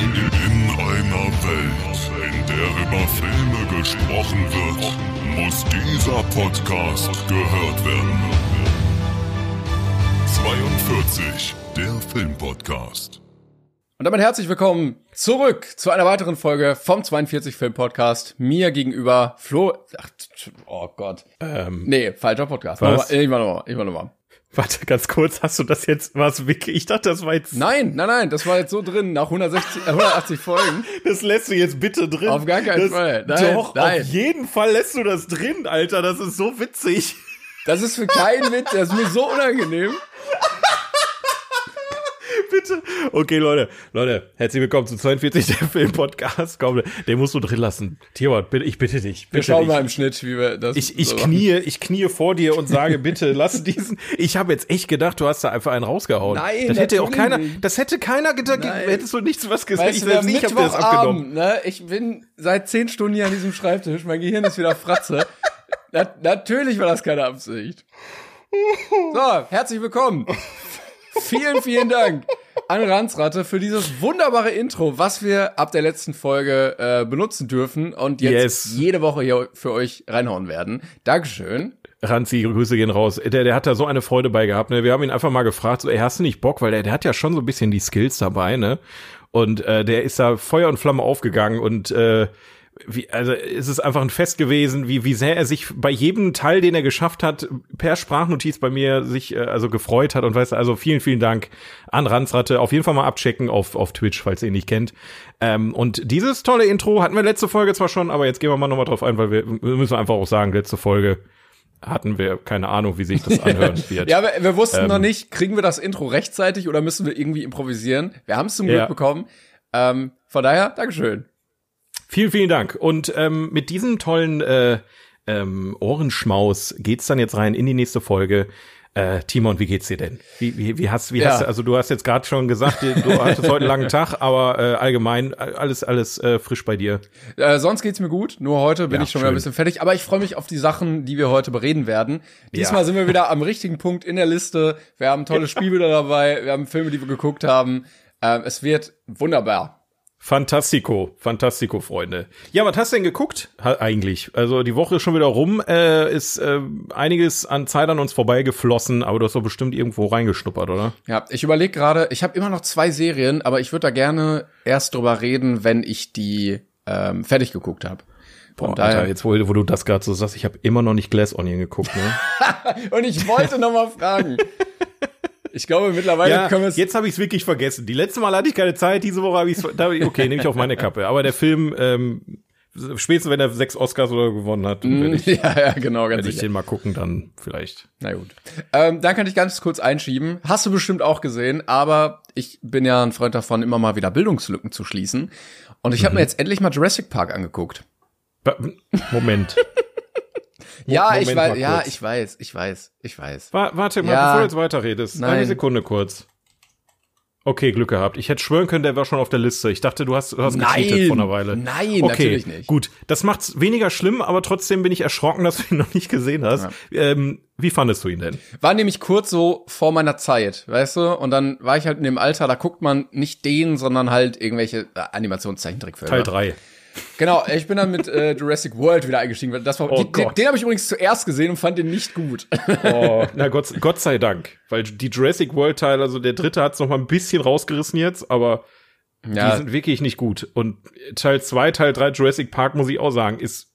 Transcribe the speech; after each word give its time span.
In 0.00 0.04
einer 0.04 1.26
Welt, 1.42 2.10
in 2.22 2.46
der 2.46 2.68
über 2.86 3.04
Filme 3.08 3.78
gesprochen 3.80 4.44
wird, 4.52 4.92
muss 5.36 5.64
dieser 5.64 6.22
Podcast 6.32 7.10
gehört 7.26 7.84
werden. 7.84 8.20
42, 10.26 11.56
der 11.76 11.92
Filmpodcast. 12.12 13.20
Und 13.98 14.04
damit 14.04 14.20
herzlich 14.20 14.48
willkommen 14.48 14.94
zurück 15.10 15.66
zu 15.76 15.90
einer 15.90 16.04
weiteren 16.04 16.36
Folge 16.36 16.76
vom 16.76 17.02
42 17.02 17.56
Film 17.56 17.74
Podcast. 17.74 18.36
Mir 18.38 18.70
gegenüber 18.70 19.34
Flo. 19.38 19.72
Ach, 19.98 20.10
oh 20.66 20.86
Gott. 20.96 21.24
Ähm, 21.40 21.82
Nee, 21.86 22.12
falscher 22.12 22.46
Podcast. 22.46 22.80
Was? 22.82 23.10
Ich 23.10 23.26
mach 23.26 23.40
nochmal. 23.40 23.64
Ich 23.66 23.74
mach 23.74 23.84
nochmal. 23.84 24.12
Warte, 24.52 24.86
ganz 24.86 25.08
kurz, 25.08 25.42
hast 25.42 25.58
du 25.58 25.64
das 25.64 25.86
jetzt, 25.86 26.14
was 26.14 26.46
Wiki? 26.46 26.70
Ich 26.70 26.86
dachte, 26.86 27.10
das 27.10 27.24
war 27.24 27.34
jetzt, 27.34 27.54
Nein, 27.54 27.92
nein, 27.94 28.08
nein, 28.08 28.30
das 28.30 28.46
war 28.46 28.58
jetzt 28.58 28.70
so 28.70 28.82
drin 28.82 29.12
nach 29.12 29.24
160, 29.24 29.82
äh, 29.86 29.90
180 29.90 30.40
Folgen. 30.40 30.84
das 31.04 31.22
lässt 31.22 31.48
du 31.48 31.54
jetzt 31.54 31.80
bitte 31.80 32.08
drin. 32.08 32.28
Auf 32.28 32.46
gar 32.46 32.60
keinen 32.62 32.80
das, 32.80 32.90
Fall. 32.90 33.24
Nein, 33.26 33.54
doch, 33.54 33.74
nein. 33.74 34.02
auf 34.02 34.08
jeden 34.08 34.48
Fall 34.48 34.72
lässt 34.72 34.94
du 34.94 35.04
das 35.04 35.26
drin, 35.26 35.66
Alter, 35.66 36.02
das 36.02 36.20
ist 36.20 36.36
so 36.36 36.58
witzig. 36.58 37.16
Das 37.66 37.82
ist 37.82 37.96
für 37.96 38.06
keinen 38.06 38.50
Witz, 38.52 38.70
das 38.70 38.88
ist 38.88 38.94
mir 38.94 39.06
so 39.08 39.30
unangenehm. 39.30 39.92
bitte. 42.68 42.82
Okay, 43.12 43.38
Leute, 43.38 43.68
Leute, 43.92 44.30
herzlich 44.36 44.60
willkommen 44.60 44.86
zu 44.86 44.96
42 44.96 45.46
der 45.46 45.68
Film-Podcast. 45.68 46.58
Komm, 46.58 46.82
den 47.06 47.18
musst 47.18 47.34
du 47.34 47.40
drin 47.40 47.58
lassen. 47.58 47.98
Tierwart, 48.14 48.50
bitte, 48.50 48.64
ich 48.64 48.78
bitte 48.78 49.00
dich. 49.00 49.28
Bitte 49.28 49.36
Wir 49.36 49.42
schauen 49.42 49.60
dich. 49.60 49.68
mal 49.68 49.80
im 49.80 49.88
Schnitt, 49.88 50.22
wie 50.22 50.36
wir 50.36 50.58
das 50.58 50.76
Ich, 50.76 50.98
ich 50.98 51.08
so 51.08 51.16
knie, 51.16 51.52
ich 51.52 51.80
knie 51.80 52.08
vor 52.08 52.34
dir 52.34 52.56
und 52.56 52.68
sage, 52.68 52.98
bitte 52.98 53.32
lass 53.32 53.64
diesen. 53.64 53.98
Ich 54.16 54.36
habe 54.36 54.52
jetzt 54.52 54.70
echt 54.70 54.88
gedacht, 54.88 55.20
du 55.20 55.26
hast 55.26 55.44
da 55.44 55.50
einfach 55.50 55.72
einen 55.72 55.84
rausgehauen. 55.84 56.36
Nein, 56.36 56.68
das 56.68 56.78
hätte 56.78 57.02
auch 57.02 57.10
keiner, 57.10 57.38
nicht. 57.38 57.64
das 57.64 57.78
hätte 57.78 57.98
keiner 57.98 58.34
gedacht, 58.34 58.64
hättest 58.64 59.12
du 59.12 59.20
nichts 59.20 59.48
was 59.48 59.66
gesagt. 59.66 59.88
Weißt 59.88 59.98
ich 59.98 60.04
selbst 60.04 60.26
nicht, 60.26 60.42
das 60.42 60.74
abgenommen. 60.74 61.32
Ne? 61.34 61.60
Ich 61.64 61.86
bin 61.86 62.26
seit 62.36 62.68
zehn 62.68 62.88
Stunden 62.88 63.14
hier 63.14 63.26
an 63.26 63.32
diesem 63.32 63.52
Schreibtisch. 63.52 64.04
Mein 64.04 64.20
Gehirn 64.20 64.44
ist 64.44 64.58
wieder 64.58 64.74
Fratze. 64.74 65.26
Na, 65.92 66.06
natürlich 66.22 66.78
war 66.78 66.86
das 66.86 67.02
keine 67.02 67.24
Absicht. 67.24 67.84
So, 69.14 69.46
herzlich 69.50 69.80
willkommen. 69.80 70.26
vielen, 71.20 71.62
vielen 71.62 71.88
Dank 71.88 72.24
an 72.68 72.82
Ranzratte 72.82 73.44
für 73.44 73.60
dieses 73.60 74.00
wunderbare 74.00 74.50
Intro, 74.50 74.98
was 74.98 75.22
wir 75.22 75.58
ab 75.58 75.72
der 75.72 75.82
letzten 75.82 76.14
Folge 76.14 76.76
äh, 76.78 77.04
benutzen 77.04 77.48
dürfen 77.48 77.92
und 77.94 78.20
jetzt 78.20 78.66
Yes. 78.66 78.72
jede 78.76 79.00
Woche 79.00 79.22
hier 79.22 79.48
für 79.54 79.72
euch 79.72 80.04
reinhauen 80.08 80.48
werden. 80.48 80.82
Dankeschön. 81.04 81.74
Ranzi, 82.02 82.42
Grüße 82.42 82.76
gehen 82.76 82.90
raus. 82.90 83.20
Der, 83.24 83.44
der 83.44 83.54
hat 83.54 83.66
da 83.66 83.74
so 83.74 83.84
eine 83.86 84.02
Freude 84.02 84.30
bei 84.30 84.46
gehabt. 84.46 84.70
Ne? 84.70 84.84
Wir 84.84 84.92
haben 84.92 85.02
ihn 85.02 85.10
einfach 85.10 85.30
mal 85.30 85.42
gefragt, 85.42 85.82
so, 85.82 85.90
ey, 85.90 85.98
hast 85.98 86.18
du 86.18 86.22
nicht 86.22 86.40
Bock? 86.40 86.62
Weil 86.62 86.70
der, 86.70 86.82
der 86.82 86.92
hat 86.92 87.04
ja 87.04 87.12
schon 87.12 87.32
so 87.34 87.40
ein 87.40 87.46
bisschen 87.46 87.70
die 87.70 87.80
Skills 87.80 88.18
dabei, 88.18 88.56
ne? 88.56 88.78
Und 89.30 89.60
äh, 89.64 89.84
der 89.84 90.04
ist 90.04 90.18
da 90.18 90.36
Feuer 90.36 90.68
und 90.68 90.78
Flamme 90.78 91.02
aufgegangen 91.02 91.58
und 91.60 91.90
äh, 91.90 92.28
wie, 92.86 93.10
also 93.10 93.32
es 93.32 93.68
ist 93.68 93.80
einfach 93.80 94.00
ein 94.02 94.10
Fest 94.10 94.38
gewesen, 94.38 94.88
wie, 94.88 95.04
wie 95.04 95.14
sehr 95.14 95.36
er 95.36 95.44
sich 95.44 95.66
bei 95.74 95.90
jedem 95.90 96.32
Teil, 96.32 96.60
den 96.60 96.74
er 96.74 96.82
geschafft 96.82 97.22
hat, 97.22 97.48
per 97.76 97.96
Sprachnotiz 97.96 98.58
bei 98.58 98.70
mir 98.70 99.04
sich 99.04 99.34
äh, 99.34 99.40
also 99.40 99.68
gefreut 99.68 100.14
hat 100.14 100.24
und 100.24 100.34
weißt 100.34 100.52
du, 100.52 100.56
also 100.56 100.76
vielen, 100.76 101.00
vielen 101.00 101.20
Dank 101.20 101.48
an 101.90 102.06
Ranzratte. 102.06 102.60
Auf 102.60 102.72
jeden 102.72 102.84
Fall 102.84 102.94
mal 102.94 103.04
abchecken 103.06 103.48
auf, 103.50 103.74
auf 103.74 103.92
Twitch, 103.92 104.22
falls 104.22 104.42
ihr 104.42 104.48
ihn 104.48 104.52
nicht 104.52 104.66
kennt. 104.68 104.92
Ähm, 105.40 105.74
und 105.74 106.10
dieses 106.10 106.42
tolle 106.42 106.64
Intro 106.66 107.02
hatten 107.02 107.14
wir 107.14 107.22
letzte 107.22 107.48
Folge 107.48 107.74
zwar 107.74 107.88
schon, 107.88 108.10
aber 108.10 108.26
jetzt 108.26 108.40
gehen 108.40 108.50
wir 108.50 108.56
mal 108.56 108.68
nochmal 108.68 108.84
drauf 108.86 109.02
ein, 109.02 109.18
weil 109.18 109.30
wir 109.30 109.46
wir 109.46 109.76
müssen 109.76 109.96
einfach 109.96 110.14
auch 110.14 110.26
sagen, 110.26 110.52
letzte 110.52 110.76
Folge 110.76 111.18
hatten 111.80 112.18
wir 112.18 112.38
keine 112.38 112.68
Ahnung, 112.68 112.98
wie 112.98 113.04
sich 113.04 113.22
das 113.22 113.40
anhören 113.44 113.82
wird. 113.88 114.10
Ja, 114.10 114.22
wir, 114.22 114.32
wir 114.42 114.56
wussten 114.56 114.82
Ähm. 114.82 114.88
noch 114.88 114.98
nicht, 114.98 115.30
kriegen 115.30 115.56
wir 115.56 115.62
das 115.62 115.78
Intro 115.78 116.06
rechtzeitig 116.06 116.68
oder 116.68 116.80
müssen 116.80 117.06
wir 117.06 117.16
irgendwie 117.16 117.44
improvisieren? 117.44 118.14
Wir 118.26 118.36
haben 118.36 118.46
es 118.46 118.56
zum 118.56 118.66
Ja. 118.66 118.86
Glück 118.86 118.88
bekommen. 118.88 119.26
Ähm, 119.72 120.12
von 120.26 120.42
daher, 120.42 120.70
Dankeschön. 120.70 121.26
Vielen, 122.08 122.30
vielen 122.30 122.48
Dank. 122.48 122.74
Und 122.74 123.12
ähm, 123.16 123.50
mit 123.52 123.70
diesem 123.70 123.98
tollen 123.98 124.40
äh, 124.40 124.78
ähm, 125.26 125.76
Ohrenschmaus 125.78 126.74
geht's 126.78 127.06
dann 127.06 127.18
jetzt 127.18 127.36
rein 127.36 127.54
in 127.54 127.66
die 127.66 127.74
nächste 127.74 128.00
Folge. 128.00 128.48
Äh, 128.94 129.20
Timon, 129.26 129.58
wie 129.58 129.66
geht's 129.66 129.86
dir 129.88 129.98
denn? 129.98 130.18
Wie, 130.38 130.56
wie, 130.56 130.78
wie 130.78 130.88
hast, 130.90 131.12
wie 131.12 131.18
Ja. 131.18 131.32
hast 131.32 131.42
du, 131.42 131.46
also 131.46 131.62
du 131.62 131.76
hast 131.76 131.90
jetzt 131.90 132.02
gerade 132.04 132.26
schon 132.26 132.48
gesagt, 132.48 132.82
du 132.82 133.22
hattest 133.22 133.42
heute 133.48 133.56
einen 133.58 133.66
langen 133.66 133.88
Tag, 133.90 134.14
aber 134.20 134.58
äh, 134.58 134.74
allgemein 134.76 135.34
äh, 135.34 135.36
alles, 135.36 135.84
alles 135.84 136.18
äh, 136.18 136.38
frisch 136.38 136.64
bei 136.64 136.76
dir. 136.76 137.00
Äh, 137.36 137.58
sonst 137.58 137.82
geht's 137.82 138.00
mir 138.00 138.08
gut. 138.08 138.38
Nur 138.40 138.58
heute 138.60 138.88
bin 138.88 138.96
Ja, 139.00 139.04
ich 139.04 139.10
schon 139.10 139.20
wieder 139.20 139.28
ein 139.30 139.34
bisschen 139.34 139.52
fertig. 139.52 139.82
Aber 139.82 139.94
ich 139.94 140.02
freue 140.02 140.18
mich 140.18 140.34
auf 140.36 140.46
die 140.46 140.56
Sachen, 140.56 141.04
die 141.04 141.18
wir 141.18 141.28
heute 141.28 141.50
bereden 141.50 141.86
werden. 141.86 142.22
Diesmal 142.54 142.80
Ja. 142.80 142.84
sind 142.86 142.96
wir 142.96 143.06
wieder 143.06 143.30
am 143.30 143.42
richtigen 143.42 143.76
Punkt 143.76 144.04
in 144.04 144.16
der 144.16 144.26
Liste. 144.26 144.78
Wir 144.96 145.10
haben 145.10 145.26
tolle 145.26 145.46
Spielbilder 145.48 145.90
dabei. 145.90 146.40
Wir 146.44 146.52
haben 146.52 146.66
Filme, 146.66 146.90
die 146.90 146.98
wir 147.00 147.06
geguckt 147.06 147.44
haben. 147.44 147.84
Ähm, 148.22 148.42
es 148.46 148.62
wird 148.62 148.94
wunderbar. 149.06 149.77
Fantastico, 150.20 151.14
Fantastico, 151.16 151.80
Freunde. 151.80 152.26
Ja, 152.52 152.64
was 152.64 152.76
hast 152.76 152.92
du 152.92 152.96
denn 152.96 153.04
geguckt 153.04 153.48
eigentlich? 153.58 154.30
Also 154.34 154.62
die 154.62 154.74
Woche 154.74 154.96
ist 154.96 155.02
schon 155.02 155.14
wieder 155.14 155.26
rum, 155.26 155.62
äh, 155.66 156.12
ist 156.12 156.38
äh, 156.38 156.60
einiges 156.94 157.46
an 157.46 157.66
Zeit 157.66 157.88
an 157.88 157.98
uns 157.98 158.12
vorbeigeflossen, 158.12 159.02
aber 159.04 159.20
du 159.20 159.24
hast 159.26 159.36
doch 159.36 159.42
bestimmt 159.42 159.74
irgendwo 159.74 160.06
reingeschnuppert, 160.06 160.70
oder? 160.70 160.92
Ja, 161.06 161.24
ich 161.30 161.44
überlege 161.44 161.72
gerade, 161.72 162.08
ich 162.10 162.22
habe 162.22 162.36
immer 162.36 162.50
noch 162.50 162.60
zwei 162.62 162.90
Serien, 162.90 163.42
aber 163.42 163.60
ich 163.60 163.72
würde 163.72 163.86
da 163.86 163.90
gerne 163.90 164.46
erst 164.64 164.94
drüber 164.94 165.22
reden, 165.22 165.62
wenn 165.64 165.82
ich 165.82 166.12
die 166.12 166.60
ähm, 166.86 167.24
fertig 167.24 167.52
geguckt 167.52 167.84
habe. 167.84 168.02
Boah. 168.56 168.76
Alter, 168.76 169.06
jetzt 169.06 169.24
wo, 169.24 169.30
wo 169.30 169.52
du 169.52 169.62
das 169.62 169.84
gerade 169.84 170.04
so 170.04 170.14
sagst, 170.14 170.34
ich 170.34 170.44
habe 170.44 170.58
immer 170.62 170.82
noch 170.82 170.94
nicht 170.94 171.12
Glass 171.12 171.32
Onion 171.38 171.58
geguckt, 171.58 171.90
ne? 171.94 172.90
Und 172.90 173.04
ich 173.04 173.28
wollte 173.28 173.58
noch 173.58 173.72
mal 173.72 173.88
fragen. 173.88 174.36
Ich 175.58 175.66
glaube, 175.66 175.92
mittlerweile 175.92 176.32
ja, 176.32 176.48
können 176.48 176.62
wir 176.62 176.68
es. 176.68 176.76
jetzt 176.76 176.94
habe 176.94 177.08
ich 177.08 177.14
es 177.14 177.18
wirklich 177.18 177.44
vergessen. 177.44 177.84
Die 177.84 177.92
letzte 177.92 178.20
Mal 178.20 178.34
hatte 178.34 178.48
ich 178.48 178.54
keine 178.54 178.74
Zeit, 178.74 179.02
diese 179.02 179.22
Woche 179.22 179.38
habe 179.38 179.50
ich 179.50 179.58
es. 179.58 179.64
Okay, 179.64 180.28
nehme 180.28 180.40
ich 180.40 180.46
auf 180.46 180.54
meine 180.54 180.76
Kappe. 180.76 181.08
Aber 181.08 181.24
der 181.24 181.32
Film, 181.32 181.74
ähm, 181.76 182.22
spätestens 182.94 183.32
wenn 183.32 183.40
er 183.40 183.50
sechs 183.50 183.76
Oscars 183.76 184.12
oder 184.12 184.30
gewonnen 184.30 184.64
hat, 184.68 184.84
werde 184.84 185.16
ich, 185.16 185.26
ja, 185.26 185.58
ja, 185.58 185.72
genau, 185.72 186.04
ganz 186.08 186.18
werd 186.18 186.26
ich 186.26 186.34
sicher. 186.36 186.46
den 186.46 186.52
mal 186.52 186.62
gucken, 186.62 186.94
dann 186.94 187.32
vielleicht. 187.42 187.88
Na 187.98 188.12
gut. 188.12 188.28
Ähm, 188.72 189.00
dann 189.00 189.16
kann 189.16 189.26
ich 189.26 189.34
ganz 189.34 189.60
kurz 189.60 189.80
einschieben. 189.80 190.38
Hast 190.44 190.64
du 190.64 190.70
bestimmt 190.70 191.02
auch 191.02 191.20
gesehen, 191.20 191.66
aber 191.66 192.22
ich 192.36 192.60
bin 192.62 192.84
ja 192.84 193.02
ein 193.02 193.10
Freund 193.10 193.34
davon, 193.34 193.64
immer 193.64 193.80
mal 193.80 193.96
wieder 193.96 194.12
Bildungslücken 194.12 194.70
zu 194.70 194.84
schließen. 194.84 195.32
Und 195.82 195.92
ich 195.92 196.04
habe 196.04 196.14
mir 196.14 196.20
jetzt 196.20 196.38
endlich 196.38 196.60
mal 196.60 196.70
Jurassic 196.70 197.10
Park 197.10 197.34
angeguckt. 197.34 197.82
Moment. 199.10 199.56
Ja, 200.86 201.04
Moment 201.10 201.28
ich 201.28 201.36
weiß, 201.36 201.58
ja, 201.58 201.82
ich 201.86 202.02
weiß, 202.02 202.36
ich 202.40 202.54
weiß, 202.54 202.92
ich 203.02 203.18
weiß. 203.18 203.52
Wa- 203.52 203.70
Warte 203.74 204.02
mal, 204.02 204.12
Ja. 204.12 204.26
bevor 204.26 204.38
du 204.38 204.44
jetzt 204.44 204.56
weiterredest. 204.56 205.20
Nein. 205.20 205.30
Eine 205.30 205.46
Sekunde 205.46 205.82
kurz. 205.82 206.26
Okay, 207.44 207.72
Glück 207.72 207.88
gehabt. 207.88 208.18
Ich 208.18 208.28
hätte 208.28 208.42
schwören 208.42 208.66
können, 208.66 208.82
der 208.82 208.94
war 208.94 209.06
schon 209.06 209.18
auf 209.18 209.30
der 209.30 209.38
Liste. 209.38 209.70
Ich 209.70 209.80
dachte, 209.80 210.04
du 210.04 210.14
hast, 210.14 210.32
du 210.32 210.42
hast 210.42 210.56
Nein. 210.56 210.82
gecheatet 210.82 211.06
vor 211.08 211.16
einer 211.16 211.30
Weile. 211.30 211.56
Nein, 211.56 212.02
okay, 212.02 212.08
natürlich 212.08 212.46
nicht. 212.46 212.66
Gut, 212.66 212.90
das 213.06 213.22
macht's 213.24 213.58
weniger 213.58 213.88
schlimm, 213.88 214.20
aber 214.20 214.42
trotzdem 214.42 214.82
bin 214.82 214.92
ich 214.92 215.00
erschrocken, 215.00 215.44
dass 215.44 215.56
du 215.56 215.62
ihn 215.74 215.78
noch 215.78 215.94
nicht 215.94 216.10
gesehen 216.10 216.44
hast. 216.44 216.68
Ähm, 216.92 217.40
wie 217.56 217.70
fandest 217.70 218.04
du 218.04 218.08
ihn 218.08 218.20
denn? 218.20 218.38
War 218.60 218.74
nämlich 218.74 219.00
kurz 219.00 219.30
so 219.30 219.64
vor 219.66 219.92
meiner 219.92 220.18
Zeit, 220.18 220.64
weißt 220.66 220.96
du? 220.96 221.14
Und 221.14 221.30
dann 221.30 221.56
war 221.60 221.78
ich 221.78 221.86
halt 221.86 221.96
in 221.96 222.04
dem 222.04 222.18
Alter, 222.18 222.48
da 222.48 222.54
guckt 222.54 222.82
man 222.82 223.06
nicht 223.12 223.44
den, 223.46 223.78
sondern 223.78 224.10
halt 224.10 224.38
irgendwelche 224.38 224.80
äh, 224.94 225.00
Animationszeichentrickfilme. 225.12 226.10
Teil 226.10 226.22
3. 226.24 226.54
Genau, 227.16 227.42
ich 227.52 227.66
bin 227.66 227.76
dann 227.76 227.90
mit 227.90 228.08
äh, 228.08 228.32
Jurassic 228.32 228.76
World 228.76 229.06
wieder 229.06 229.18
eingestiegen. 229.18 229.52
weil 229.52 229.62
Das 229.62 229.80
war, 229.80 229.90
Oh 229.90 230.04
die, 230.04 230.12
den, 230.12 230.34
den 230.34 230.46
habe 230.46 230.56
ich 230.56 230.62
übrigens 230.62 230.88
zuerst 230.88 231.26
gesehen 231.26 231.50
und 231.50 231.56
fand 231.56 231.78
den 231.78 231.90
nicht 231.90 232.14
gut. 232.14 232.46
Oh, 232.84 233.26
na 233.34 233.48
Gott, 233.48 233.72
Gott 233.80 234.00
sei 234.00 234.18
Dank. 234.18 234.58
Weil 234.68 234.84
die 234.84 235.08
Jurassic 235.08 235.54
World 235.54 235.78
Teil, 235.78 236.00
also 236.00 236.18
der 236.18 236.32
dritte 236.32 236.62
hat's 236.62 236.78
noch 236.78 236.88
mal 236.88 236.98
ein 236.98 237.06
bisschen 237.06 237.42
rausgerissen 237.42 237.98
jetzt, 237.98 238.30
aber 238.30 238.64
die 239.24 239.56
sind 239.56 239.72
wirklich 239.72 240.00
nicht 240.00 240.16
gut. 240.16 240.48
Und 240.54 240.78
Teil 241.16 241.42
2, 241.42 241.72
Teil 241.72 241.92
3 241.92 242.10
Jurassic 242.10 242.50
Park, 242.50 242.74
muss 242.74 242.88
ich 242.88 242.98
auch 243.00 243.10
sagen, 243.10 243.40
ist 243.40 243.72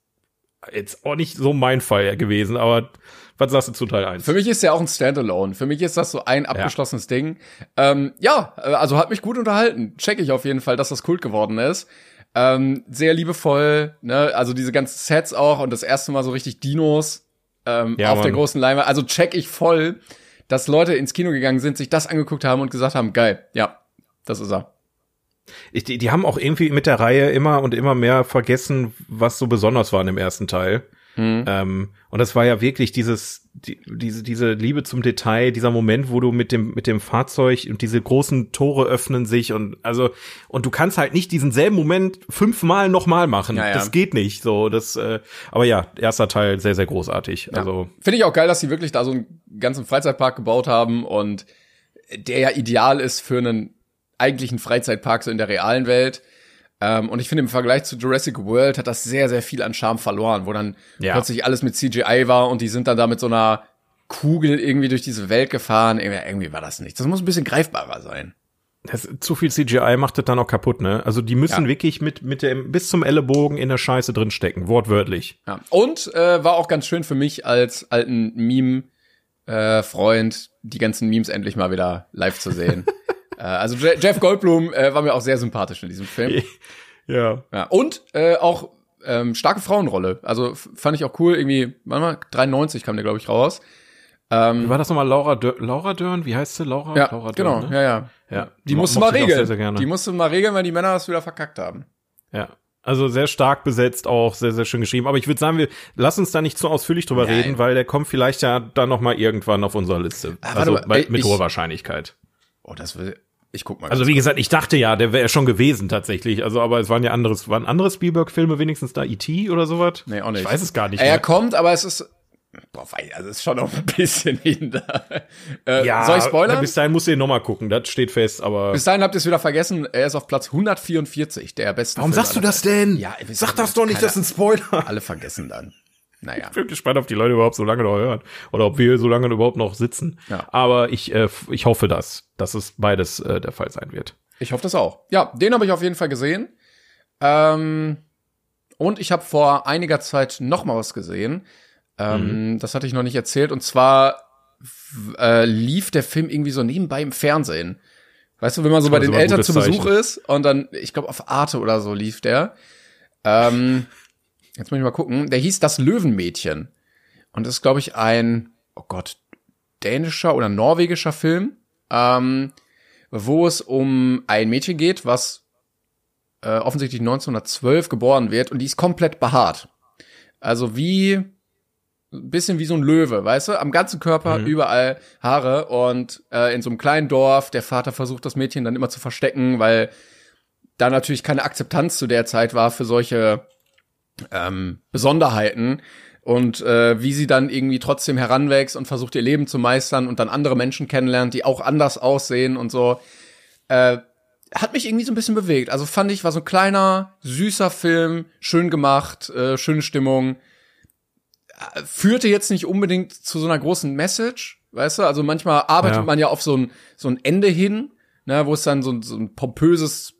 jetzt 0.72 1.06
auch 1.06 1.16
nicht 1.16 1.36
so 1.36 1.52
mein 1.54 1.82
Fall 1.82 2.16
gewesen, 2.16 2.56
aber 2.56 2.92
was 3.38 3.52
sagst 3.52 3.68
du 3.68 3.74
zu 3.74 3.86
Teil 3.86 4.06
1? 4.06 4.24
Für 4.24 4.34
mich 4.34 4.48
ist 4.48 4.64
der 4.64 4.74
auch 4.74 4.80
ein 4.80 4.88
Standalone. 4.88 5.56
Für 5.56 5.66
mich 5.66 5.82
ist 5.82 5.98
das 5.98 6.12
so 6.12 6.24
ein 6.24 6.46
abgeschlossenes 6.46 7.08
Ding. 7.08 7.38
Ähm, 7.76 8.14
ja, 8.20 8.54
äh, 8.58 8.74
also 8.74 8.98
hat 8.98 9.10
mich 9.10 9.22
gut 9.22 9.38
unterhalten. 9.38 9.98
Check 9.98 10.20
ich 10.20 10.32
auf 10.32 10.46
jeden 10.46 10.62
Fall, 10.62 10.78
dass 10.78 10.90
das 10.90 11.04
Kult 11.04 11.22
geworden 11.22 11.58
ist. 11.58 11.90
Ähm, 12.36 12.84
sehr 12.90 13.14
liebevoll, 13.14 13.96
ne? 14.02 14.32
Also 14.34 14.54
diese 14.54 14.72
ganzen 14.72 14.98
Sets 14.98 15.34
auch 15.34 15.60
und 15.60 15.70
das 15.72 15.84
erste 15.84 16.12
Mal 16.12 16.24
so 16.24 16.32
richtig 16.32 16.60
Dinos 16.60 17.28
ähm, 17.66 17.96
Ja, 18.00 18.12
auf 18.12 18.22
der 18.22 18.32
Mann. 18.32 18.40
großen 18.40 18.60
Leinwand. 18.60 18.88
Also 18.88 19.04
check 19.04 19.36
ich 19.36 19.48
voll, 19.48 20.00
dass 20.48 20.68
Leute 20.68 20.96
ins 20.96 21.14
Kino 21.14 21.32
gegangen 21.32 21.60
sind, 21.60 21.78
sich 21.78 21.90
das 21.90 22.08
angeguckt 22.08 22.44
haben 22.44 22.62
und 22.62 22.72
gesagt 22.72 22.96
haben, 22.96 23.14
geil, 23.14 23.46
ja, 23.54 23.80
das 24.26 24.40
ist 24.40 24.52
er. 24.52 24.74
Ich, 25.72 25.84
die, 25.84 25.98
die 25.98 26.10
haben 26.10 26.26
auch 26.26 26.38
irgendwie 26.38 26.70
mit 26.70 26.86
der 26.86 27.00
Reihe 27.00 27.30
immer 27.32 27.62
und 27.62 27.74
immer 27.74 27.96
mehr 27.96 28.24
vergessen, 28.24 28.94
was 29.08 29.38
so 29.38 29.48
besonders 29.48 29.92
war 29.94 30.02
in 30.02 30.08
dem 30.08 30.18
ersten 30.18 30.48
Teil. 30.48 30.84
Ähm, 31.18 31.90
und 32.10 32.20
das 32.20 32.36
war 32.36 32.46
ja 32.46 32.60
wirklich 32.60 32.92
dieses, 32.92 33.50
die, 33.54 33.80
diese, 33.86 34.24
diese 34.24 34.54
Liebe 34.54 34.84
zum 34.84 35.02
Detail, 35.02 35.52
dieser 35.52 35.70
Moment, 35.70 36.10
wo 36.10 36.20
du 36.20 36.32
mit 36.32 36.52
dem, 36.52 36.74
mit 36.74 36.88
dem 36.88 37.00
Fahrzeug 37.00 37.68
und 37.70 37.82
diese 37.82 38.02
großen 38.02 38.52
Tore 38.52 38.86
öffnen 38.86 39.26
sich 39.26 39.54
und 39.54 39.78
also, 39.84 40.10
und 40.48 40.66
du 40.66 40.72
kannst 40.72 40.98
halt 40.98 41.14
nicht 41.14 41.32
diesen 41.32 41.52
selben 41.52 41.76
Moment 41.76 42.20
fünfmal 42.30 42.90
nochmal 42.90 43.28
machen. 43.28 43.58
Ja, 43.58 43.68
ja. 43.68 43.74
Das 43.74 43.92
geht 43.92 44.14
nicht. 44.14 44.42
So, 44.42 44.70
das, 44.70 44.96
äh, 44.96 45.20
aber 45.52 45.66
ja, 45.66 45.88
erster 46.00 46.28
Teil 46.28 46.60
sehr, 46.60 46.76
sehr 46.76 46.88
großartig. 46.88 47.56
Also, 47.56 47.90
Finde 48.00 48.18
ich 48.18 48.24
auch 48.24 48.34
geil, 48.34 48.48
dass 48.48 48.60
sie 48.60 48.70
wirklich 48.70 48.92
da 48.92 49.06
so 49.06 49.12
einen 49.12 49.42
ganzen 49.60 49.86
Freizeitpark 49.86 50.36
gebaut 50.36 50.68
haben 50.68 51.06
und 51.06 51.46
der 52.16 52.40
ja 52.40 52.50
ideal 52.52 53.00
ist 53.00 53.22
für 53.22 53.38
einen 53.38 53.76
eigentlichen 54.18 54.60
Freizeitpark 54.60 55.24
so 55.24 55.32
in 55.32 55.38
der 55.38 55.48
realen 55.48 55.86
Welt. 55.86 56.22
Ähm, 56.86 57.08
und 57.10 57.20
ich 57.20 57.30
finde, 57.30 57.44
im 57.44 57.48
Vergleich 57.48 57.84
zu 57.86 57.96
Jurassic 57.96 58.38
World 58.44 58.78
hat 58.78 58.88
das 58.88 59.04
sehr, 59.04 59.30
sehr 59.30 59.42
viel 59.42 59.62
an 59.62 59.74
Charme 59.74 60.00
verloren, 60.00 60.46
wo 60.46 60.52
dann 60.54 60.76
Ja. 61.00 61.14
plötzlich 61.14 61.46
alles 61.46 61.62
mit 61.64 61.76
CGI 61.76 62.28
war 62.28 62.50
und 62.50 62.62
die 62.62 62.68
sind 62.68 62.88
dann 62.88 62.98
da 62.98 63.08
mit 63.08 63.20
so 63.22 63.28
einer 63.28 63.64
Kugel 64.08 64.60
irgendwie 64.60 64.90
durch 64.90 65.02
diese 65.04 65.30
Welt 65.30 65.50
gefahren. 65.50 66.00
Irgendwie, 66.00 66.20
irgendwie 66.28 66.52
war 66.52 66.62
das 66.62 66.80
nichts. 66.82 66.98
Das 66.98 67.08
muss 67.08 67.22
ein 67.22 67.26
bisschen 67.26 67.46
greifbarer 67.46 68.02
sein. 68.02 68.34
Das, 68.86 69.08
zu 69.22 69.36
viel 69.36 69.50
CGI 69.50 69.96
macht 69.96 70.18
das 70.18 70.26
dann 70.26 70.38
auch 70.40 70.48
kaputt, 70.48 70.82
ne? 70.82 71.06
Also 71.06 71.22
die 71.22 71.36
müssen 71.36 71.62
Ja. 71.64 71.68
wirklich 71.70 72.02
mit, 72.02 72.22
mit 72.22 72.42
dem, 72.42 72.70
bis 72.74 72.90
zum 72.90 73.04
Ellenbogen 73.04 73.58
in 73.58 73.70
der 73.70 73.78
Scheiße 73.78 74.12
drinstecken, 74.12 74.68
wortwörtlich. 74.68 75.40
Ja. 75.48 75.62
Und 75.70 76.14
äh, 76.14 76.44
war 76.44 76.56
auch 76.58 76.68
ganz 76.68 76.86
schön 76.86 77.06
für 77.06 77.16
mich 77.16 77.46
als 77.46 77.90
alten 77.92 78.34
Meme-Freund, 79.46 80.50
die 80.64 80.78
ganzen 80.80 81.08
Memes 81.10 81.30
endlich 81.30 81.56
mal 81.56 81.72
wieder 81.72 82.08
live 82.12 82.40
zu 82.40 82.52
sehen. 82.52 82.86
äh, 83.38 83.42
also 83.44 83.76
Je 83.76 83.96
Jeff 84.00 84.20
Goldblum 84.20 84.74
äh, 84.74 84.94
war 84.94 85.02
mir 85.02 85.14
auch 85.14 85.22
sehr 85.22 85.38
sympathisch 85.38 85.84
in 85.84 85.90
diesem 85.90 86.06
Film. 86.06 86.44
Ja. 87.06 87.44
Ja. 87.52 87.64
Und 87.66 88.02
äh, 88.14 88.38
auch 88.38 88.70
ähm, 89.04 89.36
starke 89.36 89.60
Frauenrolle. 89.60 90.22
Also 90.24 90.54
fand 90.56 90.96
ich 90.96 91.04
auch 91.04 91.20
cool. 91.20 91.36
Irgendwie, 91.36 91.74
warte 91.84 92.02
mal, 92.02 92.18
93 92.32 92.82
kam 92.82 92.96
der, 92.96 93.04
glaube 93.04 93.18
ich, 93.18 93.28
raus. 93.28 93.60
Wie 94.30 94.70
war 94.70 94.78
das 94.78 94.88
nochmal? 94.88 95.06
Laura, 95.08 95.36
Dör 95.36 95.56
Laura 95.60 95.94
Dörn? 95.94 96.26
Wie 96.26 96.34
heißt 96.36 96.56
sie? 96.56 96.64
Laura? 96.64 96.96
Ja, 96.98 97.10
Laura 97.12 97.32
genau, 97.32 97.60
Dörn, 97.60 97.70
ne? 97.70 97.76
ja, 97.76 97.82
ja. 97.82 98.10
Ja. 98.32 98.48
Die 98.64 98.74
musste 98.74 99.00
mal 99.00 99.10
regeln. 99.10 99.46
Sehr, 99.46 99.58
sehr. 99.58 99.72
Die 99.74 99.86
musste 99.86 100.12
mal 100.14 100.30
regeln, 100.30 100.54
weil 100.56 100.64
die 100.64 100.72
Männer 100.72 100.94
das 100.94 101.08
wieder 101.10 101.22
verkackt 101.22 101.60
haben. 101.60 101.86
Ja. 102.32 102.48
Also 102.82 103.10
sehr 103.10 103.28
stark 103.28 103.64
besetzt, 103.64 104.08
auch 104.08 104.34
sehr, 104.34 104.52
sehr 104.52 104.66
schön 104.66 104.82
geschrieben. 104.82 105.08
Aber 105.08 105.18
ich 105.18 105.28
würde 105.28 105.40
sagen, 105.40 105.58
wir 105.58 105.68
lass 105.96 106.18
uns 106.18 106.32
da 106.32 106.42
nicht 106.42 106.58
zu 106.58 106.68
ausführlich 106.68 107.06
drüber 107.06 107.26
Nein. 107.26 107.42
reden, 107.42 107.58
weil 107.58 107.76
der 107.76 107.86
kommt 107.86 108.08
vielleicht 108.08 108.42
ja 108.42 108.60
dann 108.60 108.90
noch 108.90 109.02
mal 109.02 109.14
irgendwann 109.20 109.64
auf 109.64 109.76
unserer 109.76 110.00
Liste. 110.00 110.38
Ah, 110.42 110.54
also 110.56 110.72
mal, 110.74 110.86
bei, 110.88 111.02
ey, 111.02 111.06
mit 111.10 111.20
ich- 111.20 111.26
hoher 111.28 111.40
Wahrscheinlichkeit. 111.40 112.16
Oh, 112.64 112.74
das 112.74 112.98
will. 112.98 113.20
Ich 113.52 113.66
guck 113.66 113.82
mal. 113.82 113.92
Also 113.92 114.08
wie 114.08 114.16
gesagt, 114.16 114.40
ich 114.40 114.50
dachte 114.50 114.78
ja, 114.78 114.96
der 114.96 115.14
wäre 115.14 115.30
schon 115.30 115.46
gewesen 115.46 115.88
tatsächlich. 115.88 116.44
Also 116.44 116.60
aber 116.60 116.80
es 116.80 116.90
waren 116.90 117.04
ja 117.04 117.12
anderes, 117.12 117.48
waren 117.50 117.68
andere 117.68 117.92
Spielberg-Filme 117.92 118.58
wenigstens 118.58 118.94
da, 118.94 119.04
E.T. 119.04 119.50
oder 119.52 119.68
sowas? 119.68 120.04
nee, 120.08 120.22
auch 120.22 120.32
nicht. 120.32 120.42
Ich 120.42 120.48
weiß 120.48 120.62
es 120.62 120.74
gar 120.74 120.90
nicht 120.90 121.02
Er 121.02 121.06
mehr. 121.12 121.20
kommt, 121.20 121.54
aber 121.54 121.72
es 121.72 121.84
ist. 121.84 122.10
Boah, 122.72 122.86
wei- 122.92 123.10
also 123.16 123.30
es 123.30 123.38
ist 123.38 123.44
schon 123.44 123.58
noch 123.58 123.72
ein 123.74 123.86
bisschen 123.98 124.38
hinter. 124.38 125.06
Äh, 125.66 125.84
soll 126.06 126.18
ich 126.20 126.24
spoilern? 126.24 126.62
Bis 126.62 126.74
dahin 126.76 126.92
musst 126.92 127.08
du 127.08 127.12
ihn 127.12 127.18
noch 127.20 127.28
mal 127.28 127.40
gucken, 127.42 127.70
das 127.70 127.90
steht 127.90 128.12
fest, 128.12 128.42
aber. 128.42 128.72
Bis 128.74 128.84
dahin 128.84 129.02
habt 129.04 129.14
ihr 129.16 129.18
es 129.18 129.26
wieder 129.26 129.40
vergessen. 129.40 129.88
Er 129.92 130.06
ist 130.08 130.16
auf 130.16 130.28
Platz 130.28 130.48
144 130.48 131.54
der 131.56 131.74
besten. 131.74 131.98
Warum 132.00 132.14
Filme 132.14 132.24
sagst 132.26 132.36
du 132.36 132.42
das 132.42 132.62
denn? 132.62 132.96
Ja, 132.98 133.16
Sag 133.32 133.56
das 133.56 133.74
doch 133.74 133.86
nicht, 133.86 134.02
das 134.02 134.16
ist 134.16 134.18
ein 134.18 134.24
Spoiler. 134.34 134.88
Alle 134.88 135.02
vergessen 135.02 135.50
dann. 135.50 135.74
Naja. 136.24 136.46
Ich 136.48 136.56
bin 136.56 136.68
gespannt, 136.68 136.98
ob 136.98 137.08
die 137.08 137.14
Leute 137.16 137.34
überhaupt 137.34 137.56
so 137.56 137.64
lange 137.64 137.84
noch 137.84 137.96
hören. 137.96 138.22
Oder 138.52 138.66
ob 138.66 138.78
wir 138.78 138.98
so 138.98 139.08
lange 139.08 139.28
überhaupt 139.28 139.58
noch 139.58 139.74
sitzen. 139.74 140.20
Ja. 140.30 140.48
Aber 140.52 140.92
ich, 140.92 141.14
äh, 141.14 141.28
ich 141.50 141.66
hoffe, 141.66 141.88
dass, 141.88 142.32
dass 142.38 142.54
es 142.54 142.74
beides 142.78 143.20
äh, 143.20 143.42
der 143.42 143.52
Fall 143.52 143.70
sein 143.72 143.92
wird. 143.92 144.16
Ich 144.40 144.52
hoffe 144.52 144.64
das 144.64 144.76
auch. 144.76 145.02
Ja, 145.10 145.32
den 145.36 145.54
habe 145.54 145.66
ich 145.66 145.72
auf 145.72 145.82
jeden 145.84 145.96
Fall 145.96 146.10
gesehen. 146.10 146.50
Ähm, 147.22 147.98
und 148.78 149.00
ich 149.00 149.12
habe 149.12 149.24
vor 149.24 149.68
einiger 149.68 150.00
Zeit 150.00 150.38
noch 150.40 150.66
mal 150.66 150.76
was 150.76 150.94
gesehen. 150.94 151.46
Ähm, 151.98 152.58
Das 152.60 152.74
hatte 152.74 152.88
ich 152.88 152.94
noch 152.94 153.04
nicht 153.04 153.16
erzählt. 153.16 153.52
Und 153.52 153.62
zwar 153.62 154.16
äh, 155.18 155.46
lief 155.46 155.92
der 155.92 156.04
Film 156.04 156.30
irgendwie 156.30 156.52
so 156.52 156.64
nebenbei 156.64 157.02
im 157.02 157.12
Fernsehen. 157.12 157.80
Weißt 158.40 158.58
du, 158.58 158.64
wenn 158.64 158.72
man 158.72 158.82
so 158.82 158.90
bei 158.90 159.00
den 159.00 159.14
Eltern 159.14 159.44
zu 159.44 159.54
Besuch 159.54 159.86
Zeichen. 159.86 160.00
ist 160.00 160.18
und 160.28 160.44
dann, 160.44 160.68
ich 160.72 160.92
glaube, 160.94 161.08
auf 161.08 161.30
Arte 161.30 161.60
oder 161.60 161.80
so 161.80 161.94
lief 161.94 162.20
der. 162.20 162.56
Ähm, 163.24 163.86
jetzt 164.58 164.72
muss 164.72 164.78
ich 164.78 164.84
mal 164.84 164.92
gucken. 164.92 165.30
Der 165.30 165.40
hieß 165.40 165.60
Das 165.60 165.78
Löwenmädchen. 165.78 166.70
Und 167.32 167.48
das 167.48 167.56
ist, 167.56 167.62
glaube 167.62 167.80
ich, 167.80 167.96
ein, 167.96 168.52
oh 168.76 168.84
Gott, 168.88 169.18
dänischer 169.84 170.36
oder 170.36 170.50
norwegischer 170.50 171.12
Film, 171.12 171.58
ähm, 171.90 172.54
wo 173.12 173.48
es 173.48 173.62
um 173.62 174.24
ein 174.28 174.50
Mädchen 174.50 174.78
geht, 174.78 175.06
was 175.06 175.44
äh, 176.42 176.58
offensichtlich 176.58 177.02
1912 177.02 177.90
geboren 177.90 178.32
wird 178.32 178.52
und 178.52 178.60
die 178.60 178.66
ist 178.66 178.78
komplett 178.78 179.20
behaart. 179.20 179.70
Also 180.40 180.76
wie 180.76 181.14
ein 181.14 182.30
bisschen 182.30 182.60
wie 182.60 182.66
so 182.66 182.76
ein 182.76 182.84
Löwe, 182.84 183.24
weißt 183.24 183.48
du? 183.48 183.60
Am 183.60 183.72
ganzen 183.72 184.00
Körper 184.00 184.38
überall 184.38 185.00
Haare 185.20 185.68
und 185.68 186.24
äh, 186.32 186.54
in 186.54 186.62
so 186.62 186.70
einem 186.70 186.78
kleinen 186.78 187.08
Dorf, 187.08 187.50
der 187.50 187.64
Vater 187.64 187.92
versucht 187.92 188.26
das 188.26 188.36
Mädchen 188.36 188.64
dann 188.64 188.76
immer 188.76 188.90
zu 188.90 189.00
verstecken, 189.00 189.60
weil 189.60 189.90
da 190.78 190.90
natürlich 190.90 191.24
keine 191.24 191.44
Akzeptanz 191.44 191.98
zu 191.98 192.08
der 192.08 192.26
Zeit 192.26 192.54
war 192.54 192.72
für 192.72 192.86
solche 192.86 193.48
ähm, 194.32 194.80
Besonderheiten 194.92 195.82
und 196.22 196.62
äh, 196.62 197.02
wie 197.02 197.14
sie 197.14 197.28
dann 197.28 197.50
irgendwie 197.50 197.80
trotzdem 197.80 198.18
heranwächst 198.18 198.76
und 198.76 198.88
versucht 198.88 199.16
ihr 199.16 199.22
Leben 199.22 199.46
zu 199.48 199.60
meistern 199.60 200.08
und 200.08 200.20
dann 200.20 200.30
andere 200.30 200.56
Menschen 200.56 200.88
kennenlernt, 200.88 201.34
die 201.34 201.44
auch 201.46 201.60
anders 201.62 201.98
aussehen 201.98 202.56
und 202.58 202.72
so. 202.72 203.00
Äh, 203.68 203.98
hat 204.56 204.74
mich 204.74 204.86
irgendwie 204.86 205.04
so 205.06 205.12
ein 205.12 205.16
bisschen 205.16 205.34
bewegt. 205.36 205.70
Also 205.72 205.86
fand 205.86 206.12
ich, 206.12 206.24
war 206.24 206.32
so 206.32 206.40
ein 206.40 206.46
kleiner, 206.46 207.18
süßer 207.22 207.72
Film, 207.72 208.26
schön 208.40 208.70
gemacht, 208.70 209.30
äh, 209.32 209.58
schöne 209.58 209.82
Stimmung. 209.82 210.36
Äh, 211.76 211.82
Führte 211.86 212.28
jetzt 212.28 212.52
nicht 212.52 212.66
unbedingt 212.66 213.14
zu 213.14 213.40
so 213.40 213.46
einer 213.46 213.58
großen 213.60 213.94
Message, 213.94 214.62
weißt 214.72 215.00
du? 215.00 215.04
Also 215.04 215.24
manchmal 215.24 215.64
arbeitet 215.68 215.98
Ja. 215.98 216.04
man 216.04 216.20
ja 216.20 216.28
auf 216.28 216.42
so 216.42 216.56
ein, 216.58 216.72
so 216.96 217.08
ein 217.10 217.20
Ende 217.24 217.48
hin, 217.48 217.92
ne, 218.26 218.46
wo 218.46 218.54
es 218.54 218.64
dann 218.64 218.84
so, 218.84 218.92
ein- 218.92 219.02
so 219.02 219.16
ein 219.18 219.36
pompöses 219.36 220.14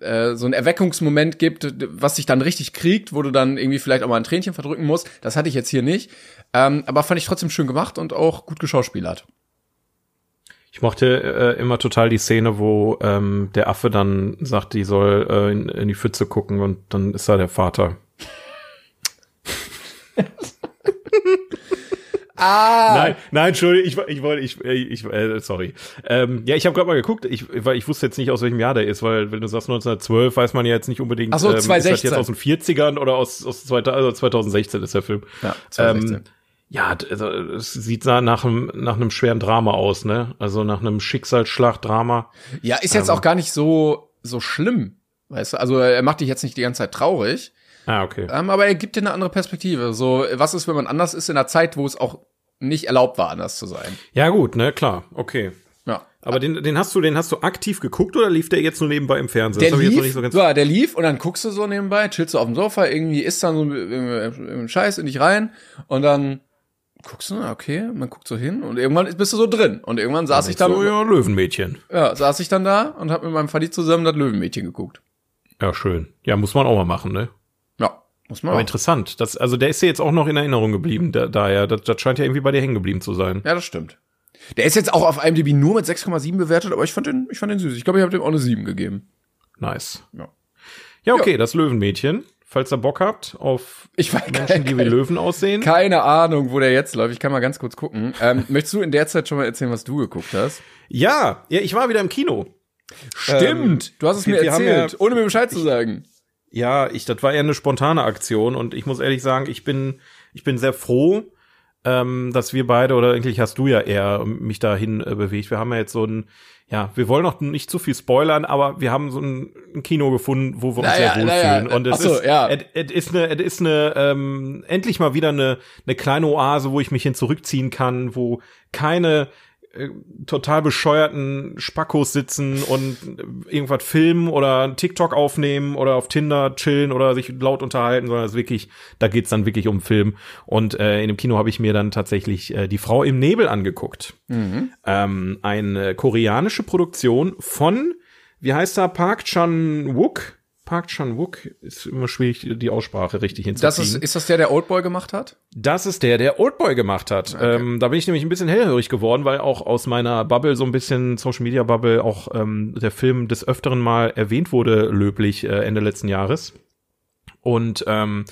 äh, 0.00 0.34
so 0.34 0.46
ein 0.46 0.52
Erweckungsmoment 0.52 1.38
gibt, 1.38 1.74
was 1.88 2.16
sich 2.16 2.26
dann 2.26 2.42
richtig 2.42 2.72
kriegt, 2.72 3.12
wo 3.12 3.22
du 3.22 3.30
dann 3.30 3.58
irgendwie 3.58 3.78
vielleicht 3.78 4.02
auch 4.02 4.08
mal 4.08 4.16
ein 4.16 4.24
Tränchen 4.24 4.54
verdrücken 4.54 4.84
musst. 4.84 5.08
Das 5.20 5.36
hatte 5.36 5.48
ich 5.48 5.54
jetzt 5.54 5.68
hier 5.68 5.82
nicht. 5.82 6.10
Ähm, 6.52 6.84
aber 6.86 7.02
fand 7.02 7.18
ich 7.18 7.26
trotzdem 7.26 7.50
schön 7.50 7.66
gemacht 7.66 7.98
und 7.98 8.12
auch 8.12 8.46
gut 8.46 8.60
geschauspielert. 8.60 9.26
Ich 10.72 10.82
mochte 10.82 11.56
äh, 11.56 11.58
immer 11.60 11.78
total 11.78 12.10
die 12.10 12.18
Szene, 12.18 12.58
wo 12.58 12.98
ähm, 13.00 13.48
der 13.54 13.68
Affe 13.68 13.88
dann 13.88 14.36
sagt, 14.40 14.74
die 14.74 14.84
soll 14.84 15.26
äh, 15.30 15.50
in, 15.50 15.70
in 15.70 15.88
die 15.88 15.94
Pfütze 15.94 16.26
gucken 16.26 16.60
und 16.60 16.78
dann 16.90 17.14
ist 17.14 17.28
da 17.28 17.38
der 17.38 17.48
Vater. 17.48 17.96
Ah! 22.36 22.92
Nein, 22.94 23.16
nein, 23.30 23.48
Entschuldigung, 23.48 23.86
ich, 23.86 24.16
ich 24.16 24.22
wollte, 24.22 24.42
ich, 24.42 24.60
ich, 24.64 25.04
äh, 25.04 25.40
sorry. 25.40 25.74
Ähm, 26.04 26.42
ja, 26.46 26.56
ich 26.56 26.66
habe 26.66 26.74
gerade 26.74 26.86
mal 26.86 26.94
geguckt, 26.94 27.24
ich, 27.24 27.46
weil 27.64 27.76
ich 27.76 27.88
wusste 27.88 28.06
jetzt 28.06 28.18
nicht, 28.18 28.30
aus 28.30 28.42
welchem 28.42 28.60
Jahr 28.60 28.74
der 28.74 28.86
ist, 28.86 29.02
weil 29.02 29.32
wenn 29.32 29.40
du 29.40 29.46
sagst 29.48 29.68
1912, 29.68 30.36
weiß 30.36 30.54
man 30.54 30.66
ja 30.66 30.74
jetzt 30.74 30.88
nicht 30.88 31.00
unbedingt, 31.00 31.34
Ach 31.34 31.38
so, 31.38 31.48
ähm, 31.48 31.54
ist 31.56 31.68
das 31.68 31.82
2016. 31.82 32.10
jetzt 32.10 32.18
aus 32.18 32.26
den 32.26 32.34
40ern 32.36 32.98
oder 32.98 33.14
aus, 33.16 33.44
aus 33.44 33.64
2000, 33.64 33.88
also 33.96 34.12
2016 34.12 34.82
ist 34.82 34.94
der 34.94 35.02
Film. 35.02 35.22
Ja, 35.42 35.54
2016. 35.70 36.16
Ähm, 36.16 36.24
ja, 36.68 36.96
also, 37.10 37.28
es 37.28 37.72
sieht 37.72 38.04
nach 38.04 38.44
einem, 38.44 38.72
nach 38.74 38.96
einem 38.96 39.10
schweren 39.10 39.38
Drama 39.38 39.70
aus, 39.72 40.04
ne? 40.04 40.34
Also 40.38 40.64
nach 40.64 40.80
einem 40.80 40.98
Schicksalsschlag-Drama. 40.98 42.30
Ja, 42.62 42.76
ist 42.76 42.94
jetzt 42.94 43.08
Ähm. 43.08 43.14
auch 43.14 43.20
gar 43.20 43.34
nicht 43.36 43.52
so, 43.52 44.10
so 44.22 44.40
schlimm. 44.40 44.96
Weißt 45.28 45.52
du, 45.54 45.60
also 45.60 45.78
er 45.78 46.02
macht 46.02 46.20
dich 46.20 46.28
jetzt 46.28 46.42
nicht 46.42 46.56
die 46.56 46.62
ganze 46.62 46.78
Zeit 46.78 46.92
traurig, 46.92 47.52
Ah, 47.86 48.02
okay. 48.02 48.26
ähm, 48.30 48.50
aber 48.50 48.66
er 48.66 48.74
gibt 48.74 48.96
dir 48.96 49.00
eine 49.00 49.12
andere 49.12 49.30
Perspektive. 49.30 49.94
So, 49.94 50.26
was 50.34 50.54
ist, 50.54 50.68
wenn 50.68 50.74
man 50.74 50.86
anders 50.86 51.14
ist 51.14 51.28
in 51.28 51.36
einer 51.36 51.46
Zeit, 51.46 51.76
wo 51.76 51.86
es 51.86 51.96
auch 51.96 52.18
nicht 52.58 52.84
erlaubt 52.84 53.16
war, 53.16 53.30
anders 53.30 53.58
zu 53.58 53.66
sein? 53.66 53.96
Ja, 54.12 54.28
gut, 54.28 54.56
ne, 54.56 54.72
klar, 54.72 55.04
okay. 55.14 55.52
Ja. 55.86 56.04
Aber 56.20 56.40
den, 56.40 56.62
den 56.64 56.76
hast 56.76 56.92
du, 56.94 57.00
den 57.00 57.16
hast 57.16 57.30
du 57.30 57.40
aktiv 57.42 57.78
geguckt 57.78 58.16
oder 58.16 58.28
lief 58.28 58.48
der 58.48 58.60
jetzt 58.60 58.80
nur 58.80 58.88
nebenbei 58.88 59.18
im 59.20 59.28
Fernsehen? 59.28 59.60
Der 59.60 59.78
lief, 59.78 60.02
nicht 60.02 60.12
so 60.12 60.20
ganz. 60.20 60.34
ja, 60.34 60.52
der 60.52 60.64
lief 60.64 60.96
und 60.96 61.04
dann 61.04 61.18
guckst 61.18 61.44
du 61.44 61.50
so 61.50 61.68
nebenbei, 61.68 62.08
chillst 62.08 62.34
du 62.34 62.38
auf 62.38 62.46
dem 62.46 62.56
Sofa, 62.56 62.86
irgendwie 62.86 63.20
isst 63.20 63.42
dann 63.44 63.54
so 63.54 63.62
im, 63.62 64.66
Scheiß 64.68 64.98
in 64.98 65.06
dich 65.06 65.20
rein 65.20 65.52
und 65.86 66.02
dann 66.02 66.40
guckst 67.04 67.30
du, 67.30 67.40
okay, 67.48 67.88
man 67.94 68.10
guckt 68.10 68.26
so 68.26 68.36
hin 68.36 68.64
und 68.64 68.78
irgendwann 68.78 69.16
bist 69.16 69.32
du 69.32 69.36
so 69.36 69.46
drin 69.46 69.80
und 69.84 70.00
irgendwann 70.00 70.26
saß 70.26 70.48
ich 70.48 70.56
dann, 70.56 70.72
so, 70.72 70.82
ja, 70.82 71.02
Löwenmädchen. 71.02 71.78
ja, 71.92 72.16
saß 72.16 72.40
ich 72.40 72.48
dann 72.48 72.64
da 72.64 72.88
und 72.88 73.12
hab 73.12 73.22
mit 73.22 73.32
meinem 73.32 73.48
Vati 73.48 73.70
zusammen 73.70 74.04
das 74.04 74.16
Löwenmädchen 74.16 74.64
geguckt. 74.64 75.00
Ja, 75.62 75.72
schön. 75.72 76.08
Ja, 76.24 76.36
muss 76.36 76.54
man 76.54 76.66
auch 76.66 76.76
mal 76.76 76.84
machen, 76.84 77.12
ne? 77.12 77.28
Ja, 78.26 78.30
muss 78.30 78.42
man 78.42 78.50
Aber 78.50 78.56
auch. 78.58 78.60
interessant. 78.60 79.20
Das, 79.20 79.36
also 79.36 79.56
der 79.56 79.68
ist 79.68 79.80
ja 79.82 79.88
jetzt 79.88 80.00
auch 80.00 80.12
noch 80.12 80.26
in 80.26 80.36
Erinnerung 80.36 80.72
geblieben, 80.72 81.12
da, 81.12 81.26
daher. 81.26 81.66
Das, 81.66 81.82
das 81.82 82.00
scheint 82.00 82.18
ja 82.18 82.24
irgendwie 82.24 82.40
bei 82.40 82.50
dir 82.52 82.60
hängen 82.60 82.74
geblieben 82.74 83.00
zu 83.00 83.14
sein. 83.14 83.42
Ja, 83.44 83.54
das 83.54 83.64
stimmt. 83.64 83.98
Der 84.56 84.64
ist 84.64 84.76
jetzt 84.76 84.92
auch 84.92 85.06
auf 85.06 85.24
IMDb 85.24 85.52
nur 85.52 85.74
mit 85.76 85.86
6,7 85.86 86.36
bewertet, 86.36 86.72
aber 86.72 86.84
ich 86.84 86.92
fand 86.92 87.06
den, 87.06 87.28
ich 87.30 87.38
fand 87.38 87.50
den 87.50 87.58
süß. 87.58 87.76
Ich 87.76 87.84
glaube, 87.84 87.98
ich 87.98 88.02
habe 88.02 88.10
dem 88.12 88.22
auch 88.22 88.28
eine 88.28 88.38
7 88.38 88.64
gegeben. 88.64 89.08
Nice. 89.58 90.02
Ja. 90.12 90.28
Ja, 91.04 91.14
okay, 91.14 91.36
das 91.36 91.54
Löwenmädchen. 91.54 92.24
Falls 92.48 92.72
ihr 92.72 92.76
Bock 92.76 93.00
habt 93.00 93.36
auf 93.40 93.88
Ich 93.96 94.14
weiß 94.14 94.30
Menschen, 94.30 94.64
die 94.64 94.78
wie 94.78 94.84
Löwen 94.84 95.18
aussehen. 95.18 95.62
keine 95.62 96.02
Ahnung, 96.02 96.52
wo 96.52 96.60
der 96.60 96.72
jetzt 96.72 96.94
läuft. 96.94 97.12
Ich 97.12 97.18
kann 97.18 97.32
mal 97.32 97.40
ganz 97.40 97.58
kurz 97.58 97.74
gucken. 97.76 98.14
Ähm, 98.20 98.44
möchtest 98.48 98.74
du 98.74 98.82
in 98.82 98.92
der 98.92 99.06
Zeit 99.08 99.28
schon 99.28 99.38
mal 99.38 99.44
erzählen, 99.44 99.70
was 99.70 99.82
du 99.84 99.96
geguckt 99.96 100.32
hast? 100.32 100.62
Ja, 100.88 101.44
ja, 101.48 101.60
ich 101.60 101.74
war 101.74 101.88
wieder 101.88 102.00
im 102.00 102.08
Kino. 102.08 102.46
Stimmt, 103.16 104.00
du 104.00 104.08
hast 104.08 104.18
es 104.18 104.26
mir 104.26 104.42
erzählt, 104.44 104.92
ja- 104.92 104.98
ohne 105.00 105.14
mir 105.16 105.24
Bescheid 105.24 105.50
zu 105.50 105.58
sagen. 105.58 106.04
Ja, 106.56 106.90
ich, 106.90 107.04
das 107.04 107.22
war 107.22 107.34
eher 107.34 107.40
eine 107.40 107.52
spontane 107.52 108.02
Aktion 108.02 108.56
und 108.56 108.72
ich 108.72 108.86
muss 108.86 108.98
ehrlich 108.98 109.20
sagen, 109.20 109.44
ich 109.46 109.62
bin, 109.62 110.00
ich 110.32 110.42
bin 110.42 110.56
sehr 110.56 110.72
froh, 110.72 111.24
ähm, 111.84 112.30
dass 112.32 112.54
wir 112.54 112.66
beide 112.66 112.94
oder 112.94 113.12
eigentlich 113.12 113.40
hast 113.40 113.58
du 113.58 113.66
ja 113.66 113.80
eher 113.80 114.24
mich 114.24 114.58
dahin 114.58 115.02
äh, 115.02 115.14
bewegt. 115.14 115.50
Wir 115.50 115.58
haben 115.58 115.70
ja 115.72 115.80
jetzt 115.80 115.92
so 115.92 116.06
ein, 116.06 116.30
ja, 116.66 116.92
wir 116.94 117.08
wollen 117.08 117.24
noch 117.24 117.42
nicht 117.42 117.68
zu 117.68 117.78
viel 117.78 117.94
spoilern, 117.94 118.46
aber 118.46 118.80
wir 118.80 118.90
haben 118.90 119.10
so 119.10 119.20
ein, 119.20 119.52
ein 119.74 119.82
Kino 119.82 120.10
gefunden, 120.10 120.62
wo 120.62 120.74
wir 120.76 120.78
uns 120.78 120.86
Naja, 120.86 121.12
sehr 121.12 121.24
naja, 121.26 121.56
wohlfühlen. 121.56 121.76
Und 121.76 121.86
es 121.88 121.98
so, 121.98 122.14
ist, 122.14 122.24
ja. 122.24 122.48
es, 122.48 122.64
es 122.72 122.90
ist 122.90 123.14
eine, 123.14 123.28
es 123.34 123.40
ist 123.42 123.60
eine, 123.60 123.92
ähm, 123.94 124.64
endlich 124.66 124.98
mal 124.98 125.12
wieder 125.12 125.28
eine, 125.28 125.58
eine 125.86 125.94
kleine 125.94 126.26
Oase, 126.26 126.72
wo 126.72 126.80
ich 126.80 126.90
mich 126.90 127.02
hin 127.02 127.14
zurückziehen 127.14 127.68
kann, 127.68 128.16
wo 128.16 128.40
keine 128.72 129.28
äh, 129.76 129.90
total 130.26 130.62
bescheuerten 130.62 131.54
Spackos 131.56 132.12
sitzen 132.12 132.62
und 132.62 132.96
irgendwas 133.48 133.82
filmen 133.82 134.28
oder 134.28 134.74
TikTok 134.76 135.14
aufnehmen 135.14 135.76
oder 135.76 135.94
auf 135.94 136.08
Tinder 136.08 136.54
chillen 136.56 136.92
oder 136.92 137.14
sich 137.14 137.32
laut 137.40 137.62
unterhalten, 137.62 138.06
sondern 138.06 138.24
es 138.24 138.32
ist 138.32 138.36
wirklich, 138.36 138.68
da 138.98 139.08
geht's 139.08 139.30
dann 139.30 139.46
wirklich 139.46 139.68
um 139.68 139.80
Film. 139.80 140.16
Und 140.46 140.78
äh, 140.78 141.02
in 141.02 141.08
dem 141.08 141.16
Kino 141.16 141.36
habe 141.36 141.48
ich 141.48 141.60
mir 141.60 141.72
dann 141.72 141.90
tatsächlich 141.90 142.54
äh, 142.54 142.68
die 142.68 142.78
Frau 142.78 143.02
im 143.02 143.18
Nebel 143.18 143.48
angeguckt. 143.48 144.14
Mhm. 144.28 144.70
Ähm, 144.84 145.38
eine 145.42 145.94
koreanische 145.94 146.62
Produktion 146.62 147.34
von, 147.38 147.94
wie 148.40 148.54
heißt 148.54 148.78
er, 148.78 148.88
Park 148.88 149.24
Chan-wook 149.24 150.35
Park 150.66 150.88
Chan-wook 150.88 151.46
ist 151.62 151.86
immer 151.86 152.08
schwierig, 152.08 152.46
die 152.58 152.68
Aussprache 152.68 153.22
richtig 153.22 153.46
hinzukriegen. 153.46 153.66
Das 153.66 153.78
ist, 153.78 153.94
ist 153.94 154.16
das 154.16 154.26
der, 154.26 154.36
der 154.36 154.50
Oldboy 154.50 154.82
gemacht 154.82 155.12
hat? 155.12 155.36
Das 155.54 155.86
ist 155.86 156.02
der, 156.02 156.18
der 156.18 156.38
Oldboy 156.38 156.74
gemacht 156.74 157.10
hat. 157.10 157.34
Okay. 157.34 157.54
Ähm, 157.54 157.78
da 157.80 157.88
bin 157.88 157.98
ich 157.98 158.06
nämlich 158.06 158.24
ein 158.24 158.28
bisschen 158.28 158.48
hellhörig 158.48 158.88
geworden, 158.88 159.24
weil 159.24 159.38
auch 159.38 159.64
aus 159.64 159.86
meiner 159.86 160.24
Bubble, 160.24 160.56
so 160.56 160.64
ein 160.64 160.72
bisschen 160.72 161.16
Social 161.16 161.44
Media 161.44 161.62
Bubble, 161.62 162.02
auch 162.04 162.28
ähm, 162.34 162.74
der 162.76 162.90
Film 162.90 163.28
des 163.28 163.46
Öfteren 163.46 163.78
mal 163.78 164.10
erwähnt 164.10 164.52
wurde, 164.52 164.86
löblich 164.86 165.44
äh, 165.44 165.64
Ende 165.64 165.80
letzten 165.80 166.08
Jahres. 166.08 166.52
Und 167.46 167.84
ähm, 167.86 168.24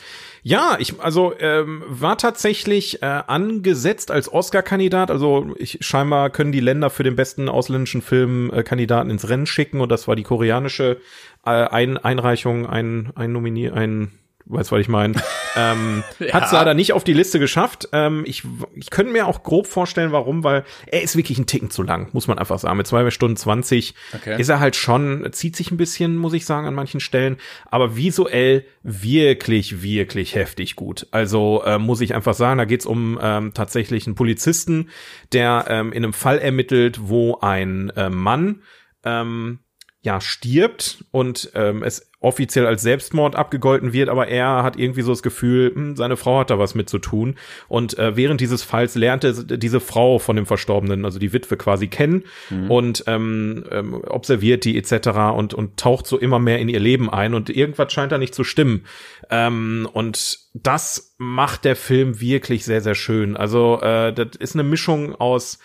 ja, 0.42 0.76
ich 0.80 1.00
also 1.00 1.34
ähm, 1.38 1.84
war 1.86 2.18
tatsächlich 2.18 3.00
äh, 3.00 3.06
angesetzt 3.06 4.10
als 4.10 4.30
Oscar-Kandidat. 4.30 5.08
Also 5.12 5.54
ich 5.56 5.78
scheinbar 5.82 6.30
können 6.30 6.50
die 6.50 6.58
Länder 6.58 6.90
für 6.90 7.04
den 7.04 7.14
besten 7.14 7.48
ausländischen 7.48 8.02
Film 8.02 8.50
äh, 8.52 8.64
Kandidaten 8.64 9.10
ins 9.10 9.28
Rennen 9.28 9.46
schicken 9.46 9.80
und 9.80 9.88
das 9.92 10.08
war 10.08 10.16
die 10.16 10.24
koreanische 10.24 10.98
äh, 11.46 11.50
ein 11.50 11.96
Einreichung, 11.96 12.66
ein 12.66 13.12
ein 13.14 13.30
Nominier, 13.30 13.74
ein 13.74 14.10
weißt 14.46 14.72
was 14.72 14.80
ich 14.80 14.88
meine. 14.88 15.14
ähm, 15.56 16.04
ja. 16.18 16.34
Hat 16.34 16.46
es 16.46 16.52
leider 16.52 16.74
nicht 16.74 16.92
auf 16.92 17.04
die 17.04 17.12
Liste 17.12 17.38
geschafft. 17.38 17.88
Ähm, 17.92 18.24
ich, 18.26 18.42
ich 18.74 18.90
könnte 18.90 19.12
mir 19.12 19.26
auch 19.26 19.42
grob 19.42 19.66
vorstellen, 19.66 20.12
warum, 20.12 20.44
weil 20.44 20.64
er 20.86 21.02
ist 21.02 21.16
wirklich 21.16 21.38
ein 21.38 21.46
Ticken 21.46 21.70
zu 21.70 21.82
lang, 21.82 22.08
muss 22.12 22.28
man 22.28 22.38
einfach 22.38 22.58
sagen. 22.58 22.76
Mit 22.76 22.86
zwei 22.86 23.10
Stunden 23.10 23.36
zwanzig 23.36 23.94
okay. 24.14 24.40
ist 24.40 24.48
er 24.48 24.60
halt 24.60 24.76
schon, 24.76 25.26
zieht 25.32 25.56
sich 25.56 25.70
ein 25.70 25.76
bisschen, 25.76 26.16
muss 26.16 26.32
ich 26.32 26.44
sagen, 26.46 26.66
an 26.66 26.74
manchen 26.74 27.00
Stellen, 27.00 27.38
aber 27.70 27.96
visuell 27.96 28.64
wirklich, 28.82 29.82
wirklich 29.82 30.34
heftig 30.34 30.76
gut. 30.76 31.06
Also 31.10 31.62
äh, 31.64 31.78
muss 31.78 32.00
ich 32.00 32.14
einfach 32.14 32.34
sagen, 32.34 32.58
da 32.58 32.64
geht's 32.64 32.86
um 32.86 33.18
ähm, 33.20 33.54
tatsächlich 33.54 34.06
einen 34.06 34.14
Polizisten, 34.14 34.90
der 35.32 35.66
ähm, 35.68 35.92
in 35.92 36.04
einem 36.04 36.12
Fall 36.12 36.38
ermittelt, 36.38 37.00
wo 37.08 37.38
ein 37.40 37.90
äh, 37.96 38.10
Mann 38.10 38.62
ähm, 39.04 39.60
ja 40.04 40.20
stirbt 40.20 41.02
und 41.12 41.50
ähm, 41.54 41.82
es 41.82 42.10
offiziell 42.20 42.66
als 42.66 42.82
Selbstmord 42.82 43.36
abgegolten 43.36 43.94
wird, 43.94 44.10
aber 44.10 44.28
er 44.28 44.62
hat 44.62 44.78
irgendwie 44.78 45.00
so 45.00 45.12
das 45.12 45.22
Gefühl, 45.22 45.72
hm, 45.74 45.96
seine 45.96 46.18
Frau 46.18 46.40
hat 46.40 46.50
da 46.50 46.58
was 46.58 46.74
mit 46.74 46.90
zu 46.90 46.98
tun. 46.98 47.36
Und 47.68 47.98
äh, 47.98 48.14
während 48.14 48.42
dieses 48.42 48.62
Falls 48.62 48.94
lernte 48.96 49.44
diese 49.58 49.80
Frau 49.80 50.18
von 50.18 50.36
dem 50.36 50.44
Verstorbenen, 50.44 51.06
also 51.06 51.18
die 51.18 51.32
Witwe 51.32 51.56
quasi 51.56 51.88
kennen 51.88 52.24
mhm. 52.50 52.70
und 52.70 53.04
ähm, 53.06 53.64
ähm, 53.70 53.94
observiert 53.94 54.66
die 54.66 54.76
etc. 54.76 55.08
und 55.34 55.54
und 55.54 55.78
taucht 55.78 56.06
so 56.06 56.18
immer 56.18 56.38
mehr 56.38 56.58
in 56.58 56.68
ihr 56.68 56.80
Leben 56.80 57.08
ein 57.08 57.32
und 57.32 57.48
irgendwas 57.48 57.90
scheint 57.90 58.12
da 58.12 58.18
nicht 58.18 58.34
zu 58.34 58.44
stimmen. 58.44 58.84
Ähm, 59.30 59.88
und 59.90 60.38
das 60.52 61.14
macht 61.16 61.64
der 61.64 61.76
Film 61.76 62.20
wirklich 62.20 62.66
sehr 62.66 62.82
sehr 62.82 62.94
schön. 62.94 63.38
Also 63.38 63.80
äh, 63.80 64.12
das 64.12 64.36
ist 64.38 64.54
eine 64.54 64.64
Mischung 64.64 65.14
aus 65.14 65.58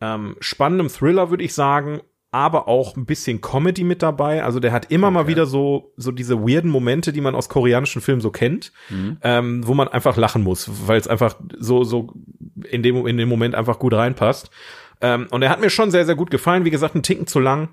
ähm, 0.00 0.36
spannendem 0.40 0.88
Thriller, 0.88 1.30
würde 1.30 1.44
ich 1.44 1.54
sagen, 1.54 2.00
aber 2.32 2.66
auch 2.66 2.96
ein 2.96 3.04
bisschen 3.04 3.42
Comedy 3.42 3.84
mit 3.84 4.02
dabei. 4.02 4.42
Also 4.42 4.58
der 4.58 4.72
hat 4.72 4.90
immer 4.90 5.08
okay. 5.08 5.14
mal 5.14 5.26
wieder 5.28 5.46
so 5.46 5.92
so 5.96 6.10
diese 6.10 6.40
weirden 6.40 6.70
Momente, 6.70 7.12
die 7.12 7.20
man 7.20 7.34
aus 7.34 7.48
koreanischen 7.48 8.00
Filmen 8.00 8.22
so 8.22 8.30
kennt, 8.30 8.72
mhm. 8.88 9.18
ähm, 9.22 9.66
wo 9.66 9.74
man 9.74 9.86
einfach 9.86 10.16
lachen 10.16 10.42
muss, 10.42 10.68
weil 10.86 10.98
es 10.98 11.06
einfach 11.06 11.36
so 11.58 11.84
so 11.84 12.14
in 12.68 12.82
dem 12.82 13.06
in 13.06 13.18
dem 13.18 13.28
Moment 13.28 13.54
einfach 13.54 13.78
gut 13.78 13.92
reinpasst. 13.92 14.50
Ähm, 15.02 15.26
und 15.30 15.42
er 15.42 15.50
hat 15.50 15.60
mir 15.60 15.70
schon 15.70 15.90
sehr 15.90 16.06
sehr 16.06 16.14
gut 16.14 16.30
gefallen. 16.30 16.64
Wie 16.64 16.70
gesagt, 16.70 16.94
ein 16.94 17.02
Ticken 17.02 17.26
zu 17.26 17.38
lang 17.38 17.68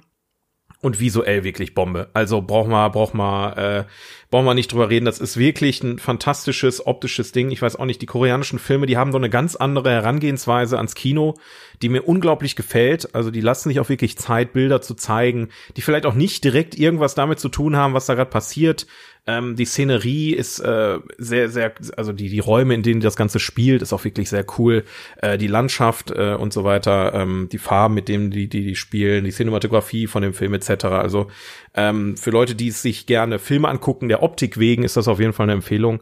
und 0.81 0.99
visuell 0.99 1.43
wirklich 1.43 1.73
Bombe. 1.73 2.09
Also 2.13 2.41
braucht 2.41 2.69
man, 2.69 2.91
braucht 2.91 3.13
man, 3.13 3.53
äh, 3.57 3.83
braucht 4.31 4.45
man 4.45 4.55
nicht 4.55 4.71
drüber 4.71 4.89
reden. 4.89 5.05
Das 5.05 5.19
ist 5.19 5.35
wirklich 5.37 5.83
ein 5.83 5.99
fantastisches 5.99 6.85
optisches 6.87 7.33
Ding. 7.33 7.51
Ich 7.51 7.61
weiß 7.61 7.75
auch 7.75 7.85
nicht, 7.85 8.01
die 8.01 8.05
koreanischen 8.05 8.59
Filme, 8.59 8.85
die 8.85 8.95
haben 8.95 9.11
so 9.11 9.17
eine 9.17 9.29
ganz 9.29 9.55
andere 9.57 9.91
Herangehensweise 9.91 10.77
ans 10.77 10.95
Kino, 10.95 11.35
die 11.81 11.89
mir 11.89 12.03
unglaublich 12.03 12.55
gefällt. 12.55 13.13
Also 13.13 13.29
die 13.29 13.41
lassen 13.41 13.69
sich 13.69 13.79
auch 13.81 13.89
wirklich 13.89 14.17
Zeit, 14.17 14.53
Bilder 14.53 14.81
zu 14.81 14.95
zeigen, 14.95 15.49
die 15.75 15.81
vielleicht 15.81 16.05
auch 16.05 16.13
nicht 16.13 16.43
direkt 16.45 16.77
irgendwas 16.77 17.13
damit 17.13 17.39
zu 17.39 17.49
tun 17.49 17.75
haben, 17.75 17.93
was 17.93 18.05
da 18.05 18.15
gerade 18.15 18.29
passiert. 18.29 18.87
Ähm, 19.29 19.55
die 19.55 19.65
Szenerie 19.65 20.33
ist 20.33 20.59
äh, 20.59 20.97
sehr, 21.19 21.49
sehr, 21.49 21.71
also 21.95 22.13
die, 22.13 22.29
die 22.29 22.39
Räume, 22.39 22.73
in 22.73 22.81
denen 22.81 22.99
das 22.99 23.15
Ganze 23.15 23.39
spielt, 23.39 23.83
ist 23.83 23.93
auch 23.93 24.03
wirklich 24.03 24.27
sehr 24.27 24.43
cool. 24.57 24.85
Äh, 25.17 25.37
die 25.37 25.45
Landschaft 25.45 26.09
äh, 26.09 26.33
und 26.33 26.51
so 26.51 26.63
weiter, 26.63 27.13
ähm, 27.13 27.47
die 27.51 27.59
Farben, 27.59 27.93
mit 27.93 28.07
denen 28.07 28.31
die, 28.31 28.49
die, 28.49 28.63
die 28.63 28.75
spielen, 28.75 29.25
die 29.25 29.31
Cinematografie 29.31 30.07
von 30.07 30.23
dem 30.23 30.33
Film 30.33 30.55
etc. 30.55 30.85
Also 30.85 31.27
ähm, 31.75 32.17
für 32.17 32.31
Leute, 32.31 32.55
die 32.55 32.71
sich 32.71 33.05
gerne 33.05 33.37
Filme 33.37 33.67
angucken, 33.67 34.09
der 34.09 34.23
Optik 34.23 34.57
wegen, 34.57 34.81
ist 34.81 34.97
das 34.97 35.07
auf 35.07 35.19
jeden 35.19 35.33
Fall 35.33 35.45
eine 35.45 35.53
Empfehlung. 35.53 36.01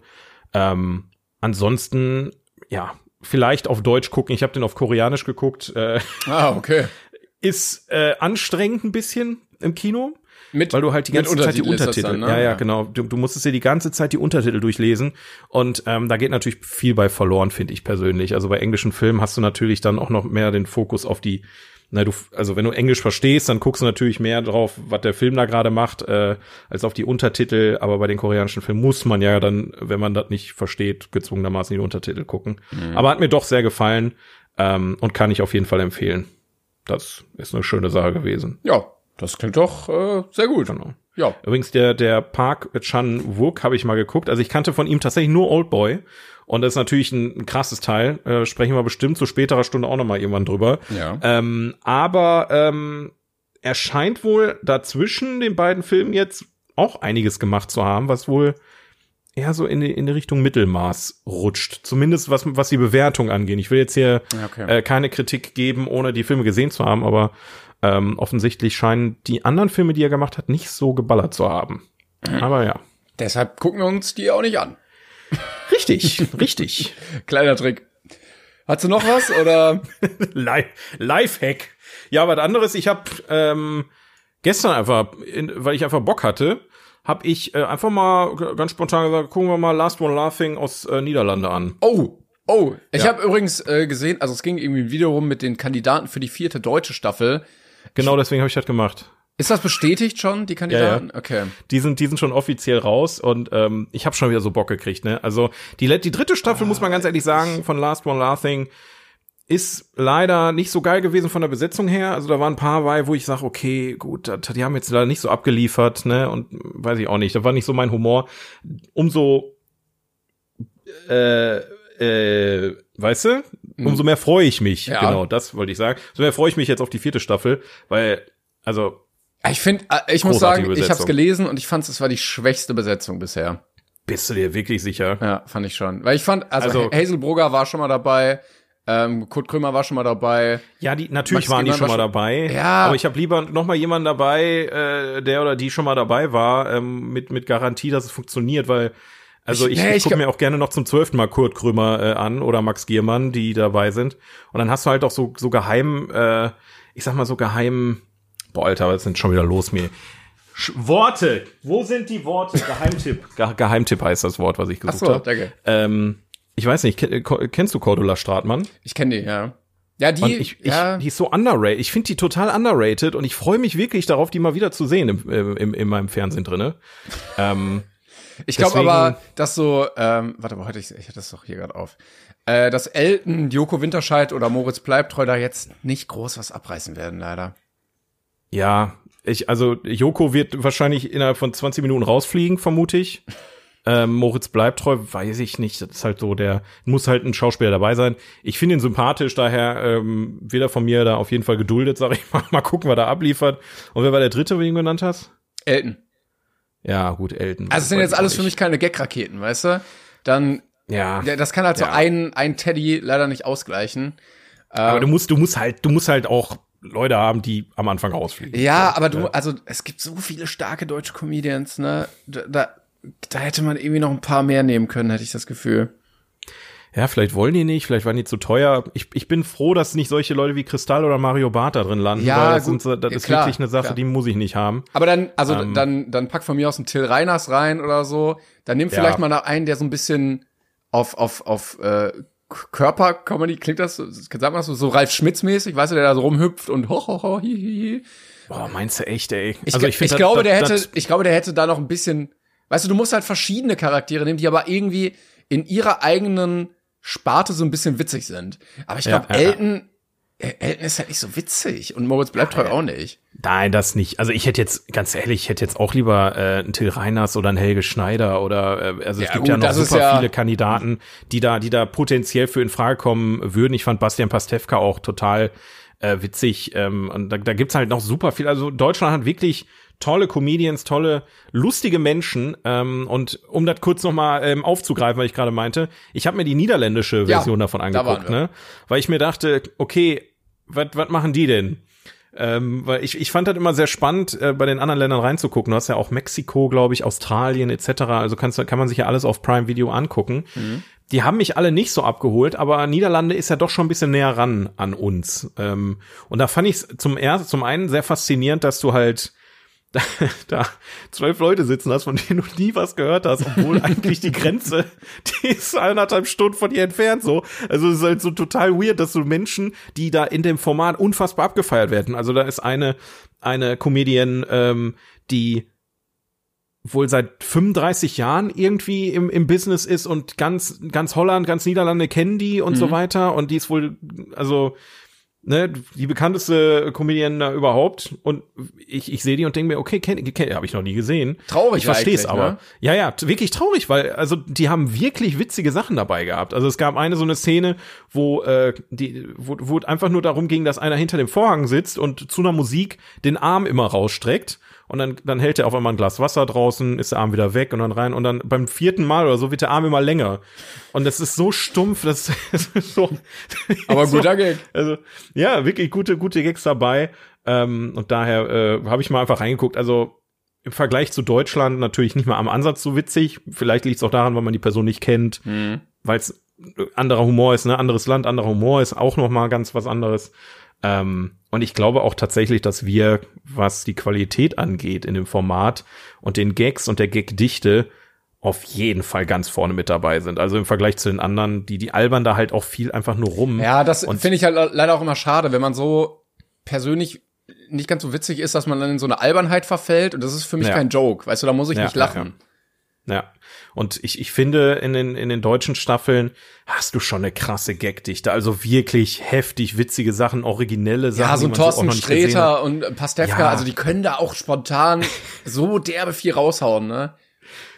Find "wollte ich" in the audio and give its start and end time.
125.56-125.78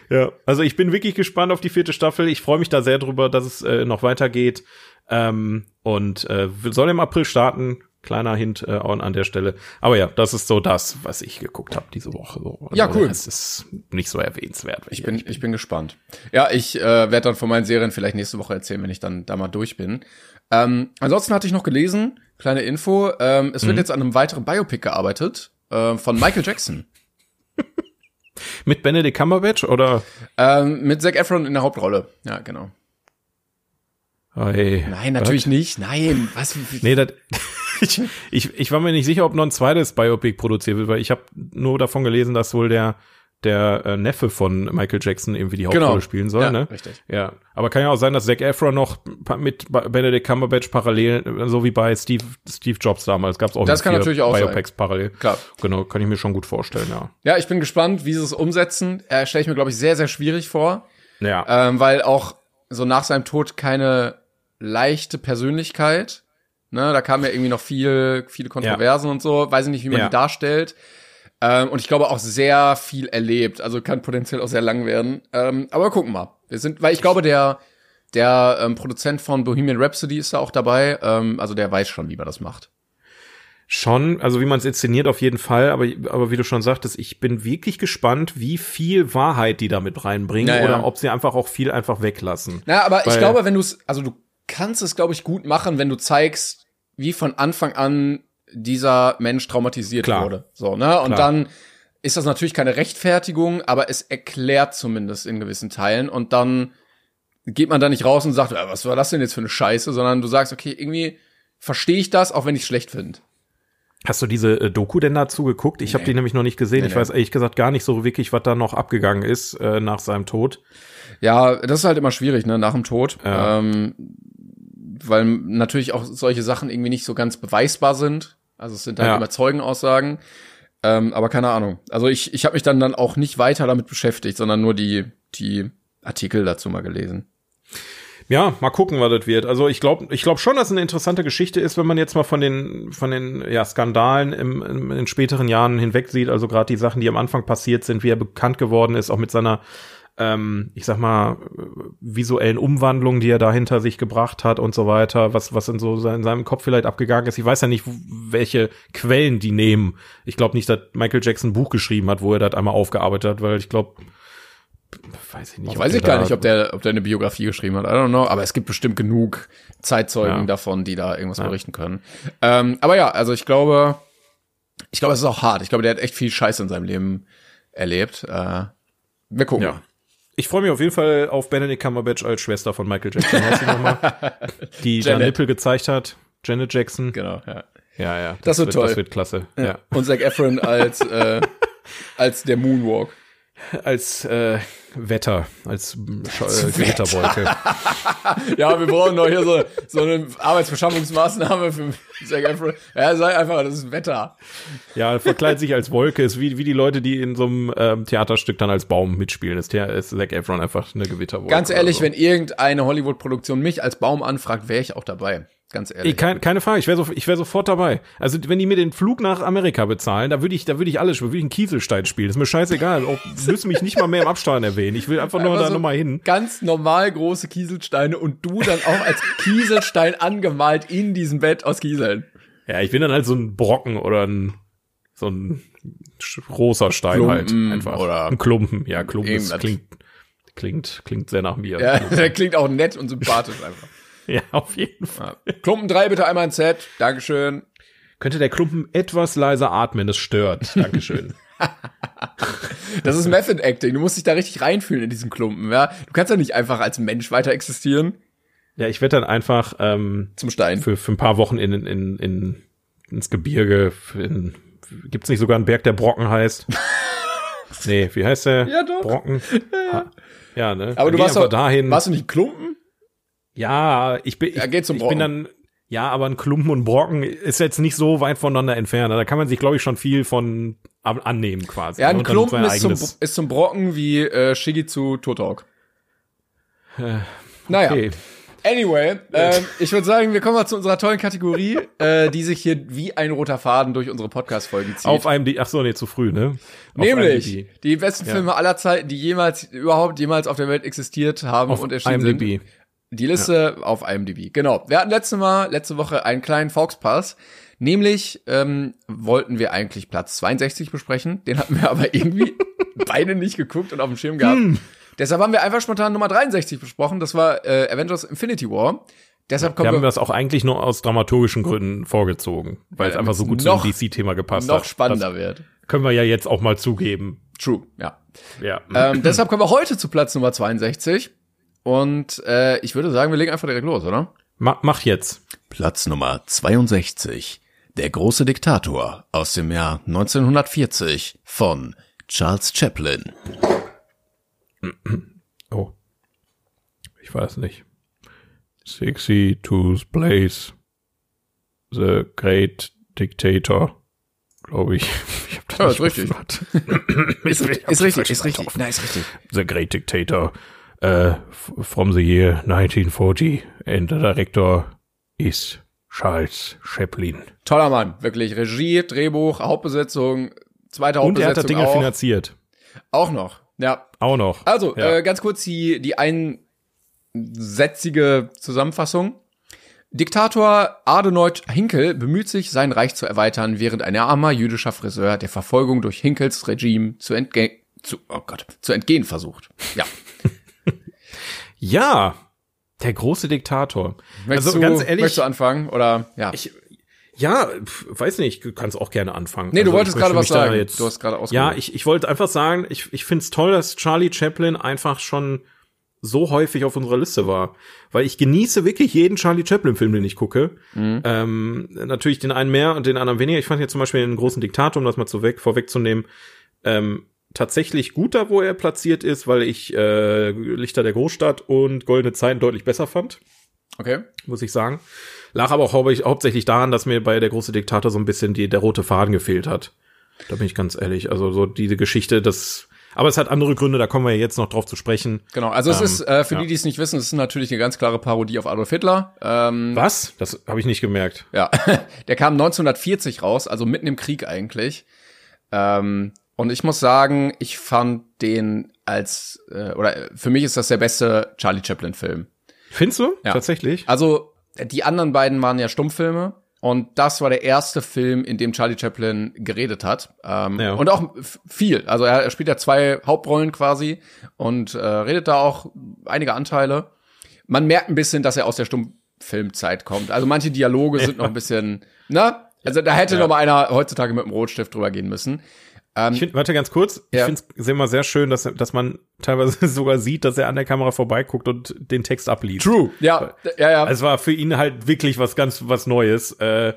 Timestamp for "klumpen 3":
245.54-246.08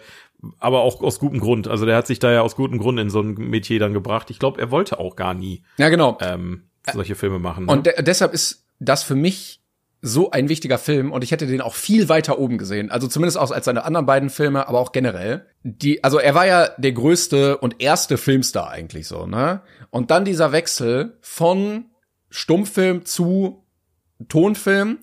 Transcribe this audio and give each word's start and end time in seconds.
aber 0.60 0.82
auch 0.82 1.02
aus 1.02 1.20
gutem 1.20 1.40
Grund. 1.40 1.68
Also 1.68 1.86
der 1.86 1.96
hat 1.96 2.08
sich 2.08 2.20
da 2.20 2.32
ja 2.32 2.42
aus 2.42 2.56
gutem 2.56 2.78
Grund 2.78 3.00
in 3.00 3.10
so 3.10 3.22
ein 3.22 3.34
Metier 3.36 3.80
dann 3.80 3.94
gebracht. 3.94 4.30
Ich 4.30 4.40
glaube, 4.40 4.60
er 4.60 4.72
wollte 4.72 5.00
auch 5.00 5.16
gar 5.16 5.34
nie 5.34 5.64
ja, 5.78 5.90
genau. 5.90 6.18
ähm, 6.22 6.64
solche 6.92 7.16
Filme 7.16 7.40
machen. 7.40 7.66
Ne? 7.66 7.72
Und 7.72 7.86
de 7.86 8.02
deshalb 8.04 8.34
ist 8.34 8.66
das 8.80 9.04
für 9.04 9.16
mich 9.16 9.63
so 10.06 10.32
ein 10.32 10.50
wichtiger 10.50 10.78
Film 10.78 11.14
und 11.14 11.24
ich 11.24 11.32
hätte 11.32 11.48
den 11.48 11.62
auch 11.62 11.76
viel 11.76 12.10
weiter 12.10 12.38
oben 12.38 12.58
gesehen. 12.58 12.92
Also 12.92 13.08
zumindest 13.08 13.38
auch 13.38 13.52
als 13.52 13.64
seine 13.64 13.86
anderen 13.86 14.06
beiden 14.06 14.30
Filme, 14.30 14.68
aber 14.68 14.80
auch 14.80 14.92
generell. 14.92 15.48
Die, 15.64 16.04
also 16.04 16.20
er 16.20 16.36
war 16.36 16.46
ja 16.46 16.68
der 16.78 16.92
größte 16.92 17.58
und 17.58 17.82
erste 17.82 18.18
Filmstar 18.18 18.70
eigentlich 18.70 19.08
so, 19.08 19.26
ne? 19.26 19.62
Und 19.92 20.12
dann 20.12 20.26
dieser 20.26 20.52
Wechsel 20.52 21.18
von 21.22 21.86
Stummfilm 22.30 23.06
zu 23.06 23.66
Tonfilm 24.28 25.00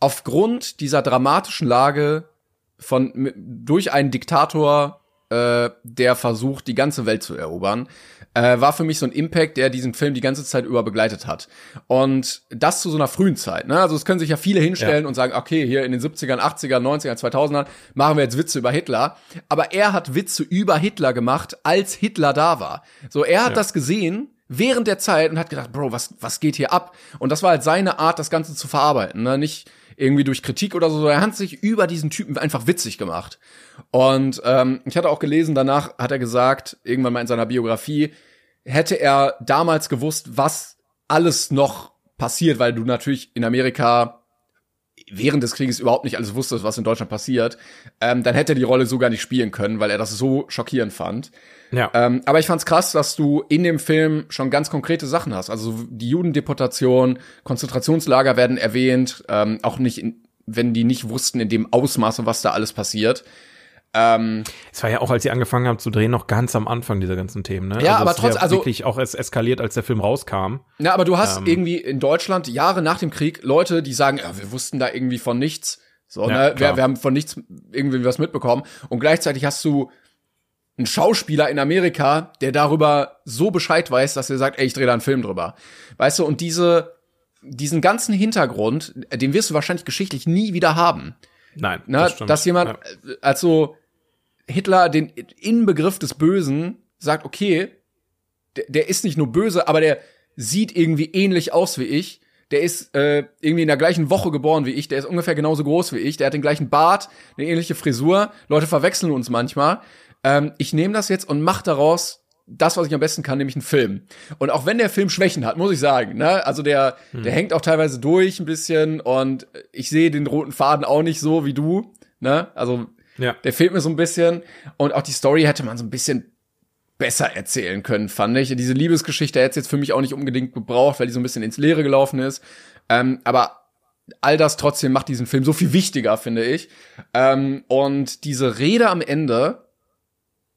aufgrund 0.00 0.80
dieser 0.80 1.02
dramatischen 1.02 1.68
Lage 1.68 2.28
von 2.76 3.32
durch 3.36 3.92
einen 3.92 4.10
Diktator, 4.10 4.99
äh, 5.30 5.70
der 5.84 6.14
versucht, 6.16 6.66
die 6.66 6.74
ganze 6.74 7.06
Welt 7.06 7.22
zu 7.22 7.36
erobern, 7.36 7.88
äh, 8.34 8.60
war 8.60 8.72
für 8.72 8.84
mich 8.84 8.98
so 8.98 9.06
ein 9.06 9.12
Impact, 9.12 9.56
der 9.56 9.70
diesen 9.70 9.94
Film 9.94 10.14
die 10.14 10.20
ganze 10.20 10.44
Zeit 10.44 10.64
über 10.64 10.82
begleitet 10.82 11.26
hat. 11.26 11.48
Und 11.86 12.42
das 12.50 12.82
zu 12.82 12.90
so 12.90 12.96
einer 12.96 13.08
frühen 13.08 13.36
Zeit. 13.36 13.66
Ne? 13.66 13.80
Also 13.80 13.96
es 13.96 14.04
können 14.04 14.20
sich 14.20 14.28
ja 14.30 14.36
viele 14.36 14.60
hinstellen 14.60 15.04
Ja. 15.04 15.08
und 15.08 15.14
sagen, 15.14 15.32
okay, 15.34 15.66
hier 15.66 15.84
in 15.84 15.92
den 15.92 16.00
70ern, 16.00 16.38
80ern, 16.38 16.80
90ern, 16.82 17.16
2000ern 17.18 17.66
machen 17.94 18.16
wir 18.16 18.24
jetzt 18.24 18.36
Witze 18.38 18.58
über 18.58 18.70
Hitler. 18.70 19.16
Aber 19.48 19.72
er 19.72 19.92
hat 19.92 20.14
Witze 20.14 20.42
über 20.42 20.76
Hitler 20.76 21.12
gemacht, 21.12 21.56
als 21.64 21.94
Hitler 21.94 22.32
da 22.32 22.60
war. 22.60 22.84
So, 23.08 23.24
er 23.24 23.42
hat 23.42 23.50
Ja. 23.50 23.54
das 23.56 23.72
gesehen 23.72 24.28
während 24.48 24.86
der 24.88 24.98
Zeit 24.98 25.30
und 25.30 25.38
hat 25.38 25.50
gedacht, 25.50 25.72
Bro, 25.72 25.92
was, 25.92 26.14
was 26.20 26.40
geht 26.40 26.56
hier 26.56 26.72
ab? 26.72 26.94
Und 27.20 27.30
das 27.30 27.42
war 27.42 27.50
halt 27.50 27.62
seine 27.62 27.98
Art, 28.00 28.18
das 28.18 28.30
Ganze 28.30 28.54
zu 28.54 28.66
verarbeiten. 28.68 29.22
Ne? 29.22 29.38
Nicht 29.38 29.70
irgendwie 30.00 30.24
durch 30.24 30.42
Kritik 30.42 30.74
oder 30.74 30.88
so, 30.88 31.06
er 31.06 31.20
hat 31.20 31.36
sich 31.36 31.62
über 31.62 31.86
diesen 31.86 32.10
Typen 32.10 32.38
einfach 32.38 32.66
witzig 32.66 32.96
gemacht. 32.96 33.38
Und 33.90 34.40
ähm, 34.44 34.80
ich 34.86 34.96
hatte 34.96 35.10
auch 35.10 35.18
gelesen, 35.18 35.54
danach 35.54 35.98
hat 35.98 36.10
er 36.10 36.18
gesagt, 36.18 36.78
irgendwann 36.84 37.12
mal 37.12 37.20
in 37.20 37.26
seiner 37.26 37.46
Biografie, 37.46 38.12
hätte 38.64 38.98
er 38.98 39.36
damals 39.40 39.88
gewusst, 39.88 40.36
was 40.36 40.78
alles 41.06 41.50
noch 41.50 41.92
passiert, 42.16 42.58
weil 42.58 42.72
du 42.72 42.84
natürlich 42.84 43.34
in 43.34 43.44
Amerika 43.44 44.22
während 45.10 45.42
des 45.42 45.54
Krieges 45.54 45.80
überhaupt 45.80 46.04
nicht 46.04 46.16
alles 46.16 46.34
wusstest, 46.34 46.64
was 46.64 46.78
in 46.78 46.84
Deutschland 46.84 47.10
passiert, 47.10 47.58
ähm, 48.00 48.22
dann 48.22 48.34
hätte 48.34 48.52
er 48.52 48.56
die 48.56 48.62
Rolle 48.62 48.86
so 48.86 48.98
gar 48.98 49.10
nicht 49.10 49.22
spielen 49.22 49.50
können, 49.50 49.80
weil 49.80 49.90
er 49.90 49.98
das 49.98 50.10
so 50.10 50.44
schockierend 50.48 50.92
fand. 50.92 51.30
Ja. 51.72 51.90
Ähm, 51.94 52.22
aber 52.26 52.38
ich 52.38 52.46
fand's 52.46 52.66
krass, 52.66 52.92
dass 52.92 53.16
du 53.16 53.42
in 53.48 53.62
dem 53.62 53.78
Film 53.78 54.24
schon 54.28 54.50
ganz 54.50 54.70
konkrete 54.70 55.06
Sachen 55.06 55.34
hast. 55.34 55.50
Also 55.50 55.74
die 55.88 56.08
Judendeportation, 56.08 57.18
Konzentrationslager 57.44 58.36
werden 58.36 58.56
erwähnt, 58.58 59.24
ähm, 59.28 59.58
auch 59.62 59.78
nicht, 59.78 59.98
in, 59.98 60.22
wenn 60.46 60.72
die 60.74 60.84
nicht 60.84 61.08
wussten 61.08 61.40
in 61.40 61.48
dem 61.48 61.72
Ausmaße, 61.72 62.26
was 62.26 62.42
da 62.42 62.50
alles 62.50 62.72
passiert. 62.72 63.24
Ähm, 63.92 64.44
es 64.72 64.82
war 64.84 64.90
ja 64.90 65.00
auch, 65.00 65.10
als 65.10 65.24
sie 65.24 65.30
angefangen 65.32 65.66
haben 65.66 65.80
zu 65.80 65.90
drehen, 65.90 66.12
noch 66.12 66.28
ganz 66.28 66.54
am 66.54 66.68
Anfang 66.68 67.00
dieser 67.00 67.16
ganzen 67.16 67.42
Themen. 67.42 67.68
Ne? 67.68 67.82
Ja, 67.82 67.96
also 67.96 68.02
aber 68.02 68.10
es 68.12 68.16
ist 68.18 68.22
trotz- 68.22 68.36
also- 68.42 68.56
wirklich 68.56 68.84
auch 68.84 68.98
es 68.98 69.14
eskaliert, 69.14 69.60
als 69.60 69.74
der 69.74 69.82
Film 69.82 70.00
rauskam. 70.00 70.60
na, 70.78 70.92
aber 70.94 71.04
du 71.04 71.18
hast 71.18 71.38
Ähm. 71.38 71.46
irgendwie 71.46 71.76
in 71.76 71.98
Deutschland 71.98 72.46
Jahre 72.46 72.82
nach 72.82 72.98
dem 72.98 73.10
Krieg 73.10 73.40
Leute, 73.42 73.82
die 73.82 73.92
sagen, 73.92 74.18
ja, 74.18 74.36
wir 74.38 74.52
wussten 74.52 74.78
da 74.78 74.88
irgendwie 74.92 75.18
von 75.18 75.38
nichts. 75.40 75.80
So, 76.06 76.28
Ja, 76.28 76.48
ne? 76.50 76.54
klar. 76.54 76.70
Wir, 76.72 76.76
wir 76.76 76.82
haben 76.84 76.96
von 76.96 77.12
nichts 77.12 77.40
irgendwie 77.72 78.04
was 78.04 78.18
mitbekommen. 78.18 78.62
Und 78.88 79.00
gleichzeitig 79.00 79.44
hast 79.44 79.64
du 79.64 79.90
einen 80.80 80.86
Schauspieler 80.86 81.48
in 81.50 81.58
Amerika, 81.58 82.32
der 82.40 82.52
darüber 82.52 83.20
so 83.24 83.50
Bescheid 83.50 83.90
weiß, 83.90 84.14
dass 84.14 84.30
er 84.30 84.38
sagt, 84.38 84.58
ey, 84.58 84.66
ich 84.66 84.72
drehe 84.72 84.86
da 84.86 84.92
einen 84.92 85.00
Film 85.00 85.22
drüber. 85.22 85.54
Weißt 85.98 86.18
du, 86.18 86.24
und 86.24 86.40
diese, 86.40 86.94
diesen 87.42 87.80
ganzen 87.80 88.12
Hintergrund, 88.14 88.94
den 89.14 89.32
wirst 89.32 89.50
du 89.50 89.54
wahrscheinlich 89.54 89.84
geschichtlich 89.84 90.26
nie 90.26 90.52
wieder 90.54 90.74
haben. 90.76 91.14
Nein, 91.54 91.82
Ne? 91.86 91.98
das 91.98 92.12
stimmt. 92.12 92.30
dass 92.30 92.44
jemand, 92.44 92.70
Ja. 92.70 93.10
äh, 93.10 93.16
also 93.20 93.76
Hitler 94.48 94.88
den 94.88 95.08
Inbegriff 95.38 95.98
des 95.98 96.14
Bösen 96.14 96.78
sagt, 96.98 97.24
okay, 97.24 97.68
der, 98.56 98.64
der 98.68 98.88
ist 98.88 99.04
nicht 99.04 99.16
nur 99.16 99.30
böse, 99.30 99.68
aber 99.68 99.80
der 99.80 99.98
sieht 100.36 100.76
irgendwie 100.76 101.06
ähnlich 101.12 101.52
aus 101.52 101.78
wie 101.78 101.84
ich. 101.84 102.20
der 102.50 102.62
ist 102.62 102.96
äh, 102.96 103.26
irgendwie 103.40 103.62
in 103.62 103.68
der 103.68 103.76
gleichen 103.76 104.10
Woche 104.10 104.32
geboren 104.32 104.66
wie 104.66 104.72
ich, 104.72 104.88
der 104.88 104.98
ist 104.98 105.04
ungefähr 105.04 105.36
genauso 105.36 105.62
groß 105.62 105.92
wie 105.92 105.98
ich, 105.98 106.16
der 106.16 106.26
hat 106.26 106.34
den 106.34 106.42
gleichen 106.42 106.68
Bart, 106.68 107.08
eine 107.38 107.46
ähnliche 107.46 107.76
Frisur. 107.76 108.32
Leute 108.48 108.66
verwechseln 108.66 109.12
uns 109.12 109.30
manchmal. 109.30 109.80
Ähm, 110.22 110.52
ich 110.58 110.72
nehme 110.72 110.94
das 110.94 111.08
jetzt 111.08 111.28
und 111.28 111.42
mach 111.42 111.62
daraus 111.62 112.24
das, 112.46 112.76
was 112.76 112.86
ich 112.88 112.94
am 112.94 113.00
besten 113.00 113.22
kann, 113.22 113.38
nämlich 113.38 113.54
einen 113.54 113.62
Film. 113.62 114.02
Und 114.38 114.50
auch 114.50 114.66
wenn 114.66 114.78
der 114.78 114.90
Film 114.90 115.08
Schwächen 115.08 115.46
hat, 115.46 115.56
muss 115.56 115.72
ich 115.72 115.78
sagen, 115.78 116.18
ne, 116.18 116.44
also 116.46 116.62
der, 116.62 116.96
hm. 117.12 117.22
der 117.22 117.32
hängt 117.32 117.52
auch 117.52 117.60
teilweise 117.60 118.00
durch 118.00 118.40
ein 118.40 118.46
bisschen 118.46 119.00
und 119.00 119.46
ich 119.72 119.88
sehe 119.88 120.10
den 120.10 120.26
roten 120.26 120.52
Faden 120.52 120.84
auch 120.84 121.02
nicht 121.02 121.20
so 121.20 121.44
wie 121.44 121.54
du, 121.54 121.94
ne, 122.18 122.48
also 122.56 122.86
ja. 123.18 123.34
der 123.44 123.52
fehlt 123.52 123.72
mir 123.72 123.80
so 123.80 123.88
ein 123.88 123.96
bisschen 123.96 124.42
und 124.76 124.94
auch 124.94 125.02
die 125.02 125.12
Story 125.12 125.42
hätte 125.42 125.62
man 125.62 125.78
so 125.78 125.84
ein 125.84 125.90
bisschen 125.90 126.32
besser 126.98 127.34
erzählen 127.34 127.82
können, 127.82 128.08
fand 128.08 128.36
ich. 128.36 128.54
Diese 128.56 128.74
Liebesgeschichte 128.74 129.40
hätte 129.40 129.50
es 129.50 129.56
jetzt 129.56 129.70
für 129.70 129.78
mich 129.78 129.92
auch 129.92 130.00
nicht 130.00 130.12
unbedingt 130.12 130.52
gebraucht, 130.52 131.00
weil 131.00 131.06
die 131.06 131.12
so 131.12 131.20
ein 131.20 131.22
bisschen 131.22 131.42
ins 131.42 131.56
Leere 131.56 131.82
gelaufen 131.82 132.18
ist. 132.18 132.42
Ähm, 132.88 133.20
aber 133.24 133.60
all 134.20 134.36
das 134.36 134.56
trotzdem 134.56 134.92
macht 134.92 135.08
diesen 135.08 135.26
Film 135.26 135.44
so 135.44 135.52
viel 135.52 135.72
wichtiger, 135.72 136.16
finde 136.18 136.44
ich. 136.44 136.68
Ähm, 137.14 137.64
und 137.68 138.24
diese 138.24 138.58
Rede 138.58 138.90
am 138.90 139.00
Ende 139.00 139.69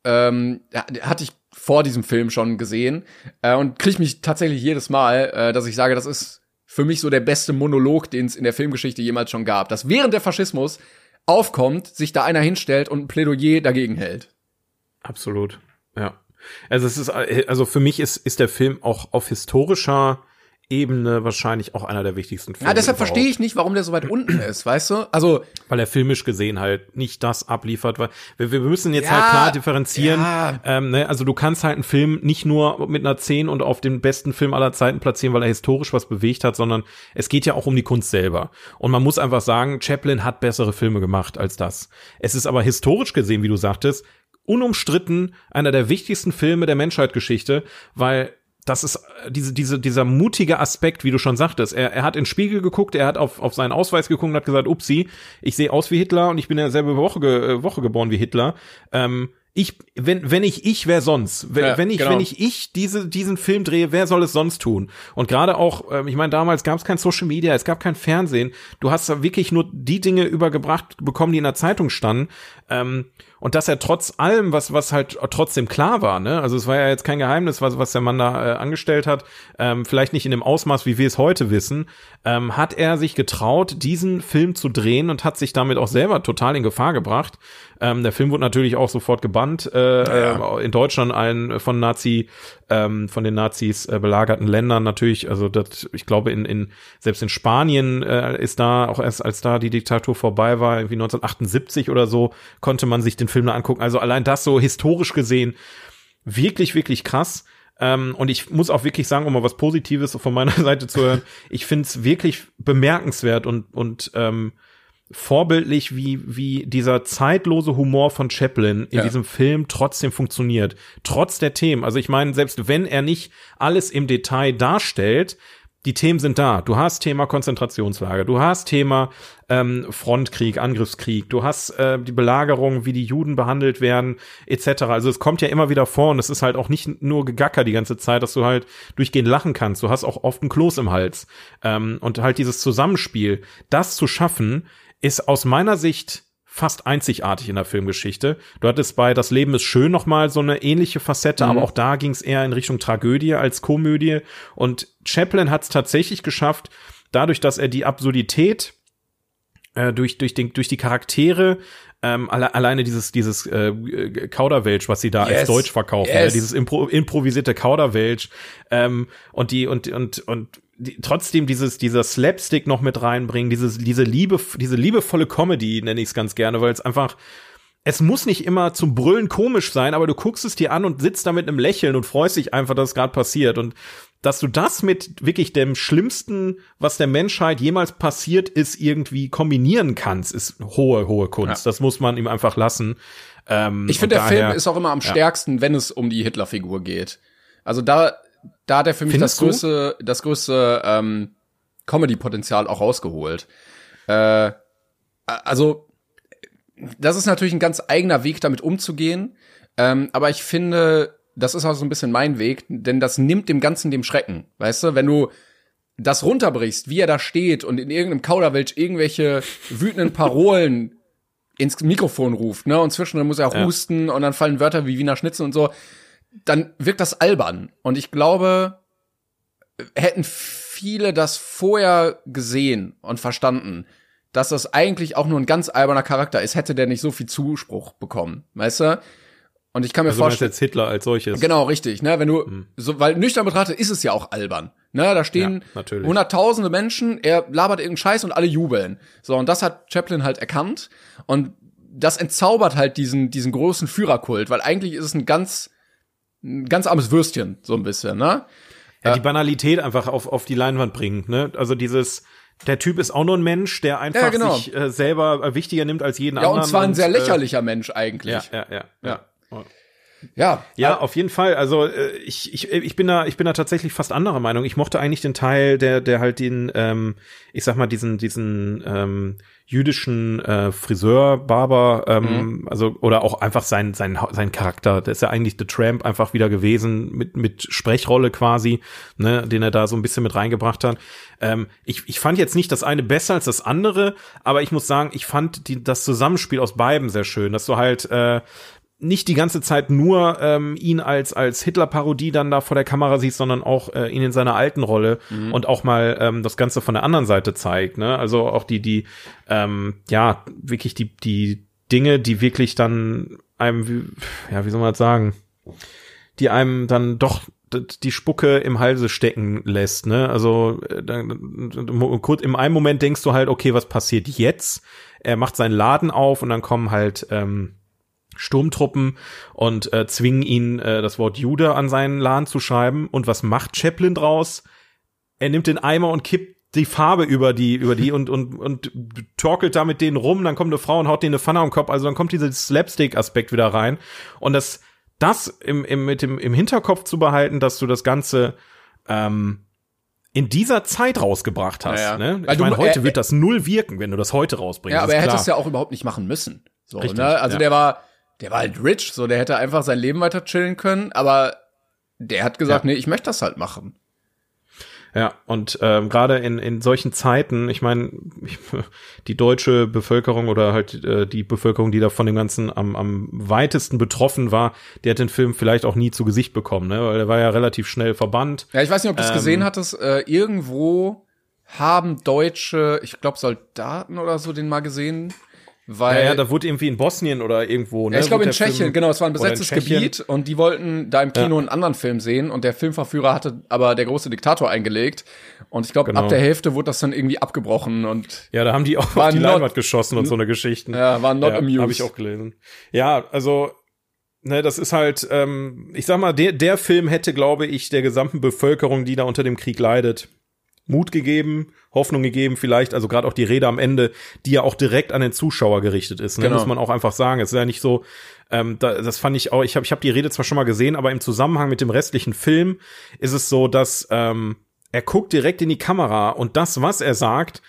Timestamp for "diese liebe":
173.77-174.39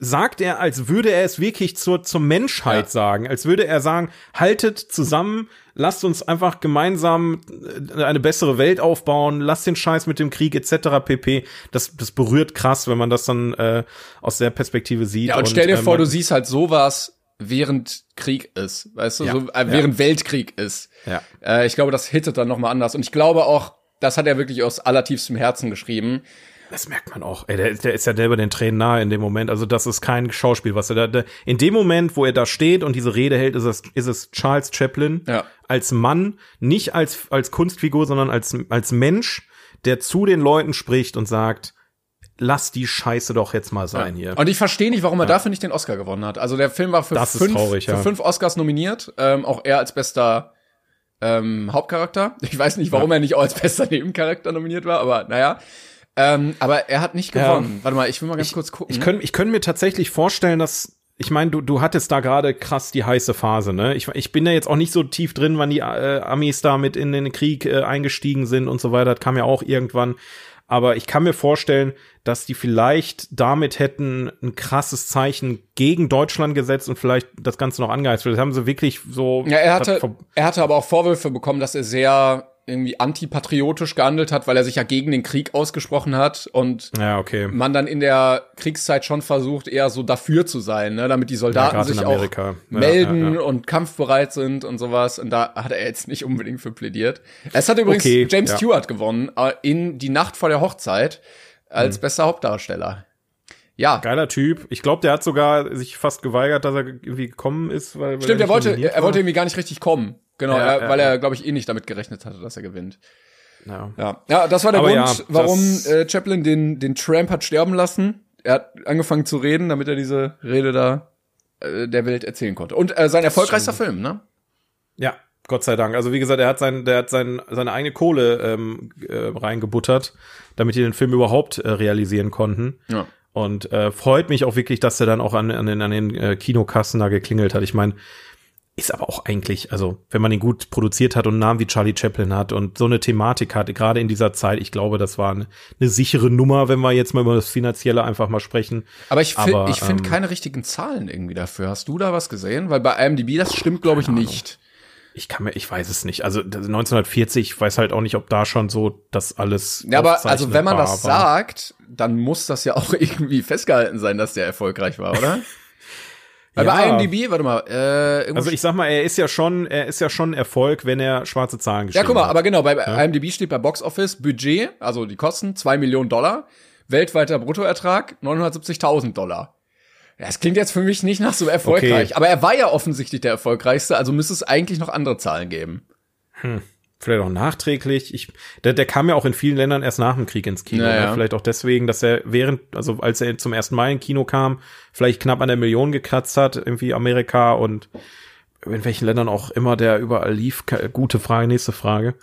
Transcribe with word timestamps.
sagt 0.00 0.40
er, 0.40 0.60
als 0.60 0.86
würde 0.88 1.10
er 1.10 1.24
es 1.24 1.40
wirklich 1.40 1.76
zur, 1.76 2.02
zur 2.04 2.20
Menschheit 2.20 2.84
Ja. 2.86 2.90
sagen, 2.90 3.26
als 3.28 3.46
würde 3.46 3.66
er 3.66 3.80
sagen, 3.80 4.10
haltet 4.32 4.78
zusammen, 4.78 5.48
lasst 5.78 6.04
uns 6.04 6.22
einfach 6.22 6.60
gemeinsam 6.60 7.40
äh, 7.96 8.02
eine 8.02 8.20
bessere 8.20 8.58
Welt 8.58 8.80
aufbauen, 8.80 9.40
lasst 9.40 9.66
den 9.66 9.76
Scheiß 9.76 10.06
mit 10.06 10.18
dem 10.18 10.28
Krieg 10.28 10.54
etc. 10.54 11.04
pp. 11.04 11.44
Das, 11.70 11.96
das 11.96 12.10
berührt 12.10 12.54
krass, 12.54 12.86
wenn 12.88 12.98
man 12.98 13.08
das 13.08 13.24
dann 13.24 13.54
äh, 13.54 13.84
aus 14.20 14.36
der 14.36 14.50
Perspektive 14.50 15.06
sieht. 15.06 15.28
Ja, 15.28 15.38
und 15.38 15.48
stell 15.48 15.66
dir 15.66 15.78
ähm, 15.78 15.84
vor, 15.84 15.96
du 15.96 16.04
siehst 16.04 16.30
halt 16.30 16.46
sowas, 16.46 17.18
während 17.38 18.02
Krieg 18.16 18.50
ist, 18.56 18.90
weißt 18.94 19.20
du, 19.20 19.24
Ja, 19.24 19.32
so, 19.32 19.38
äh, 19.38 19.44
ja. 19.54 19.72
während 19.72 19.98
Weltkrieg 19.98 20.58
ist. 20.58 20.90
Ja. 21.06 21.22
Äh, 21.40 21.66
ich 21.66 21.76
glaube, 21.76 21.92
das 21.92 22.06
hittet 22.06 22.36
dann 22.36 22.48
noch 22.48 22.58
mal 22.58 22.70
anders 22.70 22.94
und 22.94 23.00
ich 23.00 23.12
glaube 23.12 23.44
auch, 23.44 23.74
das 24.00 24.16
hat 24.18 24.26
er 24.26 24.36
wirklich 24.36 24.62
aus 24.62 24.80
allertiefstem 24.80 25.36
Herzen 25.36 25.70
geschrieben. 25.70 26.22
Das 26.70 26.88
merkt 26.88 27.10
man 27.10 27.22
auch. 27.22 27.48
Ey, 27.48 27.56
der, 27.56 27.74
der 27.74 27.94
ist 27.94 28.06
ja 28.06 28.14
selber 28.14 28.36
den 28.36 28.50
Tränen 28.50 28.78
nahe 28.78 29.02
in 29.02 29.10
dem 29.10 29.20
Moment. 29.20 29.50
Also 29.50 29.66
das 29.66 29.86
ist 29.86 30.00
kein 30.00 30.30
Schauspiel, 30.32 30.74
was 30.74 30.90
er 30.90 30.96
da, 30.96 31.06
der, 31.06 31.24
in 31.46 31.58
dem 31.58 31.74
Moment, 31.74 32.16
wo 32.16 32.24
er 32.24 32.32
da 32.32 32.46
steht 32.46 32.84
und 32.84 32.94
diese 32.94 33.14
Rede 33.14 33.38
hält, 33.38 33.56
ist 33.56 33.64
es, 33.64 33.82
ist 33.94 34.06
es 34.06 34.30
Charles 34.30 34.70
Chaplin 34.72 35.24
Ja. 35.26 35.44
als 35.66 35.92
Mann, 35.92 36.38
nicht 36.60 36.94
als, 36.94 37.26
als 37.30 37.50
Kunstfigur, 37.50 38.06
sondern 38.06 38.30
als, 38.30 38.56
als 38.68 38.92
Mensch, 38.92 39.48
der 39.84 40.00
zu 40.00 40.26
den 40.26 40.40
Leuten 40.40 40.74
spricht 40.74 41.16
und 41.16 41.26
sagt, 41.26 41.74
lass 42.38 42.70
die 42.70 42.86
Scheiße 42.86 43.34
doch 43.34 43.54
jetzt 43.54 43.72
mal 43.72 43.88
sein 43.88 44.14
hier. 44.14 44.36
Und 44.38 44.48
ich 44.48 44.56
verstehe 44.56 44.90
nicht, 44.90 45.02
warum 45.02 45.20
er 45.20 45.26
dafür 45.26 45.50
nicht 45.50 45.62
den 45.62 45.72
Oscar 45.72 45.96
gewonnen 45.96 46.24
hat. 46.24 46.38
Also 46.38 46.56
der 46.56 46.70
Film 46.70 46.92
war 46.92 47.02
für, 47.02 47.14
fünf, 47.26 47.52
traurig, 47.52 47.86
ja. 47.86 47.96
für 47.96 48.02
fünf 48.02 48.20
Oscars 48.20 48.56
nominiert, 48.56 49.12
ähm, 49.18 49.44
auch 49.44 49.64
er 49.64 49.78
als 49.78 49.92
bester 49.92 50.52
ähm, 51.20 51.72
Hauptcharakter. 51.72 52.36
Ich 52.42 52.56
weiß 52.56 52.76
nicht, 52.76 52.92
warum 52.92 53.10
er 53.10 53.20
nicht 53.20 53.34
auch 53.34 53.42
als 53.42 53.54
bester 53.54 53.86
Nebencharakter 53.86 54.52
nominiert 54.52 54.84
war, 54.84 55.00
aber 55.00 55.24
naja. 55.28 55.58
Ähm, 56.18 56.56
aber 56.58 56.88
er 56.88 57.00
hat 57.00 57.14
nicht 57.14 57.34
Ja. 57.34 57.54
gewonnen. 57.54 57.78
Warte 57.82 57.96
mal, 57.96 58.10
ich 58.10 58.20
will 58.20 58.28
mal 58.28 58.36
ganz 58.36 58.52
kurz 58.52 58.72
gucken. 58.72 58.92
Ich 58.94 59.00
könnte 59.00 59.22
ich 59.22 59.32
könnt 59.32 59.52
mir 59.52 59.60
tatsächlich 59.60 60.10
vorstellen, 60.10 60.58
dass 60.58 60.96
ich 61.16 61.30
meine, 61.30 61.50
du, 61.50 61.60
du 61.60 61.80
hattest 61.80 62.12
da 62.12 62.20
gerade 62.20 62.54
krass 62.54 62.92
die 62.92 63.04
heiße 63.04 63.34
Phase, 63.34 63.72
ne? 63.72 63.94
Ich, 63.94 64.06
ich 64.08 64.30
bin 64.30 64.46
ja 64.46 64.52
jetzt 64.52 64.68
auch 64.68 64.76
nicht 64.76 64.92
so 64.92 65.02
tief 65.02 65.34
drin, 65.34 65.58
wann 65.58 65.70
die 65.70 65.80
äh, 65.80 66.20
Amis 66.20 66.60
da 66.60 66.78
mit 66.78 66.96
in 66.96 67.10
den 67.12 67.32
Krieg 67.32 67.64
äh, 67.66 67.82
eingestiegen 67.82 68.46
sind 68.46 68.68
und 68.68 68.80
so 68.80 68.92
weiter. 68.92 69.14
Das 69.14 69.20
kam 69.20 69.36
ja 69.36 69.42
auch 69.44 69.62
irgendwann. 69.62 70.14
Aber 70.68 70.96
ich 70.96 71.06
kann 71.06 71.22
mir 71.22 71.32
vorstellen, 71.32 71.92
dass 72.24 72.46
die 72.46 72.54
vielleicht 72.54 73.28
damit 73.32 73.78
hätten 73.78 74.30
ein 74.42 74.54
krasses 74.54 75.08
Zeichen 75.08 75.60
gegen 75.74 76.08
Deutschland 76.08 76.54
gesetzt 76.54 76.88
und 76.88 76.98
vielleicht 76.98 77.26
das 77.40 77.58
Ganze 77.58 77.80
noch 77.80 77.88
angeheizt. 77.88 78.26
Das 78.26 78.38
haben 78.38 78.52
sie 78.52 78.66
wirklich 78.66 79.00
so. 79.10 79.44
Ja, 79.48 79.56
er 79.56 79.74
hatte, 79.74 80.00
er 80.34 80.44
hatte 80.44 80.62
aber 80.62 80.76
auch 80.76 80.84
Vorwürfe 80.84 81.30
bekommen, 81.30 81.58
dass 81.58 81.74
er 81.74 81.84
sehr 81.84 82.48
irgendwie 82.68 83.00
antipatriotisch 83.00 83.94
gehandelt 83.94 84.30
hat, 84.32 84.46
weil 84.46 84.56
er 84.56 84.64
sich 84.64 84.74
ja 84.76 84.82
gegen 84.82 85.10
den 85.10 85.22
Krieg 85.22 85.54
ausgesprochen 85.54 86.16
hat 86.16 86.48
und 86.52 86.90
Ja, 86.98 87.18
okay. 87.18 87.48
man 87.48 87.72
dann 87.72 87.86
in 87.86 88.00
der 88.00 88.42
Kriegszeit 88.56 89.04
schon 89.04 89.22
versucht, 89.22 89.68
eher 89.68 89.90
so 89.90 90.02
dafür 90.02 90.46
zu 90.46 90.60
sein, 90.60 90.94
ne, 90.94 91.08
damit 91.08 91.30
die 91.30 91.36
Soldaten 91.36 91.76
in 91.78 91.84
sich 91.84 92.04
auch 92.04 92.22
Ja, 92.36 92.54
melden 92.70 93.34
ja, 93.34 93.40
ja. 93.40 93.46
und 93.46 93.66
kampfbereit 93.66 94.32
sind 94.32 94.64
und 94.64 94.78
sowas. 94.78 95.18
Und 95.18 95.30
da 95.30 95.54
hat 95.54 95.72
er 95.72 95.84
jetzt 95.84 96.08
nicht 96.08 96.24
unbedingt 96.24 96.60
für 96.60 96.72
plädiert. 96.72 97.20
Es 97.52 97.68
hat 97.68 97.78
übrigens 97.78 98.04
Okay, 98.04 98.26
James 98.30 98.50
ja. 98.50 98.56
Stewart 98.56 98.88
gewonnen 98.88 99.30
äh, 99.36 99.52
in 99.62 99.98
Die 99.98 100.08
Nacht 100.10 100.36
vor 100.36 100.48
der 100.48 100.60
Hochzeit 100.60 101.20
als 101.70 101.96
Mhm. 101.98 102.00
bester 102.02 102.24
Hauptdarsteller. 102.24 103.04
Ja, 103.76 103.98
Geiler 103.98 104.26
Typ. 104.26 104.66
Ich 104.70 104.82
glaube, 104.82 105.02
der 105.02 105.12
hat 105.12 105.22
sogar 105.22 105.76
sich 105.76 105.96
fast 105.96 106.20
geweigert, 106.22 106.64
dass 106.64 106.74
er 106.74 106.86
irgendwie 106.86 107.28
gekommen 107.28 107.70
ist. 107.70 107.96
Weil, 107.96 108.14
weil 108.16 108.22
stimmt, 108.22 108.40
er 108.40 108.46
nicht 108.46 108.48
wollte, 108.48 108.70
er 108.92 109.02
wollte 109.04 109.20
irgendwie 109.20 109.34
gar 109.34 109.44
nicht 109.44 109.56
richtig 109.56 109.78
kommen. 109.78 110.16
Genau, 110.38 110.56
Ja, 110.56 110.74
er, 110.74 110.82
ja, 110.82 110.88
weil 110.88 111.00
er, 111.00 111.18
glaube 111.18 111.34
ich, 111.34 111.46
eh 111.46 111.52
nicht 111.52 111.68
damit 111.68 111.86
gerechnet 111.86 112.24
hatte, 112.24 112.40
dass 112.40 112.56
er 112.56 112.62
gewinnt. 112.62 112.98
Ja. 113.66 113.92
Ja, 113.96 114.22
ja 114.28 114.48
das 114.48 114.64
war 114.64 114.72
der 114.72 114.80
Aber 114.80 114.92
Grund, 114.92 115.24
warum 115.28 115.58
äh, 115.86 116.08
Chaplin 116.08 116.42
den, 116.42 116.78
den 116.78 116.94
Tramp 116.94 117.30
hat 117.30 117.44
sterben 117.44 117.74
lassen. 117.74 118.24
Er 118.44 118.54
hat 118.54 118.86
angefangen 118.86 119.26
zu 119.26 119.36
reden, 119.38 119.68
damit 119.68 119.88
er 119.88 119.96
diese 119.96 120.34
Rede 120.42 120.72
da 120.72 121.10
äh, 121.60 121.88
der 121.88 122.06
Welt 122.06 122.24
erzählen 122.24 122.54
konnte. 122.54 122.76
Und 122.76 122.96
äh, 122.96 123.08
sein 123.08 123.24
erfolgreichster 123.24 123.72
Film, 123.72 124.00
ne? 124.00 124.20
Ja, 124.96 125.16
Gott 125.48 125.64
sei 125.64 125.76
Dank. 125.76 125.94
Also 125.94 126.12
wie 126.12 126.20
gesagt, 126.20 126.40
er 126.40 126.46
hat 126.46 126.58
sein, 126.58 126.84
der 126.84 126.98
hat 126.98 127.10
sein, 127.10 127.42
seine 127.50 127.72
eigene 127.72 127.92
Kohle 127.92 128.36
ähm, 128.36 128.90
äh, 129.08 129.32
reingebuttert, 129.34 130.14
damit 130.56 130.76
die 130.76 130.82
den 130.82 130.92
Film 130.92 131.12
überhaupt 131.12 131.58
äh, 131.58 131.68
realisieren 131.68 132.30
konnten. 132.30 132.78
Ja. 132.88 133.06
Und 133.32 133.72
äh, 133.72 133.92
freut 133.92 134.28
mich 134.28 134.44
auch 134.44 134.56
wirklich, 134.56 134.80
dass 134.80 135.00
er 135.00 135.06
dann 135.06 135.20
auch 135.20 135.34
an, 135.34 135.50
an 135.50 135.66
den, 135.66 135.82
an 135.82 135.90
den 135.90 136.14
äh, 136.14 136.36
Kinokassen 136.36 137.00
da 137.00 137.08
geklingelt 137.08 137.54
hat. 137.54 137.62
Ich 137.62 137.74
meine, 137.74 137.94
ist 138.78 138.94
aber 138.94 139.08
auch 139.08 139.24
eigentlich, 139.24 139.72
also 139.72 139.98
wenn 140.10 140.22
man 140.22 140.30
ihn 140.30 140.38
gut 140.38 140.70
produziert 140.70 141.16
hat 141.16 141.26
und 141.26 141.34
einen 141.34 141.40
Namen 141.40 141.60
wie 141.60 141.66
Charlie 141.66 141.94
Chaplin 141.96 142.32
hat 142.32 142.52
und 142.52 142.78
so 142.78 142.84
eine 142.84 143.00
Thematik 143.00 143.54
hat, 143.54 143.74
gerade 143.74 144.00
in 144.00 144.06
dieser 144.06 144.32
Zeit, 144.32 144.60
ich 144.60 144.70
glaube, 144.70 144.98
das 144.98 145.18
war 145.18 145.32
eine, 145.32 145.48
eine 145.80 145.88
sichere 145.90 146.30
Nummer, 146.30 146.68
wenn 146.68 146.78
wir 146.78 146.92
jetzt 146.92 147.12
mal 147.12 147.22
über 147.22 147.34
das 147.34 147.48
Finanzielle 147.48 148.04
einfach 148.04 148.28
mal 148.28 148.40
sprechen. 148.40 148.84
Aber 149.08 149.20
ich 149.20 149.34
finde 149.34 149.66
ich 149.68 149.80
finde 149.80 150.04
ähm, 150.04 150.10
keine 150.10 150.30
richtigen 150.30 150.62
Zahlen 150.62 151.08
irgendwie 151.08 151.34
dafür. 151.34 151.68
Hast 151.68 151.88
du 151.88 151.98
da 151.98 152.12
was 152.12 152.28
gesehen? 152.28 152.70
Weil 152.70 152.80
bei 152.80 153.04
IMDb, 153.04 153.36
das 153.36 153.54
stimmt, 153.54 153.82
glaube 153.82 154.00
ich, 154.00 154.08
nicht. 154.08 154.58
Ich 155.14 155.26
kann 155.26 155.42
mir, 155.42 155.56
ich 155.56 155.68
weiß 155.68 155.88
es 155.88 156.04
nicht. 156.04 156.24
Also 156.24 156.42
das 156.44 156.66
1940, 156.66 157.50
ich 157.50 157.60
weiß 157.60 157.78
halt 157.78 157.92
auch 157.92 158.00
nicht, 158.00 158.14
ob 158.14 158.30
da 158.30 158.44
schon 158.44 158.68
so 158.68 159.04
das 159.10 159.36
alles. 159.36 159.84
Ja, 159.90 159.98
aber 159.98 160.24
also 160.24 160.52
wenn 160.52 160.64
man 160.64 160.76
das 160.76 161.02
war. 161.02 161.20
sagt, 161.20 161.74
dann 161.88 162.16
muss 162.16 162.46
das 162.46 162.64
ja 162.64 162.76
auch 162.76 162.92
irgendwie 162.98 163.42
festgehalten 163.42 163.98
sein, 163.98 164.18
dass 164.18 164.34
der 164.34 164.46
erfolgreich 164.46 165.00
war, 165.00 165.18
oder? 165.18 165.40
Weil 166.54 166.64
bei 166.64 166.86
Ja. 166.86 166.98
IMDb, 166.98 167.30
warte 167.30 167.44
mal, 167.44 167.60
äh, 167.68 168.32
Also 168.34 168.50
ich 168.50 168.60
sag 168.60 168.74
mal, 168.74 168.86
er 168.88 169.04
ist 169.04 169.16
ja 169.18 169.28
schon, 169.28 169.66
er 169.66 169.86
ist 169.86 170.00
ja 170.00 170.08
schon 170.10 170.34
Erfolg, 170.34 170.84
wenn 170.84 170.98
er 170.98 171.24
schwarze 171.26 171.58
Zahlen 171.58 171.82
Ja, 171.82 171.86
geschrieben 171.86 172.06
guck 172.06 172.14
mal, 172.16 172.22
hat. 172.24 172.30
aber 172.30 172.42
genau, 172.42 172.62
bei 172.62 172.72
IMDb 172.74 173.30
steht 173.32 173.48
bei 173.50 173.58
Box 173.58 173.82
Office 173.82 174.16
Budget, 174.20 174.70
also 174.80 175.06
die 175.06 175.16
Kosten, 175.16 175.54
2 175.54 175.78
Millionen 175.78 176.08
Dollar, 176.08 176.46
weltweiter 176.88 177.38
Bruttoertrag 177.38 178.16
970.000 178.22 179.12
Dollar. 179.12 179.54
Ja, 180.18 180.26
Das 180.26 180.40
klingt 180.40 180.56
jetzt 180.56 180.72
für 180.72 180.80
mich 180.80 181.02
nicht 181.04 181.20
nach 181.20 181.34
so 181.34 181.46
erfolgreich, 181.48 182.06
Okay. 182.10 182.14
aber 182.14 182.26
er 182.28 182.42
war 182.42 182.56
ja 182.56 182.68
offensichtlich 182.72 183.20
der 183.20 183.30
erfolgreichste, 183.32 183.96
also 183.96 184.10
müsste 184.12 184.32
es 184.32 184.42
eigentlich 184.42 184.78
noch 184.80 184.88
andere 184.88 185.16
Zahlen 185.18 185.48
geben. 185.50 185.86
Vielleicht 187.00 187.22
auch 187.22 187.28
nachträglich. 187.28 188.12
Ich, 188.12 188.32
der, 188.64 188.72
der 188.72 188.84
kam 188.84 189.08
ja 189.08 189.14
auch 189.14 189.24
in 189.24 189.32
vielen 189.32 189.56
Ländern 189.56 189.84
erst 189.84 190.00
nach 190.00 190.16
dem 190.16 190.26
Krieg 190.26 190.46
ins 190.48 190.64
Kino. 190.64 190.82
Ja, 190.82 191.06
ne? 191.06 191.14
Vielleicht 191.14 191.32
auch 191.32 191.40
deswegen, 191.40 191.86
dass 191.86 192.02
er 192.02 192.22
während, 192.24 192.60
also 192.74 192.98
als 192.98 193.20
er 193.20 193.38
zum 193.38 193.52
ersten 193.52 193.76
Mal 193.76 193.92
ins 193.92 194.04
Kino 194.04 194.24
kam, 194.24 194.60
vielleicht 194.92 195.22
knapp 195.22 195.40
an 195.40 195.48
der 195.48 195.56
Million 195.56 195.92
gekratzt 195.92 196.36
hat, 196.36 196.56
irgendwie 196.56 196.94
Amerika 196.94 197.52
und 197.52 197.88
in 198.66 198.84
welchen 198.84 199.06
Ländern 199.06 199.28
auch 199.28 199.50
immer 199.50 199.76
der 199.76 200.00
überall 200.00 200.34
lief. 200.34 200.64
Gute 200.92 201.20
Frage, 201.20 201.46
nächste 201.46 201.70
Frage. 201.70 202.14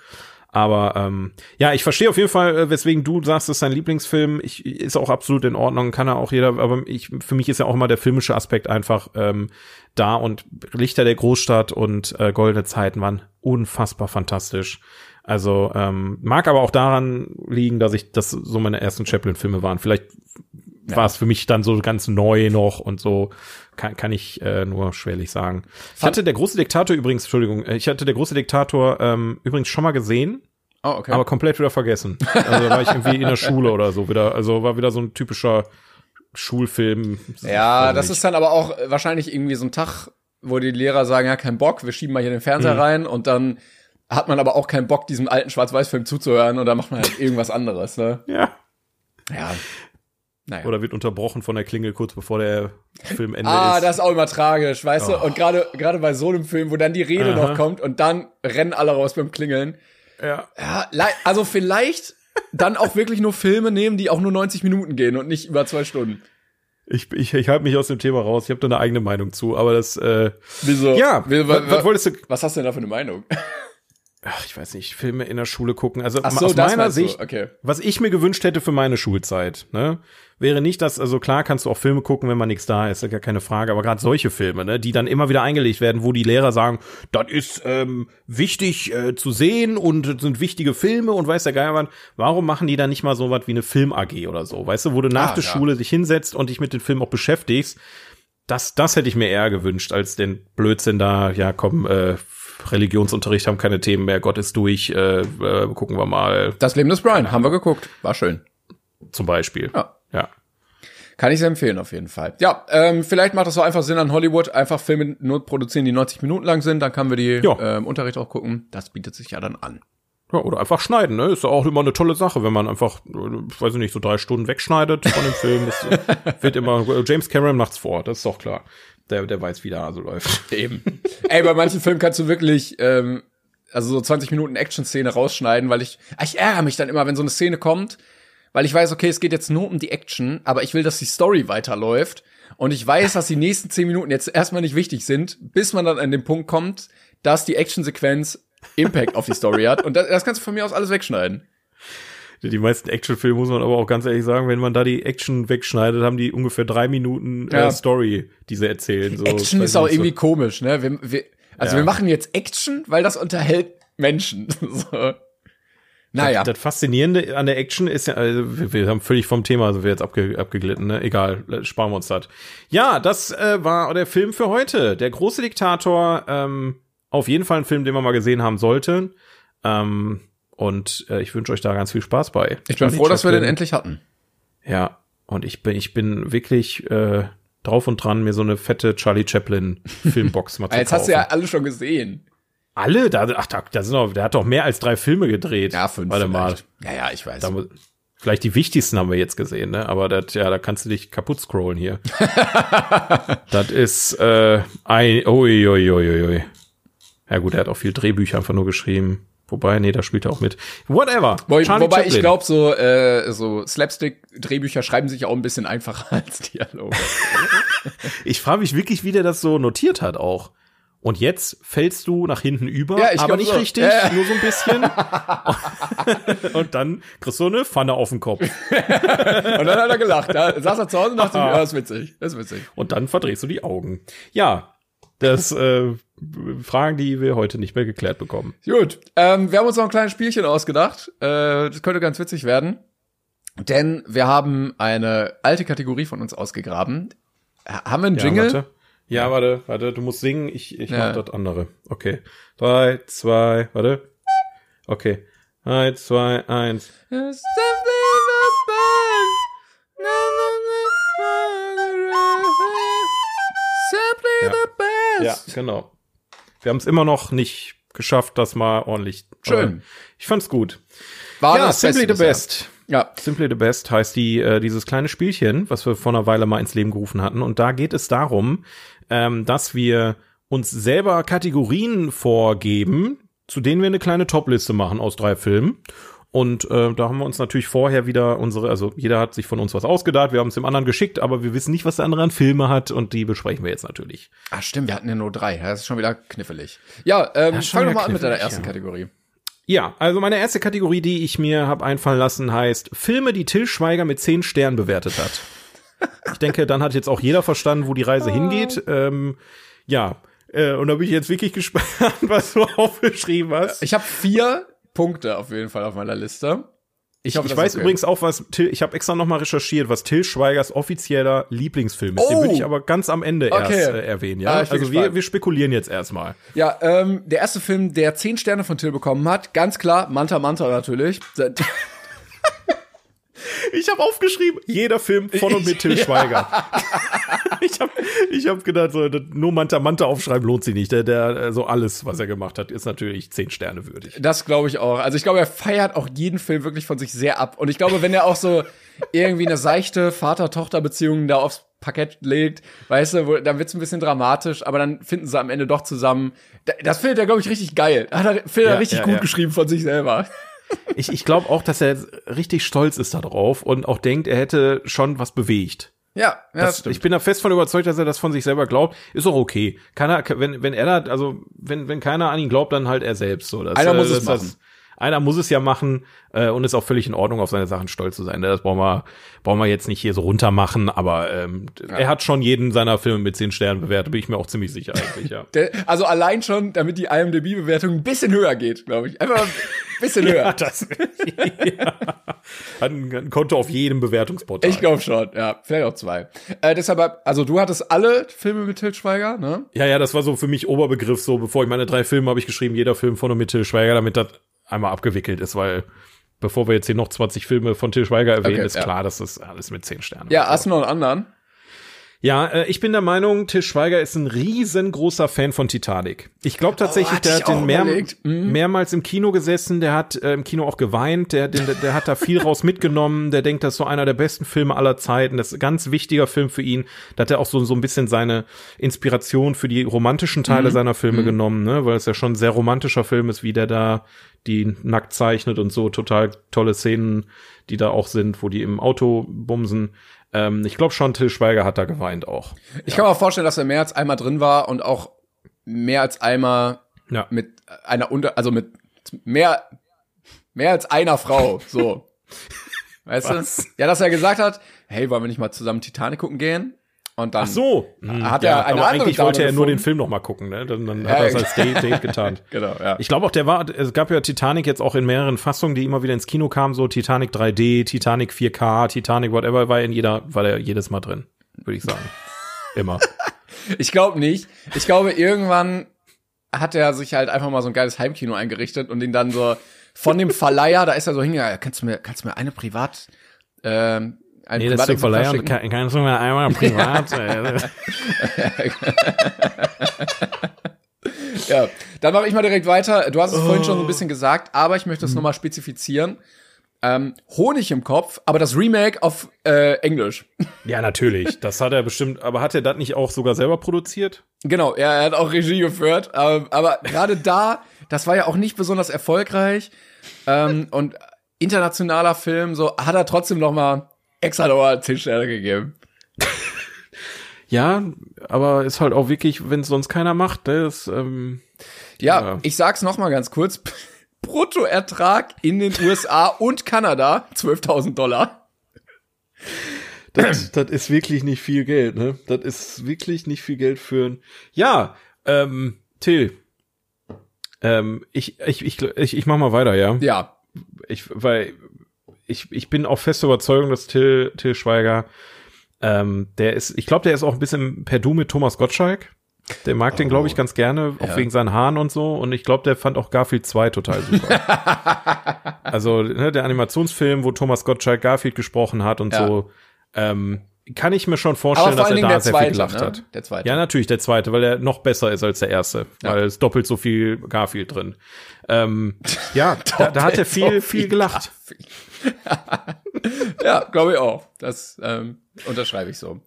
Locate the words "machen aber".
380.51-381.31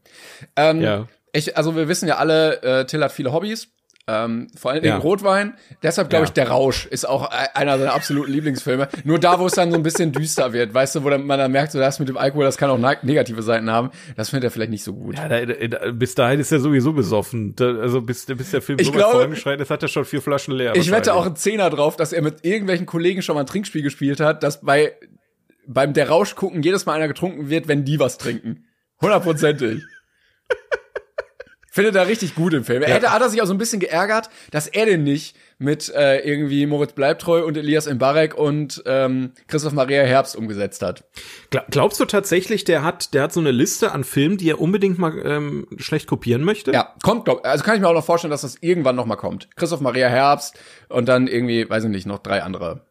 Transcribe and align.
Ähm, 0.57 0.81
Ja. 0.81 1.07
Ich, 1.33 1.57
also 1.59 1.76
wir 1.76 1.89
wissen 1.89 2.09
ja 2.09 2.16
alle, 2.16 2.62
äh, 2.62 2.85
Till 2.87 3.03
hat 3.05 3.12
viele 3.12 3.33
Hobbys. 3.33 3.68
Ähm, 4.11 4.47
vor 4.57 4.70
allen 4.70 4.83
Dingen 4.83 4.95
Ja. 4.97 5.03
Rotwein. 5.03 5.53
Deshalb 5.83 6.09
glaube 6.09 6.22
Ja. 6.24 6.29
ich, 6.29 6.33
Der 6.33 6.49
Rausch 6.49 6.87
ist 6.87 7.07
auch 7.07 7.31
e- 7.31 7.49
einer 7.53 7.79
seiner 7.79 7.93
absoluten 7.93 8.33
Lieblingsfilme. 8.33 8.89
Nur 9.05 9.18
da, 9.18 9.39
wo 9.39 9.45
es 9.45 9.53
dann 9.53 9.70
so 9.70 9.76
ein 9.76 9.83
bisschen 9.83 10.12
düster 10.12 10.55
wird, 10.55 10.72
weißt 10.72 10.95
du, 10.95 11.05
wo 11.05 11.11
dann, 11.11 11.26
man 11.26 11.39
dann 11.39 11.53
merkt, 11.53 11.72
so 11.72 11.79
das 11.79 11.99
mit 11.99 12.09
dem 12.09 12.16
Alkohol, 12.16 12.47
das 12.47 12.57
kann 12.57 12.70
auch 12.70 12.79
ne- 12.79 12.97
negative 13.03 13.43
Seiten 13.43 13.70
haben. 13.70 13.91
Das 14.16 14.31
findet 14.31 14.45
er 14.45 14.51
vielleicht 14.51 14.70
nicht 14.70 14.83
so 14.83 14.95
gut. 14.95 15.18
Ja, 15.18 15.29
da, 15.29 15.45
da, 15.45 15.91
bis 15.93 16.14
dahin 16.14 16.41
ist 16.41 16.51
er 16.51 16.61
sowieso 16.61 16.95
besoffen. 16.95 17.55
Da, 17.57 17.66
also 17.76 18.01
bis, 18.01 18.24
bis 18.24 18.51
der 18.51 18.62
Film 18.62 18.79
Ich 18.81 18.87
so 18.87 18.93
weit 18.95 18.99
glaube- 19.01 19.12
vorangeschritten 19.12 19.61
ist, 19.61 19.70
hat 19.70 19.83
er 19.83 19.89
schon 19.89 20.07
vier 20.07 20.22
Flaschen 20.22 20.55
leer. 20.55 20.74
Ich 20.74 20.91
wette 20.91 21.12
auch 21.12 21.26
einen 21.26 21.37
Zehner 21.37 21.68
drauf, 21.68 21.97
dass 21.97 22.14
er 22.14 22.22
mit 22.22 22.47
irgendwelchen 22.47 22.87
Kollegen 22.87 23.20
schon 23.20 23.35
mal 23.35 23.43
ein 23.43 23.47
Trinkspiel 23.47 23.83
gespielt 23.83 24.20
hat, 24.20 24.43
dass 24.43 24.62
bei 24.62 24.95
beim 25.69 25.93
Der 25.93 26.09
Rausch 26.09 26.35
gucken 26.35 26.62
jedes 26.62 26.87
Mal 26.87 26.95
einer 26.95 27.07
getrunken 27.09 27.49
wird, 27.51 27.69
wenn 27.69 27.85
die 27.85 28.01
was 28.01 28.19
trinken. 28.19 28.64
Hundertprozentig. 29.01 29.83
Findet 31.71 31.95
er 31.95 32.09
richtig 32.09 32.35
gut 32.35 32.55
im 32.55 32.64
Film. 32.64 32.83
Er 32.83 32.93
hätte, 32.93 33.12
hat 33.12 33.23
er 33.23 33.29
sich 33.29 33.41
auch 33.41 33.47
so 33.47 33.55
ein 33.55 33.59
bisschen 33.59 33.79
geärgert, 33.79 34.31
dass 34.51 34.66
er 34.66 34.87
den 34.87 35.05
nicht 35.05 35.37
mit 35.59 35.89
äh, 35.95 36.21
irgendwie 36.21 36.66
Moritz 36.66 36.93
Bleibtreu 36.95 37.45
und 37.45 37.57
Elias 37.57 37.87
Mbarek 37.93 38.35
und 38.37 38.83
ähm, 38.87 39.33
Christoph 39.47 39.75
Maria 39.75 40.03
Herbst 40.03 40.35
umgesetzt 40.35 40.83
hat. 40.83 41.05
Gla- 41.53 41.66
Glaubst 41.71 42.01
du 42.01 42.05
tatsächlich, 42.07 42.64
der 42.64 42.83
hat, 42.83 43.12
der 43.14 43.23
hat 43.23 43.33
so 43.33 43.39
eine 43.39 43.53
Liste 43.53 43.93
an 43.93 44.03
Filmen, 44.03 44.39
die 44.39 44.51
er 44.51 44.61
unbedingt 44.61 44.99
mal 44.99 45.21
ähm, 45.25 45.66
schlecht 45.77 46.09
kopieren 46.09 46.43
möchte? 46.43 46.73
Ja, 46.73 46.95
kommt, 47.03 47.27
glaub, 47.27 47.45
also 47.47 47.62
kann 47.62 47.77
ich 47.77 47.81
mir 47.81 47.89
auch 47.89 47.95
noch 47.95 48.05
vorstellen, 48.05 48.31
dass 48.33 48.41
das 48.43 48.57
irgendwann 48.61 48.97
noch 48.97 49.07
mal 49.07 49.16
kommt. 49.16 49.49
Christoph 49.55 49.81
Maria 49.81 50.09
Herbst 50.09 50.59
und 50.89 51.07
dann 51.07 51.29
irgendwie, 51.29 51.69
weiß 51.69 51.85
ich 51.85 51.91
nicht, 51.91 52.07
noch 52.07 52.19
drei 52.19 52.43
andere. 52.43 52.88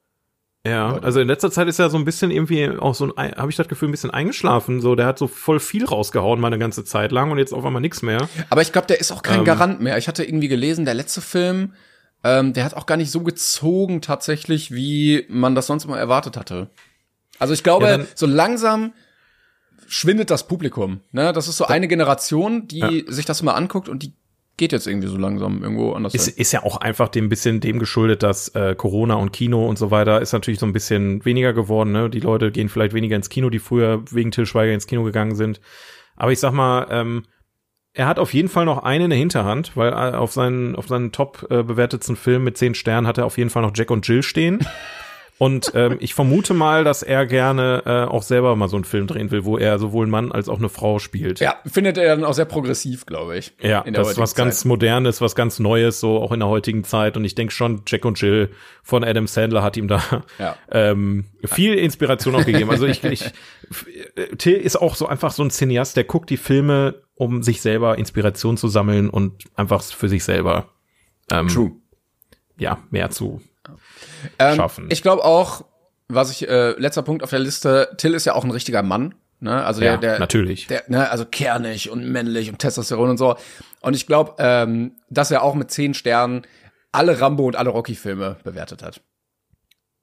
Ja, 0.66 0.97
also 0.99 1.22
in 1.22 1.28
letzter 1.28 1.49
Zeit 1.49 1.68
ist 1.68 1.80
er 1.80 1.89
so 1.89 1.97
ein 1.97 2.03
bisschen 2.03 2.30
irgendwie 2.30 2.70
auch 2.70 2.93
so 2.93 3.14
ein, 3.16 3.36
habe 3.38 3.49
ich 3.49 3.55
das 3.55 3.68
Gefühl, 3.68 3.88
ein 3.88 3.91
bisschen 3.91 4.12
eingeschlafen. 4.12 4.82
So, 4.82 4.95
der 4.95 5.05
hat 5.05 5.18
so 5.18 5.28
voll 5.28 5.60
viel 5.60 5.86
rausgehauen 5.86 6.39
mal 6.41 6.47
eine 6.47 6.60
ganze 6.60 6.84
Zeit 6.84 7.12
lang 7.12 7.32
und 7.32 7.38
jetzt 7.38 7.53
auf 7.53 7.64
einmal 7.64 7.82
nichts 7.82 8.01
mehr. 8.01 8.28
Aber 8.49 8.62
ich 8.62 8.74
glaube, 8.74 8.88
der 8.88 8.99
ist 8.99 9.12
auch 9.12 9.22
kein 9.22 9.39
Ähm. 9.39 9.45
Garant 9.45 9.82
mehr. 9.82 9.97
Ich 9.97 10.08
hatte 10.08 10.24
irgendwie 10.26 10.49
gelesen, 10.49 10.84
der 10.84 10.93
letzte 10.93 11.22
Film, 11.22 11.74
ähm, 12.24 12.53
der 12.53 12.66
hat 12.66 12.74
auch 12.74 12.86
gar 12.86 12.97
nicht 12.97 13.12
so 13.12 13.22
gezogen 13.22 14.01
tatsächlich, 14.01 14.72
wie 14.74 15.26
man 15.30 15.55
das 15.55 15.68
sonst 15.68 15.86
immer 15.86 15.97
erwartet 15.99 16.36
hatte. 16.36 16.70
Also 17.39 17.53
ich 17.53 17.64
glaube, 17.64 17.86
Ja, 17.88 17.99
so 18.16 18.26
langsam 18.26 18.91
schwindet 19.88 20.30
das 20.32 20.47
Publikum. 20.47 21.01
Ne? 21.12 21.32
Das 21.32 21.47
ist 21.47 21.58
so 21.58 21.66
eine 21.66 21.88
Generation, 21.88 22.68
die 22.68 23.05
sich 23.08 23.26
das 23.26 23.41
mal 23.41 23.53
anguckt 23.53 23.88
und 23.88 24.03
die 24.03 24.14
geht 24.58 24.72
jetzt 24.72 24.88
irgendwie 24.88 25.08
so 25.08 25.18
langsam 25.18 25.62
irgendwo 25.62 25.93
anders 25.93 26.16
Ist, 26.16 26.28
ist 26.28 26.51
ja 26.51 26.64
auch 26.64 26.78
einfach 26.78 27.10
dem 27.10 27.30
bisschen 27.30 27.60
dem 27.60 27.78
geschuldet, 27.80 28.24
dass 28.24 28.49
äh, 28.49 28.76
Corona 28.76 29.14
und 29.14 29.32
Kino 29.32 29.68
und 29.68 29.78
so 29.78 29.91
weiter 29.91 30.20
ist 30.20 30.34
natürlich 30.34 30.60
so 30.60 30.66
ein 30.66 30.74
bisschen 30.74 31.24
weniger 31.24 31.53
geworden. 31.53 31.91
Ne? 31.91 32.10
Die 32.10 32.20
Leute 32.20 32.51
gehen 32.51 32.68
vielleicht 32.68 32.93
weniger 32.93 33.16
ins 33.16 33.30
Kino, 33.30 33.49
die 33.49 33.60
früher 33.60 34.03
wegen 34.12 34.32
Till 34.32 34.47
Schweiger 34.47 34.74
ins 34.74 34.88
Kino 34.88 35.03
gegangen 35.03 35.36
sind. 35.36 35.62
Aber 36.16 36.32
ich 36.32 36.39
sag 36.39 36.53
mal, 36.53 36.88
ähm, 36.89 37.24
er 37.93 38.08
hat 38.08 38.20
auf 38.20 38.34
jeden 38.34 38.49
Fall 38.49 38.66
noch 38.66 38.84
einen 38.84 39.05
in 39.05 39.10
der 39.12 39.20
Hinterhand, 39.20 39.78
weil 39.78 39.91
äh, 39.91 40.16
auf 40.16 40.32
seinen, 40.32 40.76
auf 40.76 40.88
seinen 40.88 41.12
top 41.12 41.47
äh, 41.49 41.64
bewertetsten 41.64 42.16
Film 42.16 42.43
mit 42.43 42.58
zehn 42.58 42.74
Sternen 42.74 43.08
hat 43.08 43.20
er 43.20 43.26
auf 43.26 43.38
jeden 43.38 43.51
Fall 43.51 43.62
noch 43.62 43.72
Jack 43.76 43.91
und 43.91 44.08
Jill 44.08 44.24
stehen. 44.24 44.60
Und 45.39 45.71
ähm, 45.75 45.97
ich 45.99 46.15
vermute 46.15 46.53
mal, 46.55 46.83
dass 46.83 47.03
er 47.03 47.27
gerne 47.27 47.83
äh, 47.85 48.11
auch 48.11 48.23
selber 48.23 48.55
mal 48.55 48.67
so 48.69 48.75
einen 48.75 48.85
Film 48.85 49.05
drehen 49.05 49.29
will, 49.29 49.45
wo 49.45 49.57
er 49.57 49.77
sowohl 49.77 50.07
ein 50.07 50.09
Mann 50.09 50.31
als 50.31 50.49
auch 50.49 50.57
eine 50.57 50.69
Frau 50.69 50.97
spielt. 50.97 51.39
Ja, 51.39 51.55
findet 51.65 51.97
er 51.99 52.15
dann 52.15 52.25
auch 52.25 52.33
sehr 52.33 52.45
progressiv, 52.45 53.05
glaube 53.05 53.38
ich. 53.38 53.53
Ja, 53.61 53.83
das 53.83 54.11
ist 54.11 54.17
was 54.17 54.33
ganz 54.33 54.59
Zeit. 54.59 54.65
Modernes, 54.65 55.21
was 55.21 55.35
ganz 55.35 55.59
Neues, 55.59 55.99
so 55.99 56.17
auch 56.19 56.31
in 56.31 56.39
der 56.39 56.49
heutigen 56.49 56.83
Zeit. 56.83 57.17
Und 57.17 57.25
ich 57.25 57.35
denke 57.35 57.53
schon, 57.53 57.83
Jack 57.85 58.05
und 58.05 58.19
Jill 58.19 58.49
von 58.81 59.03
Adam 59.03 59.27
Sandler 59.27 59.61
hat 59.61 59.77
ihm 59.77 59.88
da 59.88 60.23
Ja. 60.39 60.55
ähm, 60.71 61.25
viel 61.45 61.75
Inspiration 61.75 62.33
auch 62.35 62.45
gegeben. 62.45 62.71
Also 62.71 62.88
ich, 62.88 63.03
ich 63.03 63.31
Till 64.38 64.55
ist 64.55 64.75
auch 64.77 64.95
so 64.95 65.05
einfach 65.07 65.31
so 65.31 65.43
ein 65.43 65.51
Cineast, 65.51 65.95
der 65.97 66.03
guckt 66.05 66.29
die 66.29 66.38
Filme, 66.38 66.95
um 67.15 67.43
sich 67.43 67.61
selber 67.61 67.97
Inspiration 67.97 68.57
zu 68.57 68.67
sammeln 68.69 69.09
und 69.09 69.43
einfach 69.55 69.83
für 69.83 70.09
sich 70.09 70.23
selber 70.23 70.69
ähm, 71.31 71.47
True. 71.47 71.71
ja 72.57 72.79
mehr 72.89 73.09
zu 73.11 73.41
Ähm, 74.39 74.55
schaffen. 74.55 74.88
Ich 74.89 75.01
glaube 75.01 75.24
auch, 75.24 75.65
was 76.07 76.32
ich, 76.32 76.47
äh, 76.47 76.72
letzter 76.72 77.03
Punkt 77.03 77.24
auf 77.24 77.30
der 77.30 77.39
Liste, 77.39 77.89
Till 77.97 78.13
ist 78.13 78.26
ja 78.26 78.34
auch 78.34 78.43
ein 78.43 78.51
richtiger 78.51 78.84
Mann. 78.84 79.15
Ne? 79.39 79.63
Also 79.63 79.82
der, 79.82 79.93
ja, 79.93 79.97
der, 79.97 80.20
natürlich. 80.20 80.68
der, 80.68 80.84
ne, 80.88 81.11
also 81.11 81.26
kernig 81.26 81.89
und 81.91 82.05
männlich 82.09 82.49
und 82.49 82.59
Testosteron 82.59 83.09
und 83.11 83.18
so. 83.18 83.36
Und 83.82 83.95
ich 83.95 84.07
glaube, 84.07 84.36
ähm, 84.39 84.93
dass 85.09 85.30
er 85.32 85.43
auch 85.43 85.53
mit 85.53 85.70
zehn 85.70 85.93
Sternen 85.93 86.43
alle 86.91 87.22
Rambo 87.22 87.45
und 87.45 87.55
alle 87.55 87.70
Rocky-Filme 87.70 88.38
bewertet 88.43 88.82
hat. 88.82 89.01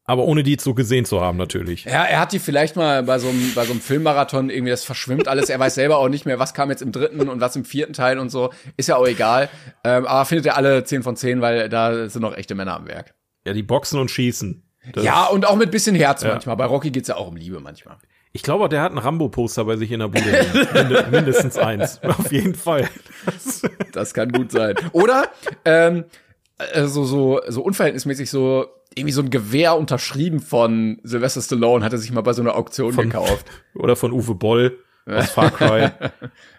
Aber 0.07 0.25
ohne 0.25 0.43
die 0.43 0.59
so 0.61 0.75
gesehen 0.75 1.07
zu 1.07 1.23
haben, 1.23 1.39
natürlich. 1.39 1.85
Ja, 1.85 2.05
er 2.05 2.21
hat 2.21 2.33
die 2.33 2.39
vielleicht 2.39 2.77
mal 2.77 3.03
bei 3.03 3.19
so 3.19 3.29
einem, 3.29 3.53
bei 3.55 3.65
so 3.65 3.73
einem 3.73 3.81
Filmmarathon 3.81 4.51
irgendwie, 4.51 4.71
das 4.71 4.85
verschwimmt 4.85 5.29
alles. 5.29 5.49
Er 5.49 5.59
weiß 5.59 5.75
selber 5.75 5.99
auch 5.99 6.11
nicht 6.11 6.27
mehr, 6.27 6.39
was 6.39 6.53
kam 6.53 6.69
jetzt 6.69 6.83
im 6.83 6.93
dritten 6.93 7.27
und 7.27 7.41
was 7.41 7.57
im 7.57 7.65
vierten 7.65 7.95
Teil 7.95 8.19
und 8.19 8.29
so. 8.29 8.53
Ist 8.77 8.89
ja 8.91 8.97
auch 8.97 9.07
egal. 9.07 9.49
Ähm, 9.83 10.07
aber 10.07 10.27
findet 10.27 10.45
er 10.47 10.57
alle 10.59 10.85
zehn 10.85 11.03
von 11.03 11.17
zehn, 11.17 11.41
weil 11.41 11.71
da 11.71 12.11
sind 12.11 12.21
noch 12.21 12.37
echte 12.37 12.55
Männer 12.55 12.77
am 12.77 12.87
Werk. 12.87 13.15
Ja, 13.45 13.53
die 13.53 13.63
boxen 13.63 13.99
und 14.01 14.11
schießen. 14.11 14.63
Das- 14.93 15.05
ja, 15.05 15.27
und 15.27 15.47
auch 15.47 15.57
mit 15.57 15.71
bisschen 15.71 15.95
Herz 15.95 16.23
Ja. 16.23 16.31
manchmal. 16.31 16.57
Bei 16.57 16.67
Rocky 16.67 16.91
geht's 16.91 17.09
ja 17.09 17.17
auch 17.17 17.29
um 17.29 17.37
Liebe 17.37 17.61
manchmal. 17.61 17.97
Ich 18.33 18.43
glaube, 18.43 18.69
der 18.69 18.83
hat 18.83 18.91
ein 18.93 18.99
Rambo-Poster 18.99 19.65
bei 19.65 19.77
sich 19.77 19.93
in 19.93 20.01
der 20.01 20.09
Bude. 20.09 20.25
Minde- 20.75 21.07
Mindestens 21.11 21.57
eins. 21.57 22.03
Auf 22.03 22.33
jeden 22.33 22.55
Fall. 22.55 22.89
Das 23.93 24.13
kann 24.13 24.33
gut 24.33 24.51
sein. 24.51 24.75
Oder 24.93 25.29
ähm, 25.65 26.05
äh, 26.59 26.87
so, 26.87 27.05
so, 27.05 27.41
so 27.49 27.63
unverhältnismäßig 27.63 28.29
so 28.31 28.67
irgendwie 28.97 29.13
so 29.13 29.23
ein 29.23 29.31
Gewehr 29.31 29.77
unterschrieben 29.77 30.41
von 30.41 30.99
Sylvester 31.03 31.41
Stallone 31.43 31.85
hat 31.85 31.93
er 31.93 31.99
sich 31.99 32.13
mal 32.13 32.21
bei 32.23 32.33
so 32.33 32.43
einer 32.43 32.55
Auktion 32.57 32.95
gekauft. 32.97 33.47
Oder 33.75 33.97
von 33.97 34.13
Uwe 34.13 34.35
Boll 34.35 34.79
aus 35.07 35.31
Far 35.31 35.51
Cry. 35.51 35.91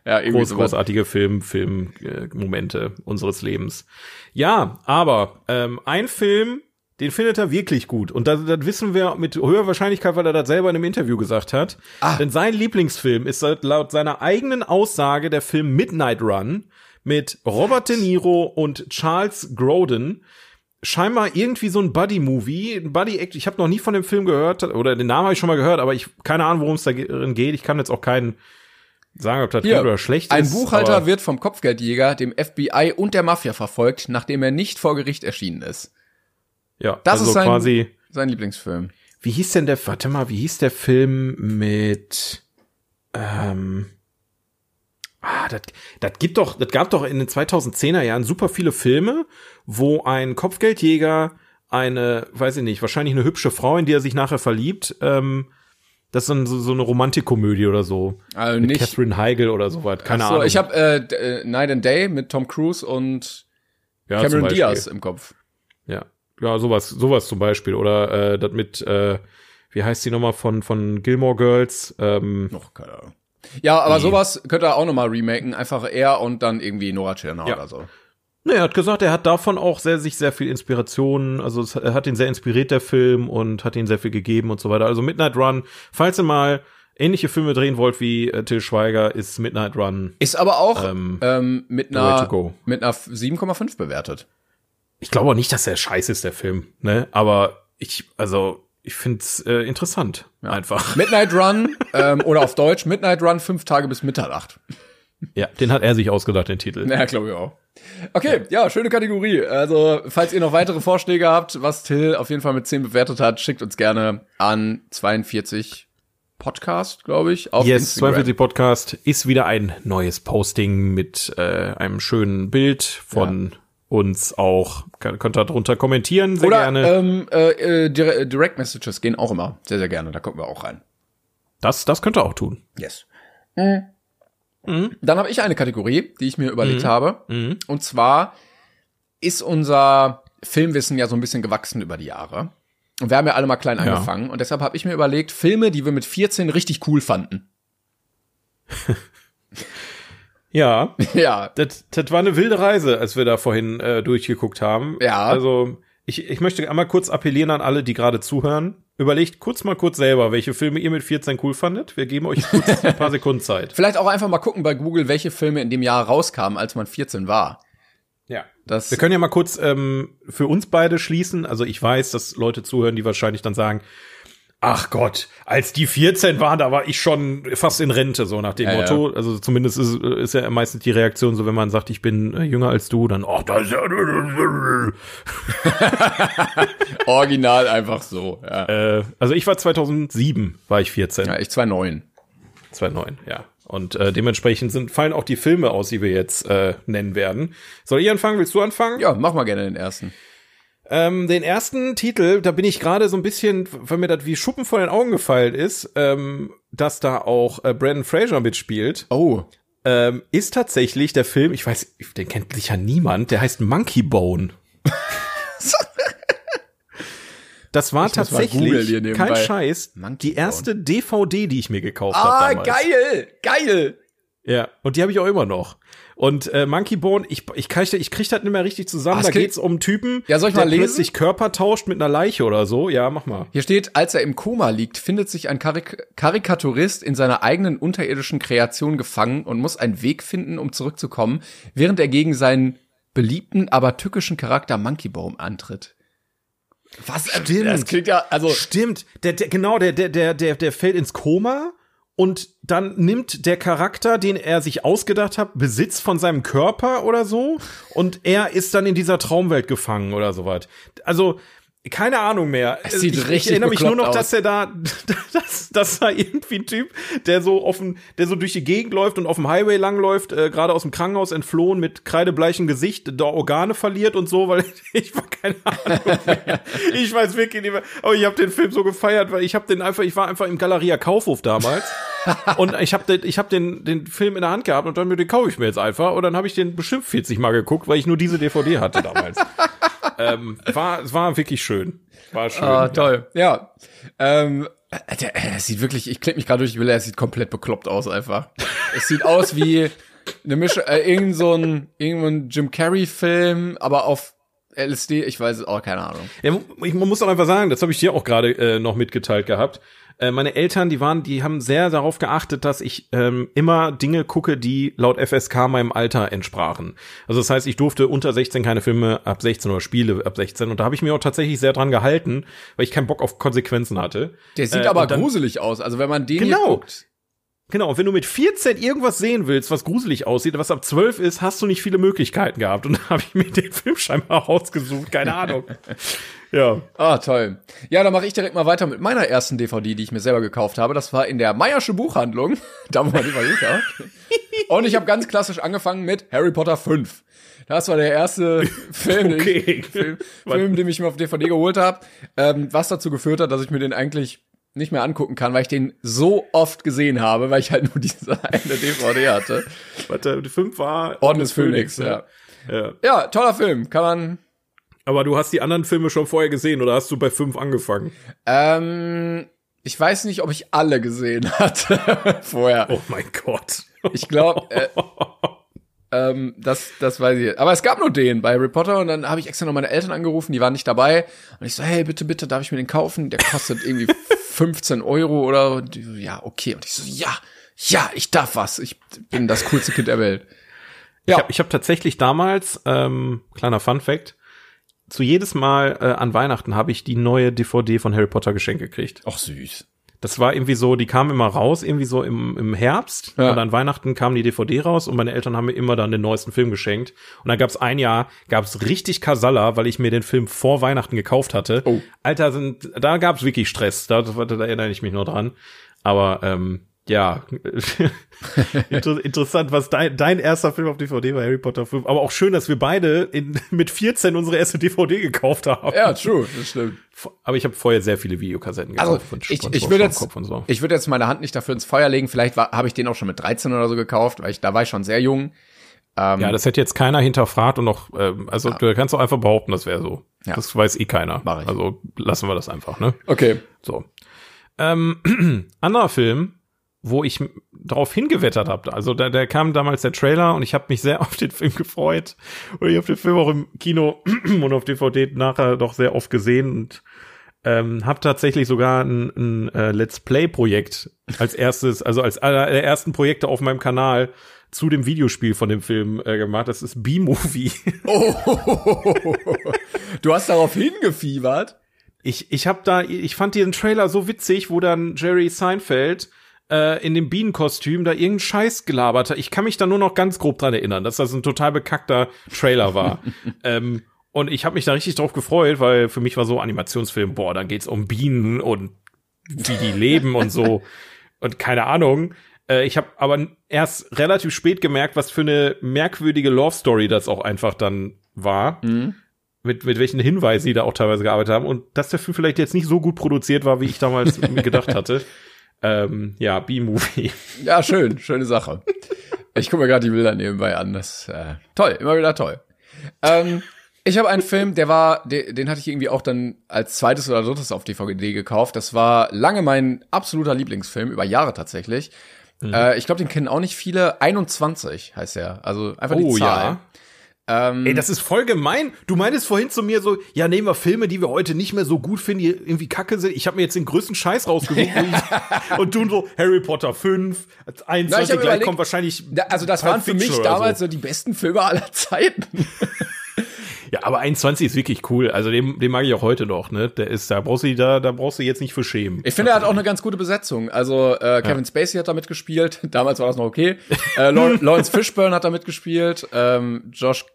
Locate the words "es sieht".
262.83-263.13, 295.55-295.81, 296.95-297.17, 298.95-299.23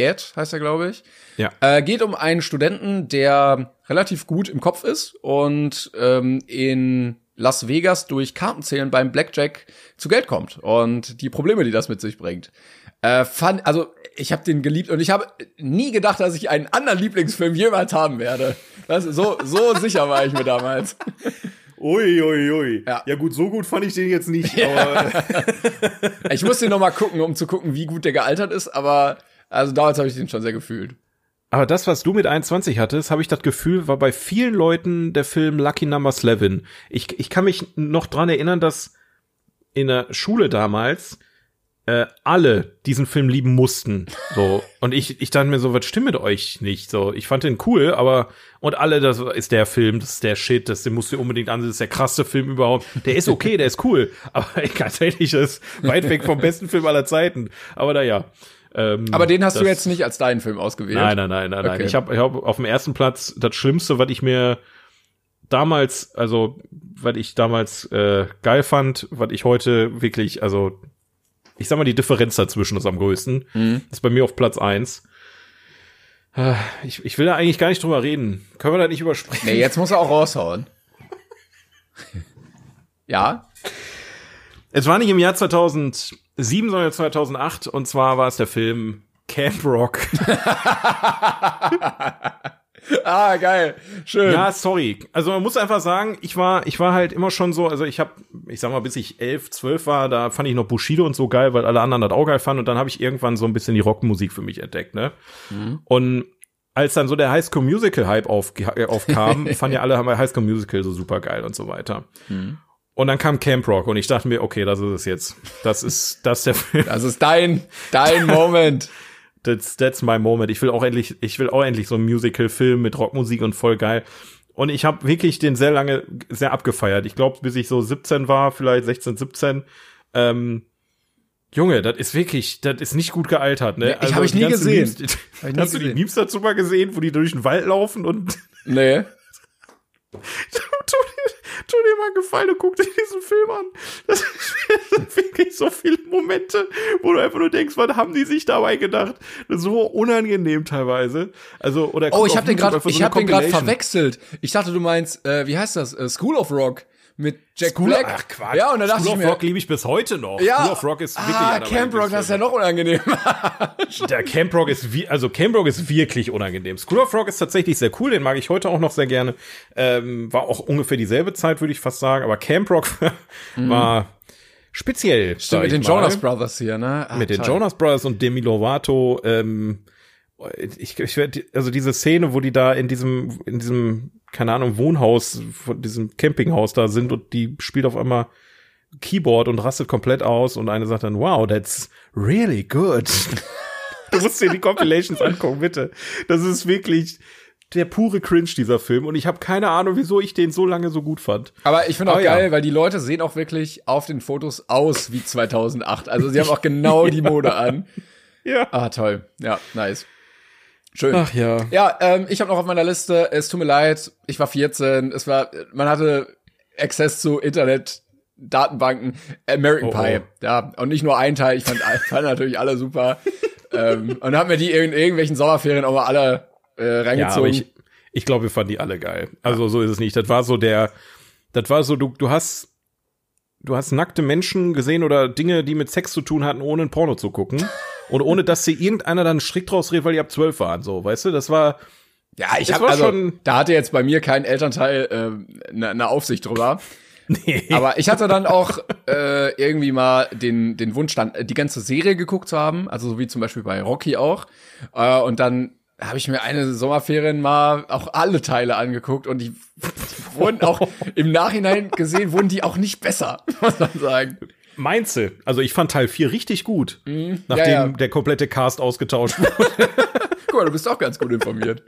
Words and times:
Gad 0.00 0.32
heißt 0.36 0.52
er, 0.52 0.58
glaube 0.58 0.90
ich. 0.90 1.02
Ja. 1.36 1.50
Äh, 1.60 1.82
geht 1.82 2.02
um 2.02 2.14
einen 2.14 2.42
Studenten, 2.42 3.08
der 3.08 3.74
relativ 3.88 4.26
gut 4.26 4.48
im 4.48 4.60
Kopf 4.60 4.84
ist 4.84 5.14
und 5.22 5.90
ähm, 5.98 6.40
in 6.46 7.16
Las 7.36 7.68
Vegas 7.68 8.06
durch 8.06 8.34
Kartenzählen 8.34 8.90
beim 8.90 9.12
Blackjack 9.12 9.66
zu 9.96 10.08
Geld 10.08 10.26
kommt 10.26 10.58
und 10.58 11.20
die 11.22 11.30
Probleme, 11.30 11.64
die 11.64 11.70
das 11.70 11.88
mit 11.88 12.00
sich 12.00 12.18
bringt. 12.18 12.52
Äh, 13.02 13.24
fand, 13.24 13.66
also 13.66 13.94
ich 14.14 14.32
habe 14.32 14.44
den 14.44 14.62
geliebt 14.62 14.90
und 14.90 15.00
ich 15.00 15.10
habe 15.10 15.26
nie 15.56 15.90
gedacht, 15.90 16.20
dass 16.20 16.34
ich 16.34 16.50
einen 16.50 16.66
anderen 16.66 16.98
Lieblingsfilm 16.98 17.54
jemals 17.54 17.92
haben 17.92 18.18
werde. 18.18 18.56
Das, 18.88 19.04
so, 19.04 19.38
so 19.42 19.74
sicher 19.80 20.08
war 20.08 20.26
ich 20.26 20.32
mir 20.32 20.44
damals. 20.44 20.96
Ui, 21.78 22.20
ui, 22.20 22.50
ui. 22.50 22.84
Ja. 22.86 23.02
ja 23.06 23.14
gut, 23.14 23.32
so 23.32 23.48
gut 23.48 23.64
fand 23.64 23.86
ich 23.86 23.94
den 23.94 24.10
jetzt 24.10 24.28
nicht. 24.28 24.54
Aber 24.64 25.10
Ich 26.30 26.44
muss 26.44 26.58
den 26.58 26.68
noch 26.68 26.78
mal 26.78 26.90
gucken, 26.90 27.22
um 27.22 27.34
zu 27.34 27.46
gucken, 27.46 27.74
wie 27.74 27.86
gut 27.86 28.04
der 28.04 28.12
gealtert 28.12 28.52
ist, 28.52 28.68
aber 28.68 29.16
also 29.50 29.72
damals 29.72 29.98
habe 29.98 30.08
ich 30.08 30.14
den 30.14 30.28
schon 30.28 30.42
sehr 30.42 30.52
gefühlt. 30.52 30.94
Aber 31.50 31.66
das, 31.66 31.86
was 31.88 32.04
du 32.04 32.12
mit 32.12 32.26
21 32.26 32.78
hattest, 32.78 33.10
habe 33.10 33.20
ich 33.20 33.28
das 33.28 33.42
Gefühl, 33.42 33.88
war 33.88 33.98
bei 33.98 34.12
vielen 34.12 34.54
Leuten 34.54 35.12
der 35.12 35.24
Film 35.24 35.58
Lucky 35.58 35.84
Number 35.84 36.14
11. 36.22 36.62
Ich, 36.88 37.18
ich 37.18 37.28
kann 37.28 37.44
mich 37.44 37.66
noch 37.74 38.06
dran 38.06 38.28
erinnern, 38.28 38.60
dass 38.60 38.94
in 39.74 39.88
der 39.88 40.06
Schule 40.10 40.48
damals 40.48 41.18
äh, 41.86 42.06
alle 42.22 42.76
diesen 42.86 43.04
Film 43.04 43.28
lieben 43.28 43.56
mussten. 43.56 44.06
So. 44.36 44.62
Und 44.78 44.94
ich, 44.94 45.20
ich 45.20 45.30
dachte 45.30 45.48
mir 45.48 45.58
so, 45.58 45.74
was 45.74 45.84
stimmt 45.86 46.06
mit 46.06 46.16
euch 46.16 46.60
nicht? 46.60 46.88
So, 46.88 47.12
ich 47.12 47.26
fand 47.26 47.42
den 47.42 47.58
cool, 47.66 47.94
aber 47.94 48.28
und 48.60 48.78
alle, 48.78 49.00
das 49.00 49.18
ist 49.18 49.50
der 49.50 49.66
Film, 49.66 49.98
das 49.98 50.14
ist 50.14 50.22
der 50.22 50.36
Shit, 50.36 50.68
das 50.68 50.84
den 50.84 50.94
musst 50.94 51.10
du 51.10 51.18
unbedingt 51.18 51.48
ansehen, 51.48 51.68
das 51.68 51.74
ist 51.74 51.80
der 51.80 51.88
krasse 51.88 52.24
Film 52.24 52.50
überhaupt. 52.50 52.86
Der 53.06 53.16
ist 53.16 53.28
okay, 53.28 53.56
der 53.56 53.66
ist 53.66 53.82
cool. 53.84 54.12
Aber 54.32 54.62
ganz 54.76 55.00
ehrlich, 55.00 55.32
das 55.32 55.54
ist 55.54 55.62
weit 55.82 56.08
weg 56.08 56.22
vom 56.22 56.38
besten 56.38 56.68
Film 56.68 56.86
aller 56.86 57.04
Zeiten. 57.04 57.50
Aber 57.74 57.92
naja. 57.92 58.24
Ähm, 58.74 59.06
Aber 59.12 59.26
den 59.26 59.44
hast 59.44 59.56
du 59.56 59.60
das- 59.60 59.68
jetzt 59.68 59.86
nicht 59.86 60.04
als 60.04 60.16
deinen 60.18 60.40
Film 60.40 60.58
ausgewählt. 60.58 60.96
Nein, 60.98 61.16
nein, 61.16 61.28
nein, 61.28 61.50
nein, 61.50 61.64
nein. 61.64 61.74
Okay. 61.74 61.84
Ich 61.86 61.94
habe 61.94 62.14
ich 62.14 62.20
hab 62.20 62.34
auf 62.36 62.56
dem 62.56 62.64
ersten 62.64 62.94
Platz 62.94 63.34
das 63.36 63.54
Schlimmste, 63.56 63.98
was 63.98 64.10
ich 64.10 64.22
mir 64.22 64.58
damals, 65.48 66.14
also 66.14 66.60
was 66.70 67.16
ich 67.16 67.34
damals 67.34 67.86
äh, 67.86 68.26
geil 68.42 68.62
fand, 68.62 69.08
was 69.10 69.30
ich 69.32 69.44
heute 69.44 70.00
wirklich, 70.00 70.42
also 70.42 70.80
ich 71.58 71.66
sag 71.68 71.76
mal, 71.78 71.84
die 71.84 71.94
Differenz 71.96 72.36
dazwischen 72.36 72.76
ist 72.78 72.86
am 72.86 72.96
größten. 72.98 73.44
Mhm. 73.54 73.80
Ist 73.90 74.00
bei 74.00 74.10
mir 74.10 74.22
auf 74.24 74.36
Platz 74.36 74.56
eins. 74.56 75.02
Äh, 76.36 76.54
Ich, 76.84 77.04
ich 77.04 77.18
will 77.18 77.26
da 77.26 77.34
eigentlich 77.34 77.58
gar 77.58 77.68
nicht 77.68 77.82
drüber 77.82 78.02
reden. 78.04 78.46
Können 78.58 78.74
wir 78.74 78.78
da 78.78 78.86
nicht 78.88 79.00
überspringen? 79.00 79.42
Nee, 79.44 79.58
jetzt 79.58 79.76
muss 79.76 79.90
er 79.90 79.98
auch 79.98 80.08
raushauen. 80.10 80.68
ja? 83.06 83.48
Es 84.72 84.86
war 84.86 84.98
nicht 84.98 85.08
im 85.08 85.18
Jahr 85.18 85.34
2007, 86.42 86.70
sondern 86.70 86.92
2008 86.92 87.66
und 87.66 87.86
zwar 87.86 88.18
war 88.18 88.28
es 88.28 88.36
der 88.36 88.46
Film 88.46 89.02
Camp 89.28 89.64
Rock. 89.64 90.00
Ah, 93.04 93.36
geil. 93.36 93.76
Schön. 94.04 94.32
Ja, 94.32 94.50
sorry. 94.52 94.98
Also 95.12 95.30
man 95.30 95.42
muss 95.42 95.56
einfach 95.56 95.80
sagen, 95.80 96.18
ich 96.22 96.36
war, 96.36 96.66
ich 96.66 96.80
war 96.80 96.92
halt 96.92 97.12
immer 97.12 97.30
schon 97.30 97.52
so, 97.52 97.68
also 97.68 97.84
ich 97.84 98.00
habe, 98.00 98.12
ich 98.48 98.58
sag 98.58 98.72
mal, 98.72 98.80
bis 98.80 98.96
ich 98.96 99.20
elf, 99.20 99.50
zwölf 99.50 99.86
war, 99.86 100.08
da 100.08 100.30
fand 100.30 100.48
ich 100.48 100.54
noch 100.54 100.64
Bushido 100.64 101.04
und 101.04 101.14
so 101.14 101.28
geil, 101.28 101.54
weil 101.54 101.66
alle 101.66 101.80
anderen 101.80 102.00
das 102.00 102.10
auch 102.10 102.24
geil 102.24 102.38
fanden. 102.38 102.60
Und 102.60 102.68
dann 102.68 102.78
habe 102.78 102.88
ich 102.88 103.00
irgendwann 103.00 103.36
so 103.36 103.44
ein 103.44 103.52
bisschen 103.52 103.74
die 103.74 103.80
Rockmusik 103.80 104.32
für 104.32 104.42
mich 104.42 104.62
entdeckt, 104.62 104.94
ne? 104.94 105.12
Mhm. 105.50 105.80
Und 105.84 106.24
als 106.74 106.94
dann 106.94 107.06
so 107.06 107.16
der 107.16 107.30
High 107.30 107.44
School 107.44 107.62
Musical 107.62 108.06
Hype 108.06 108.28
auf, 108.28 108.54
aufkam, 108.88 109.46
fanden 109.48 109.74
ja 109.74 109.82
alle 109.82 109.98
High 110.16 110.30
School 110.30 110.44
Musical 110.44 110.82
so 110.82 110.92
super 110.92 111.20
geil 111.20 111.44
und 111.44 111.54
so 111.54 111.68
weiter. 111.68 112.04
Mhm. 112.28 112.58
Und 113.00 113.06
dann 113.06 113.16
kam 113.16 113.40
Camp 113.40 113.66
Rock 113.66 113.86
und 113.86 113.96
ich 113.96 114.08
dachte 114.08 114.28
mir, 114.28 114.42
okay, 114.42 114.66
das 114.66 114.78
ist 114.78 114.92
es 114.92 115.04
jetzt. 115.06 115.36
Das 115.64 115.82
ist 115.82 116.20
das 116.22 116.40
ist 116.40 116.46
der 116.48 116.54
Film. 116.54 116.84
Das 116.84 117.02
ist 117.02 117.22
dein 117.22 117.62
dein 117.92 118.26
Moment. 118.26 118.90
that's 119.42 119.78
that's 119.78 120.02
my 120.02 120.18
moment. 120.18 120.50
Ich 120.50 120.60
will 120.60 120.68
auch 120.68 120.82
endlich 120.82 121.16
ich 121.22 121.38
will 121.38 121.48
auch 121.48 121.62
endlich 121.62 121.88
so 121.88 121.94
einen 121.94 122.04
Musical 122.04 122.50
Film 122.50 122.82
mit 122.82 122.98
Rockmusik 122.98 123.40
und 123.40 123.54
voll 123.54 123.78
geil. 123.78 124.04
Und 124.52 124.68
ich 124.68 124.84
habe 124.84 125.08
wirklich 125.08 125.38
den 125.38 125.56
sehr 125.56 125.70
lange 125.70 126.02
sehr 126.28 126.52
abgefeiert. 126.52 127.06
Ich 127.06 127.14
glaube, 127.14 127.38
bis 127.40 127.56
ich 127.56 127.68
so 127.68 127.80
17 127.80 128.28
war, 128.28 128.52
vielleicht 128.52 128.84
16, 128.84 129.16
17. 129.16 129.64
Ähm, 130.12 130.66
Junge, 131.54 131.80
das 131.80 131.96
ist 131.96 132.14
wirklich, 132.14 132.60
das 132.60 132.82
ist 132.82 132.94
nicht 132.94 133.12
gut 133.12 133.28
gealtert, 133.28 133.78
ne? 133.78 133.92
Ja, 133.92 133.96
ich 133.96 134.02
also 134.02 134.14
habe 134.16 134.26
ich 134.26 134.34
nie 134.34 134.46
gesehen. 134.46 134.94
Memes, 134.98 135.16
hab 135.40 135.48
ich 135.48 135.56
nie 135.56 135.60
hast 135.62 135.72
gesehen. 135.72 135.80
du 135.80 135.88
die 135.88 135.94
Memes 135.94 136.12
dazu 136.12 136.40
mal 136.40 136.54
gesehen, 136.54 136.94
wo 136.94 137.00
die 137.00 137.12
durch 137.12 137.32
den 137.32 137.44
Wald 137.44 137.64
laufen 137.64 138.04
und 138.04 138.36
Nee. 138.66 139.04
tu, 141.70 141.76
dir, 141.84 141.96
mal 141.96 142.06
einen 142.06 142.14
Gefallen 142.14 142.50
und 142.50 142.58
guck 142.58 142.76
dir 142.76 142.84
diesen 142.84 143.22
Film 143.22 143.50
an. 143.50 143.66
Das 144.06 144.24
sind 144.90 145.16
wirklich 145.16 145.56
so 145.56 145.70
viele 145.70 145.98
Momente, 146.08 146.68
wo 147.02 147.12
du 147.12 147.20
einfach 147.20 147.38
nur 147.38 147.50
denkst, 147.50 147.76
was 147.76 147.96
haben 147.96 148.12
die 148.14 148.24
sich 148.24 148.44
dabei 148.44 148.76
gedacht? 148.76 149.14
So 149.48 149.82
unangenehm 149.82 150.64
teilweise. 150.64 151.30
Also 151.58 151.90
oder 151.92 152.10
Oh, 152.12 152.26
ich 152.26 152.36
habe 152.36 152.46
den 152.46 152.56
gerade, 152.56 152.80
ich 152.86 153.02
habe 153.02 153.18
den 153.18 153.26
gerade 153.26 153.48
verwechselt. 153.48 154.18
Ich 154.40 154.52
dachte, 154.52 154.72
du 154.72 154.80
meinst, 154.80 155.24
äh, 155.26 155.46
wie 155.46 155.58
heißt 155.58 155.76
das? 155.76 155.94
Äh, 155.94 156.08
School 156.08 156.36
of 156.36 156.50
Rock 156.50 156.84
mit 157.20 157.40
Jack 157.54 157.70
School 157.70 157.88
Black. 157.88 158.06
Ach 158.08 158.28
Quatsch. 158.28 158.56
Ja, 158.56 158.72
und 158.72 158.80
dann 158.80 158.88
dachte 158.88 159.02
School 159.02 159.12
ich 159.12 159.18
of 159.18 159.24
mir, 159.24 159.28
Rock 159.28 159.42
liebe 159.42 159.58
ich 159.58 159.66
bis 159.66 159.84
heute 159.84 160.18
noch. 160.18 160.40
Ja. 160.40 160.56
School 160.56 160.72
of 160.72 160.84
Rock 160.84 161.00
ist 161.02 161.18
wirklich 161.18 161.36
ah, 161.36 161.60
Camp 161.60 161.94
Rock, 161.94 162.10
das 162.10 162.22
ist 162.22 162.30
ja 162.30 162.38
noch 162.38 162.52
unangenehm. 162.52 163.00
Der 164.08 164.22
Camp 164.24 164.54
Rock 164.54 164.68
ist 164.68 164.92
wie, 164.92 165.06
also 165.06 165.28
Camp 165.28 165.54
Rock 165.54 165.66
ist 165.66 165.88
wirklich 165.88 166.30
unangenehm. 166.30 166.78
School 166.78 167.00
of 167.00 167.12
Rock 167.12 167.28
ist 167.28 167.38
tatsächlich 167.38 167.78
sehr 167.78 167.90
cool, 168.00 168.10
den 168.10 168.22
mag 168.22 168.38
ich 168.38 168.48
heute 168.50 168.68
auch 168.68 168.78
noch 168.78 168.90
sehr 168.90 169.06
gerne. 169.06 169.34
Ähm, 169.76 170.32
war 170.32 170.42
auch 170.44 170.60
ungefähr 170.60 170.96
dieselbe 170.96 171.32
Zeit, 171.32 171.60
würde 171.60 171.72
ich 171.72 171.80
fast 171.80 172.00
sagen, 172.00 172.24
aber 172.24 172.36
Camp 172.36 172.70
Rock 172.70 172.88
war 173.56 174.08
speziell. 174.72 175.38
Stimmt, 175.38 175.62
mit 175.62 175.72
den 175.72 175.82
mal. 175.82 175.88
Jonas 175.88 176.16
Brothers 176.16 176.58
hier, 176.58 176.78
ne? 176.78 177.06
Ah, 177.08 177.16
mit 177.16 177.30
den 177.30 177.38
toll. 177.38 177.46
Jonas 177.46 177.74
Brothers 177.74 178.04
und 178.04 178.22
Demi 178.22 178.40
Lovato. 178.40 179.20
Ähm, 179.24 179.80
ich, 180.56 180.98
ich 180.98 181.16
werd, 181.16 181.44
also 181.54 181.70
diese 181.70 181.92
Szene, 181.92 182.32
wo 182.32 182.40
die 182.40 182.52
da 182.52 182.72
in 182.72 182.88
diesem, 182.88 183.40
in 183.46 183.58
diesem, 183.58 184.10
keine 184.32 184.52
Ahnung, 184.52 184.76
Wohnhaus, 184.76 185.42
von 185.52 185.82
diesem 185.82 186.16
Campinghaus 186.16 186.72
da 186.72 186.88
sind 186.88 187.12
und 187.12 187.32
die 187.32 187.56
spielt 187.58 187.86
auf 187.86 187.96
einmal 187.96 188.26
Keyboard 189.00 189.48
und 189.48 189.58
rastet 189.58 189.88
komplett 189.88 190.22
aus 190.22 190.56
und 190.56 190.68
eine 190.68 190.86
sagt 190.86 191.04
dann, 191.04 191.18
wow, 191.18 191.46
that's 191.46 191.90
really 192.16 192.64
good. 192.64 193.08
du 194.10 194.20
musst 194.20 194.40
dir 194.40 194.50
die 194.50 194.58
Compilations 194.58 195.20
angucken, 195.20 195.60
bitte. 195.60 195.90
Das 196.28 196.42
ist 196.42 196.66
wirklich 196.66 197.20
der 197.74 197.84
pure 197.84 198.20
Cringe, 198.20 198.50
dieser 198.56 198.80
Film. 198.80 199.06
Und 199.06 199.14
ich 199.14 199.26
habe 199.26 199.38
keine 199.38 199.68
Ahnung, 199.68 199.94
wieso 199.96 200.20
ich 200.20 200.34
den 200.34 200.50
so 200.50 200.66
lange 200.66 200.90
so 200.90 201.02
gut 201.02 201.20
fand. 201.20 201.52
Aber 201.62 201.88
ich 201.88 201.96
finde 201.96 202.12
auch 202.12 202.16
Oh 202.16 202.20
ja. 202.20 202.34
geil, 202.34 202.50
weil 202.50 202.62
die 202.62 202.70
Leute 202.70 202.98
sehen 202.98 203.20
auch 203.20 203.36
wirklich 203.36 203.86
auf 203.86 204.06
den 204.06 204.20
Fotos 204.20 204.68
aus 204.68 205.12
wie 205.12 205.24
2008. 205.24 206.08
Also 206.08 206.28
sie 206.30 206.40
haben 206.40 206.48
auch 206.48 206.62
genau 206.62 207.06
die 207.06 207.22
Mode 207.22 207.54
an. 207.54 207.86
Ja. 208.42 208.68
Ah, 208.70 208.88
toll. 208.88 209.26
Ja, 209.38 209.60
nice. 209.74 210.06
Schön. 210.92 211.14
Ach 211.14 211.32
ja. 211.34 211.58
Ja, 211.70 211.96
ähm, 212.00 212.26
ich 212.28 212.40
habe 212.40 212.50
noch 212.50 212.58
auf 212.58 212.66
meiner 212.66 212.84
Liste, 212.84 213.30
es 213.32 213.48
tut 213.48 213.60
mir 213.60 213.66
leid, 213.66 214.10
ich 214.26 214.38
war 214.40 214.46
14, 214.46 215.12
es 215.12 215.26
war, 215.26 215.50
man 215.72 215.88
hatte 215.88 216.36
Access 216.78 217.20
zu 217.20 217.38
Internet, 217.38 218.02
Datenbanken, 218.36 219.14
American 219.48 219.90
Oh, 219.90 219.92
oh. 219.96 220.02
Pie, 220.02 220.20
ja, 220.42 220.72
und 220.76 220.88
nicht 220.88 221.02
nur 221.02 221.16
ein 221.16 221.34
Teil, 221.34 221.58
ich 221.58 221.64
fand, 221.64 221.78
fand 222.08 222.24
natürlich 222.24 222.58
alle 222.58 222.76
super. 222.76 223.18
ähm, 223.72 224.10
und 224.20 224.22
dann 224.22 224.36
haben 224.36 224.50
wir 224.50 224.56
die 224.56 224.70
in 224.72 224.92
irgendwelchen 224.92 225.36
Sommerferien 225.36 225.84
auch 225.84 225.94
mal 225.94 226.06
alle 226.06 226.48
äh, 226.78 226.84
Ja, 226.96 227.02
reingezogen. 227.02 227.50
ich, 227.50 227.66
ich 228.12 228.24
glaube, 228.24 228.44
wir 228.44 228.50
fanden 228.50 228.70
die 228.70 228.80
alle 228.80 228.98
geil. 228.98 229.28
Also 229.42 229.68
so 229.68 229.82
ist 229.82 229.90
es 229.90 230.00
nicht. 230.00 230.16
Das 230.16 230.28
war 230.28 230.42
so 230.42 230.56
der, 230.56 230.90
das 231.52 231.70
war 231.70 231.84
so, 231.84 231.94
du, 231.94 232.12
du 232.18 232.30
hast, 232.30 232.68
du 233.60 233.76
hast 233.76 233.92
nackte 233.92 234.22
Menschen 234.22 234.72
gesehen 234.74 235.04
oder 235.04 235.28
Dinge, 235.28 235.62
die 235.62 235.76
mit 235.76 235.90
Sex 235.90 236.12
zu 236.12 236.20
tun 236.22 236.42
hatten, 236.44 236.62
ohne 236.62 236.82
ein 236.82 236.90
Porno 236.90 237.14
zu 237.14 237.30
gucken. 237.30 237.64
Und 238.10 238.22
ohne, 238.22 238.44
dass 238.44 238.64
sie 238.64 238.72
irgendeiner 238.74 239.24
dann 239.24 239.40
strikt 239.40 239.70
draus 239.70 239.92
redet, 239.92 240.04
weil 240.04 240.12
die 240.14 240.20
ab 240.20 240.30
zwölf 240.30 240.60
waren, 240.60 240.82
so, 240.82 241.04
weißt 241.04 241.26
du? 241.26 241.30
Das 241.30 241.50
war, 241.50 241.78
ja, 242.38 242.48
ich 242.58 242.72
habe 242.72 242.88
also, 242.88 243.04
schon- 243.04 243.40
da 243.44 243.58
hatte 243.58 243.72
jetzt 243.72 243.92
bei 243.92 244.02
mir 244.02 244.20
kein 244.20 244.44
Elternteil 244.44 245.08
äh, 245.10 245.70
eine 245.70 245.94
ne 245.94 246.08
Aufsicht 246.08 246.46
drüber. 246.46 246.80
nee. 247.28 247.68
Aber 247.70 247.98
ich 247.98 248.08
hatte 248.08 248.26
dann 248.28 248.46
auch 248.46 248.78
äh, 249.08 249.52
irgendwie 249.54 249.92
mal 249.92 250.28
den, 250.32 250.76
den 250.76 250.94
Wunsch, 250.94 251.14
dann 251.14 251.32
die 251.42 251.54
ganze 251.54 251.80
Serie 251.80 252.16
geguckt 252.16 252.48
zu 252.48 252.58
haben, 252.58 252.88
also 252.88 253.10
so 253.10 253.18
wie 253.18 253.26
zum 253.26 253.40
Beispiel 253.40 253.62
bei 253.62 253.80
Rocky 253.82 254.16
auch. 254.16 254.46
Äh, 254.94 255.20
und 255.20 255.38
dann 255.38 255.72
habe 256.00 256.18
ich 256.18 256.28
mir 256.28 256.42
eine 256.42 256.72
Sommerferien 256.72 257.40
mal 257.40 257.84
auch 257.88 258.14
alle 258.14 258.40
Teile 258.40 258.76
angeguckt 258.76 259.26
und 259.26 259.38
die, 259.38 259.50
die 259.50 260.34
wurden 260.34 260.62
auch 260.62 260.80
im 261.14 261.30
Nachhinein 261.30 261.90
gesehen, 261.90 262.32
wurden 262.32 262.48
die 262.48 262.62
auch 262.62 262.76
nicht 262.76 263.00
besser, 263.00 263.44
muss 263.60 263.78
man 263.78 263.90
sagen. 264.00 264.38
Meinst 264.80 265.14
du? 265.16 265.30
Also 265.44 265.60
ich 265.60 265.74
fand 265.74 265.90
Teil 265.90 266.08
4 266.08 266.32
richtig 266.32 266.64
gut, 266.64 267.00
nachdem 267.04 267.56
ja, 267.56 267.66
ja. 267.66 267.88
der 267.88 268.08
komplette 268.08 268.48
Cast 268.48 268.80
ausgetauscht 268.80 269.38
wurde. 269.38 269.88
Guck 270.46 270.58
mal, 270.58 270.64
du 270.64 270.72
bist 270.72 270.88
auch 270.88 270.98
ganz 270.98 271.18
gut 271.18 271.30
informiert. 271.32 271.82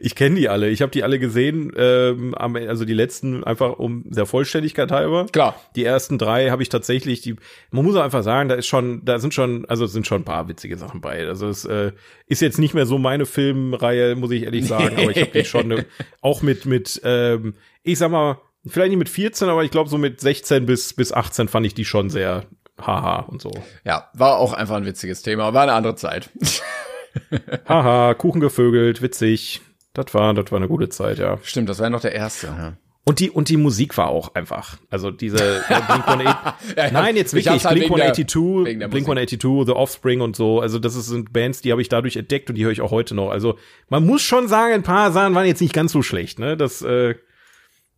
Ich 0.00 0.14
kenne 0.14 0.36
die 0.36 0.48
alle. 0.48 0.70
Ich 0.70 0.80
habe 0.80 0.90
die 0.90 1.04
alle 1.04 1.18
gesehen, 1.18 1.72
ähm, 1.76 2.34
also 2.34 2.86
die 2.86 2.94
letzten 2.94 3.44
einfach 3.44 3.78
um 3.78 4.04
der 4.06 4.24
Vollständigkeit 4.24 4.90
halber. 4.90 5.26
Klar. 5.30 5.60
Die 5.76 5.84
ersten 5.84 6.16
drei 6.16 6.48
habe 6.48 6.62
ich 6.62 6.70
tatsächlich, 6.70 7.20
die, 7.20 7.36
man 7.70 7.84
muss 7.84 7.94
auch 7.96 8.02
einfach 8.02 8.22
sagen, 8.22 8.48
da 8.48 8.54
ist 8.54 8.66
schon, 8.66 9.04
da 9.04 9.18
sind 9.18 9.34
schon, 9.34 9.66
also 9.66 9.84
es 9.84 9.92
sind 9.92 10.06
schon 10.06 10.22
ein 10.22 10.24
paar 10.24 10.48
witzige 10.48 10.78
Sachen 10.78 11.02
bei. 11.02 11.28
Also 11.28 11.48
es 11.48 11.66
äh, 11.66 11.92
ist 12.26 12.40
jetzt 12.40 12.58
nicht 12.58 12.72
mehr 12.72 12.86
so 12.86 12.96
meine 12.96 13.26
Filmreihe, 13.26 14.16
muss 14.16 14.30
ich 14.30 14.44
ehrlich 14.44 14.66
sagen, 14.66 14.96
aber 14.96 15.10
ich 15.10 15.20
habe 15.20 15.30
die 15.32 15.44
schon 15.44 15.68
ne, 15.68 15.84
auch 16.22 16.40
mit, 16.40 16.64
mit, 16.64 16.98
ähm, 17.04 17.54
ich 17.82 17.98
sag 17.98 18.10
mal, 18.10 18.40
vielleicht 18.66 18.90
nicht 18.90 18.98
mit 18.98 19.08
14, 19.08 19.48
aber 19.48 19.64
ich 19.64 19.70
glaube 19.70 19.88
so 19.90 19.98
mit 19.98 20.20
16 20.20 20.66
bis, 20.66 20.94
bis 20.94 21.12
18 21.12 21.48
fand 21.48 21.66
ich 21.66 21.74
die 21.74 21.84
schon 21.84 22.10
sehr 22.10 22.44
haha 22.80 23.20
und 23.20 23.40
so. 23.42 23.50
Ja, 23.84 24.08
war 24.14 24.36
auch 24.38 24.52
einfach 24.52 24.76
ein 24.76 24.84
witziges 24.86 25.22
Thema, 25.22 25.52
war 25.54 25.62
eine 25.62 25.72
andere 25.74 25.94
Zeit. 25.96 26.30
Haha, 27.68 28.14
Kuchen 28.14 28.40
gevögelt, 28.40 29.02
witzig. 29.02 29.60
Das 29.94 30.14
war, 30.14 30.32
das 30.34 30.50
war 30.50 30.58
eine 30.58 30.68
gute 30.68 30.88
Zeit, 30.88 31.18
ja. 31.18 31.38
Stimmt, 31.42 31.68
das 31.68 31.78
war 31.78 31.86
ja 31.86 31.90
noch 31.90 32.00
der 32.00 32.14
erste. 32.14 32.46
Ja. 32.46 32.72
Und 33.04 33.18
die, 33.18 33.30
und 33.30 33.48
die 33.48 33.56
Musik 33.56 33.98
war 33.98 34.08
auch 34.08 34.34
einfach. 34.36 34.78
Also 34.88 35.10
diese 35.10 35.36
äh, 35.36 35.80
Blink 35.88 36.06
182. 36.08 36.76
Ja, 36.76 36.90
Nein, 36.92 37.16
jetzt 37.16 37.34
ich 37.34 37.44
wirklich. 37.44 37.64
halt 37.64 37.74
Blink 37.74 37.90
wegen 37.90 37.96
der- 37.96 38.04
182, 38.06 38.64
wegen 38.64 38.80
der 38.80 38.88
Blink 38.88 39.06
Musik. 39.08 39.18
182, 39.18 39.66
The 39.66 39.72
Offspring 39.72 40.20
und 40.20 40.36
so. 40.36 40.60
Also 40.60 40.78
das 40.78 40.94
sind 40.94 41.32
Bands, 41.32 41.60
die 41.62 41.72
habe 41.72 41.82
ich 41.82 41.88
dadurch 41.88 42.16
entdeckt 42.16 42.48
und 42.48 42.54
die 42.56 42.64
höre 42.64 42.70
ich 42.72 42.80
auch 42.80 42.92
heute 42.92 43.14
noch. 43.14 43.30
Also 43.30 43.58
man 43.88 44.06
muss 44.06 44.22
schon 44.22 44.46
sagen, 44.48 44.72
ein 44.72 44.82
paar 44.84 45.10
Sachen 45.12 45.34
waren 45.34 45.46
jetzt 45.46 45.60
nicht 45.60 45.74
ganz 45.74 45.92
so 45.92 46.00
schlecht, 46.02 46.38
ne? 46.38 46.56
Das, 46.56 46.80
äh, 46.80 47.16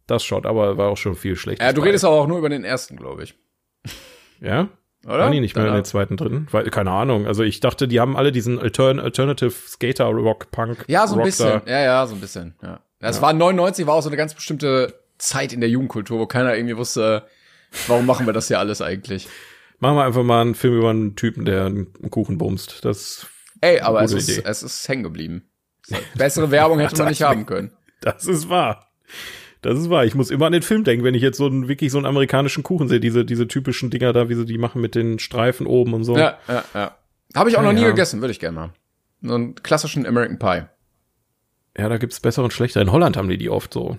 das 0.07 0.24
schon, 0.24 0.44
aber 0.46 0.76
war 0.76 0.88
auch 0.88 0.96
schon 0.96 1.16
viel 1.16 1.36
schlecht. 1.36 1.62
Ja, 1.62 1.72
du 1.72 1.80
redest 1.82 2.05
aber 2.05 2.16
auch 2.16 2.26
nur 2.26 2.38
über 2.38 2.48
den 2.48 2.64
ersten, 2.64 2.96
glaube 2.96 3.24
ich. 3.24 3.34
ja? 4.40 4.68
Oder? 5.06 5.18
War 5.18 5.31
die 5.31 5.40
nicht 5.40 5.55
mehr 5.55 5.66
in 5.66 5.74
den 5.74 5.85
zweiten 5.85 6.16
drin? 6.16 6.47
Weil, 6.51 6.70
keine 6.70 6.90
Ahnung. 6.90 7.26
Also 7.26 7.43
ich 7.43 7.60
dachte, 7.60 7.86
die 7.89 8.01
haben 8.01 8.16
alle 8.16 8.32
diesen 8.32 8.59
Altern 8.59 8.98
Alternative 8.98 9.51
Skater 9.51 10.06
Rock 10.06 10.51
Punk. 10.51 10.85
Ja, 10.89 11.06
so 11.06 11.14
ein 11.14 11.18
Rock 11.18 11.26
bisschen. 11.26 11.62
da. 11.64 11.70
Ja, 11.70 11.81
ja, 11.81 12.06
so 12.06 12.14
ein 12.14 12.20
bisschen. 12.20 12.55
Ja. 12.62 12.81
Das 13.01 13.20
war 13.20 13.35
99, 13.35 13.86
war 13.86 13.94
auch 13.94 14.02
so 14.02 14.09
eine 14.09 14.16
ganz 14.16 14.32
bestimmte 14.32 14.94
Zeit 15.18 15.52
in 15.52 15.60
der 15.60 15.68
Jugendkultur, 15.68 16.18
wo 16.20 16.26
keiner 16.26 16.56
irgendwie 16.56 16.76
wusste, 16.76 17.24
warum 17.86 18.06
machen 18.06 18.24
wir 18.24 18.32
das 18.32 18.48
hier 18.48 18.59
alles 18.59 18.81
eigentlich. 18.81 19.28
Machen 19.78 19.97
wir 19.97 20.05
einfach 20.05 20.22
mal 20.22 20.40
einen 20.40 20.55
Film 20.55 20.78
über 20.78 20.90
einen 20.90 21.16
Typen, 21.16 21.44
der 21.44 21.66
einen 21.66 21.93
Kuchen 22.10 22.39
bumst. 22.39 22.85
Das, 22.85 23.26
Ey, 23.60 23.81
aber 23.81 24.02
es 24.02 24.12
ist, 24.12 24.28
Idee. 24.31 24.43
es 24.47 24.62
ist 24.62 24.89
hängen 24.89 25.02
geblieben. 25.02 25.51
Bessere 26.14 26.51
Werbung 26.51 26.78
hätte 26.78 26.97
man 26.97 27.09
nicht 27.10 27.22
haben 27.22 27.44
können. 27.44 27.72
das 28.01 28.24
ist 28.24 28.48
wahr. 28.48 28.90
Das 29.65 29.78
ist 29.78 29.89
wahr. 29.89 30.05
Ich 30.05 30.15
muss 30.15 30.31
immer 30.31 30.47
an 30.47 30.53
den 30.53 30.62
Film 30.62 30.85
denken, 30.85 31.05
wenn 31.05 31.15
ich 31.15 31.23
jetzt 31.23 31.39
so 31.39 31.47
einen, 31.47 31.69
wirklich 31.69 31.91
so 31.91 31.99
einen 31.99 32.07
amerikanischen 32.07 32.62
Kuchen 32.62 32.89
sehe. 32.89 33.01
Diese, 33.01 33.24
diese 33.24 33.49
typischen 33.49 33.89
Dinger 33.89 34.12
da, 34.12 34.28
wie 34.28 34.35
sie 34.35 34.45
die 34.45 34.59
machen 34.59 34.82
mit 34.82 34.95
den 34.95 35.19
Streifen 35.19 35.66
oben 35.66 35.95
und 35.95 36.05
so. 36.05 36.16
Ja, 36.19 36.39
ja, 36.49 36.65
ja. 36.74 36.95
Habe 37.35 37.49
ich 37.49 37.57
auch 37.57 37.62
Ja, 37.62 37.69
noch 37.69 37.73
nie 37.73 37.82
ja. 37.82 37.89
gegessen, 37.89 38.20
würde 38.20 38.32
ich 38.32 38.41
gerne 38.41 38.55
mal. 38.55 38.70
So 39.23 39.35
einen 39.35 39.55
klassischen 39.55 40.07
American 40.07 40.39
Pie. 40.39 40.69
Ja, 41.78 41.89
da 41.89 41.97
gibt's 41.97 42.20
bessere 42.20 42.45
und 42.45 42.53
schlechter. 42.53 42.82
In 42.82 42.93
Holland 42.93 43.16
haben 43.16 43.28
die 43.28 43.39
die 43.39 43.49
oft 43.49 43.73
so. 43.73 43.97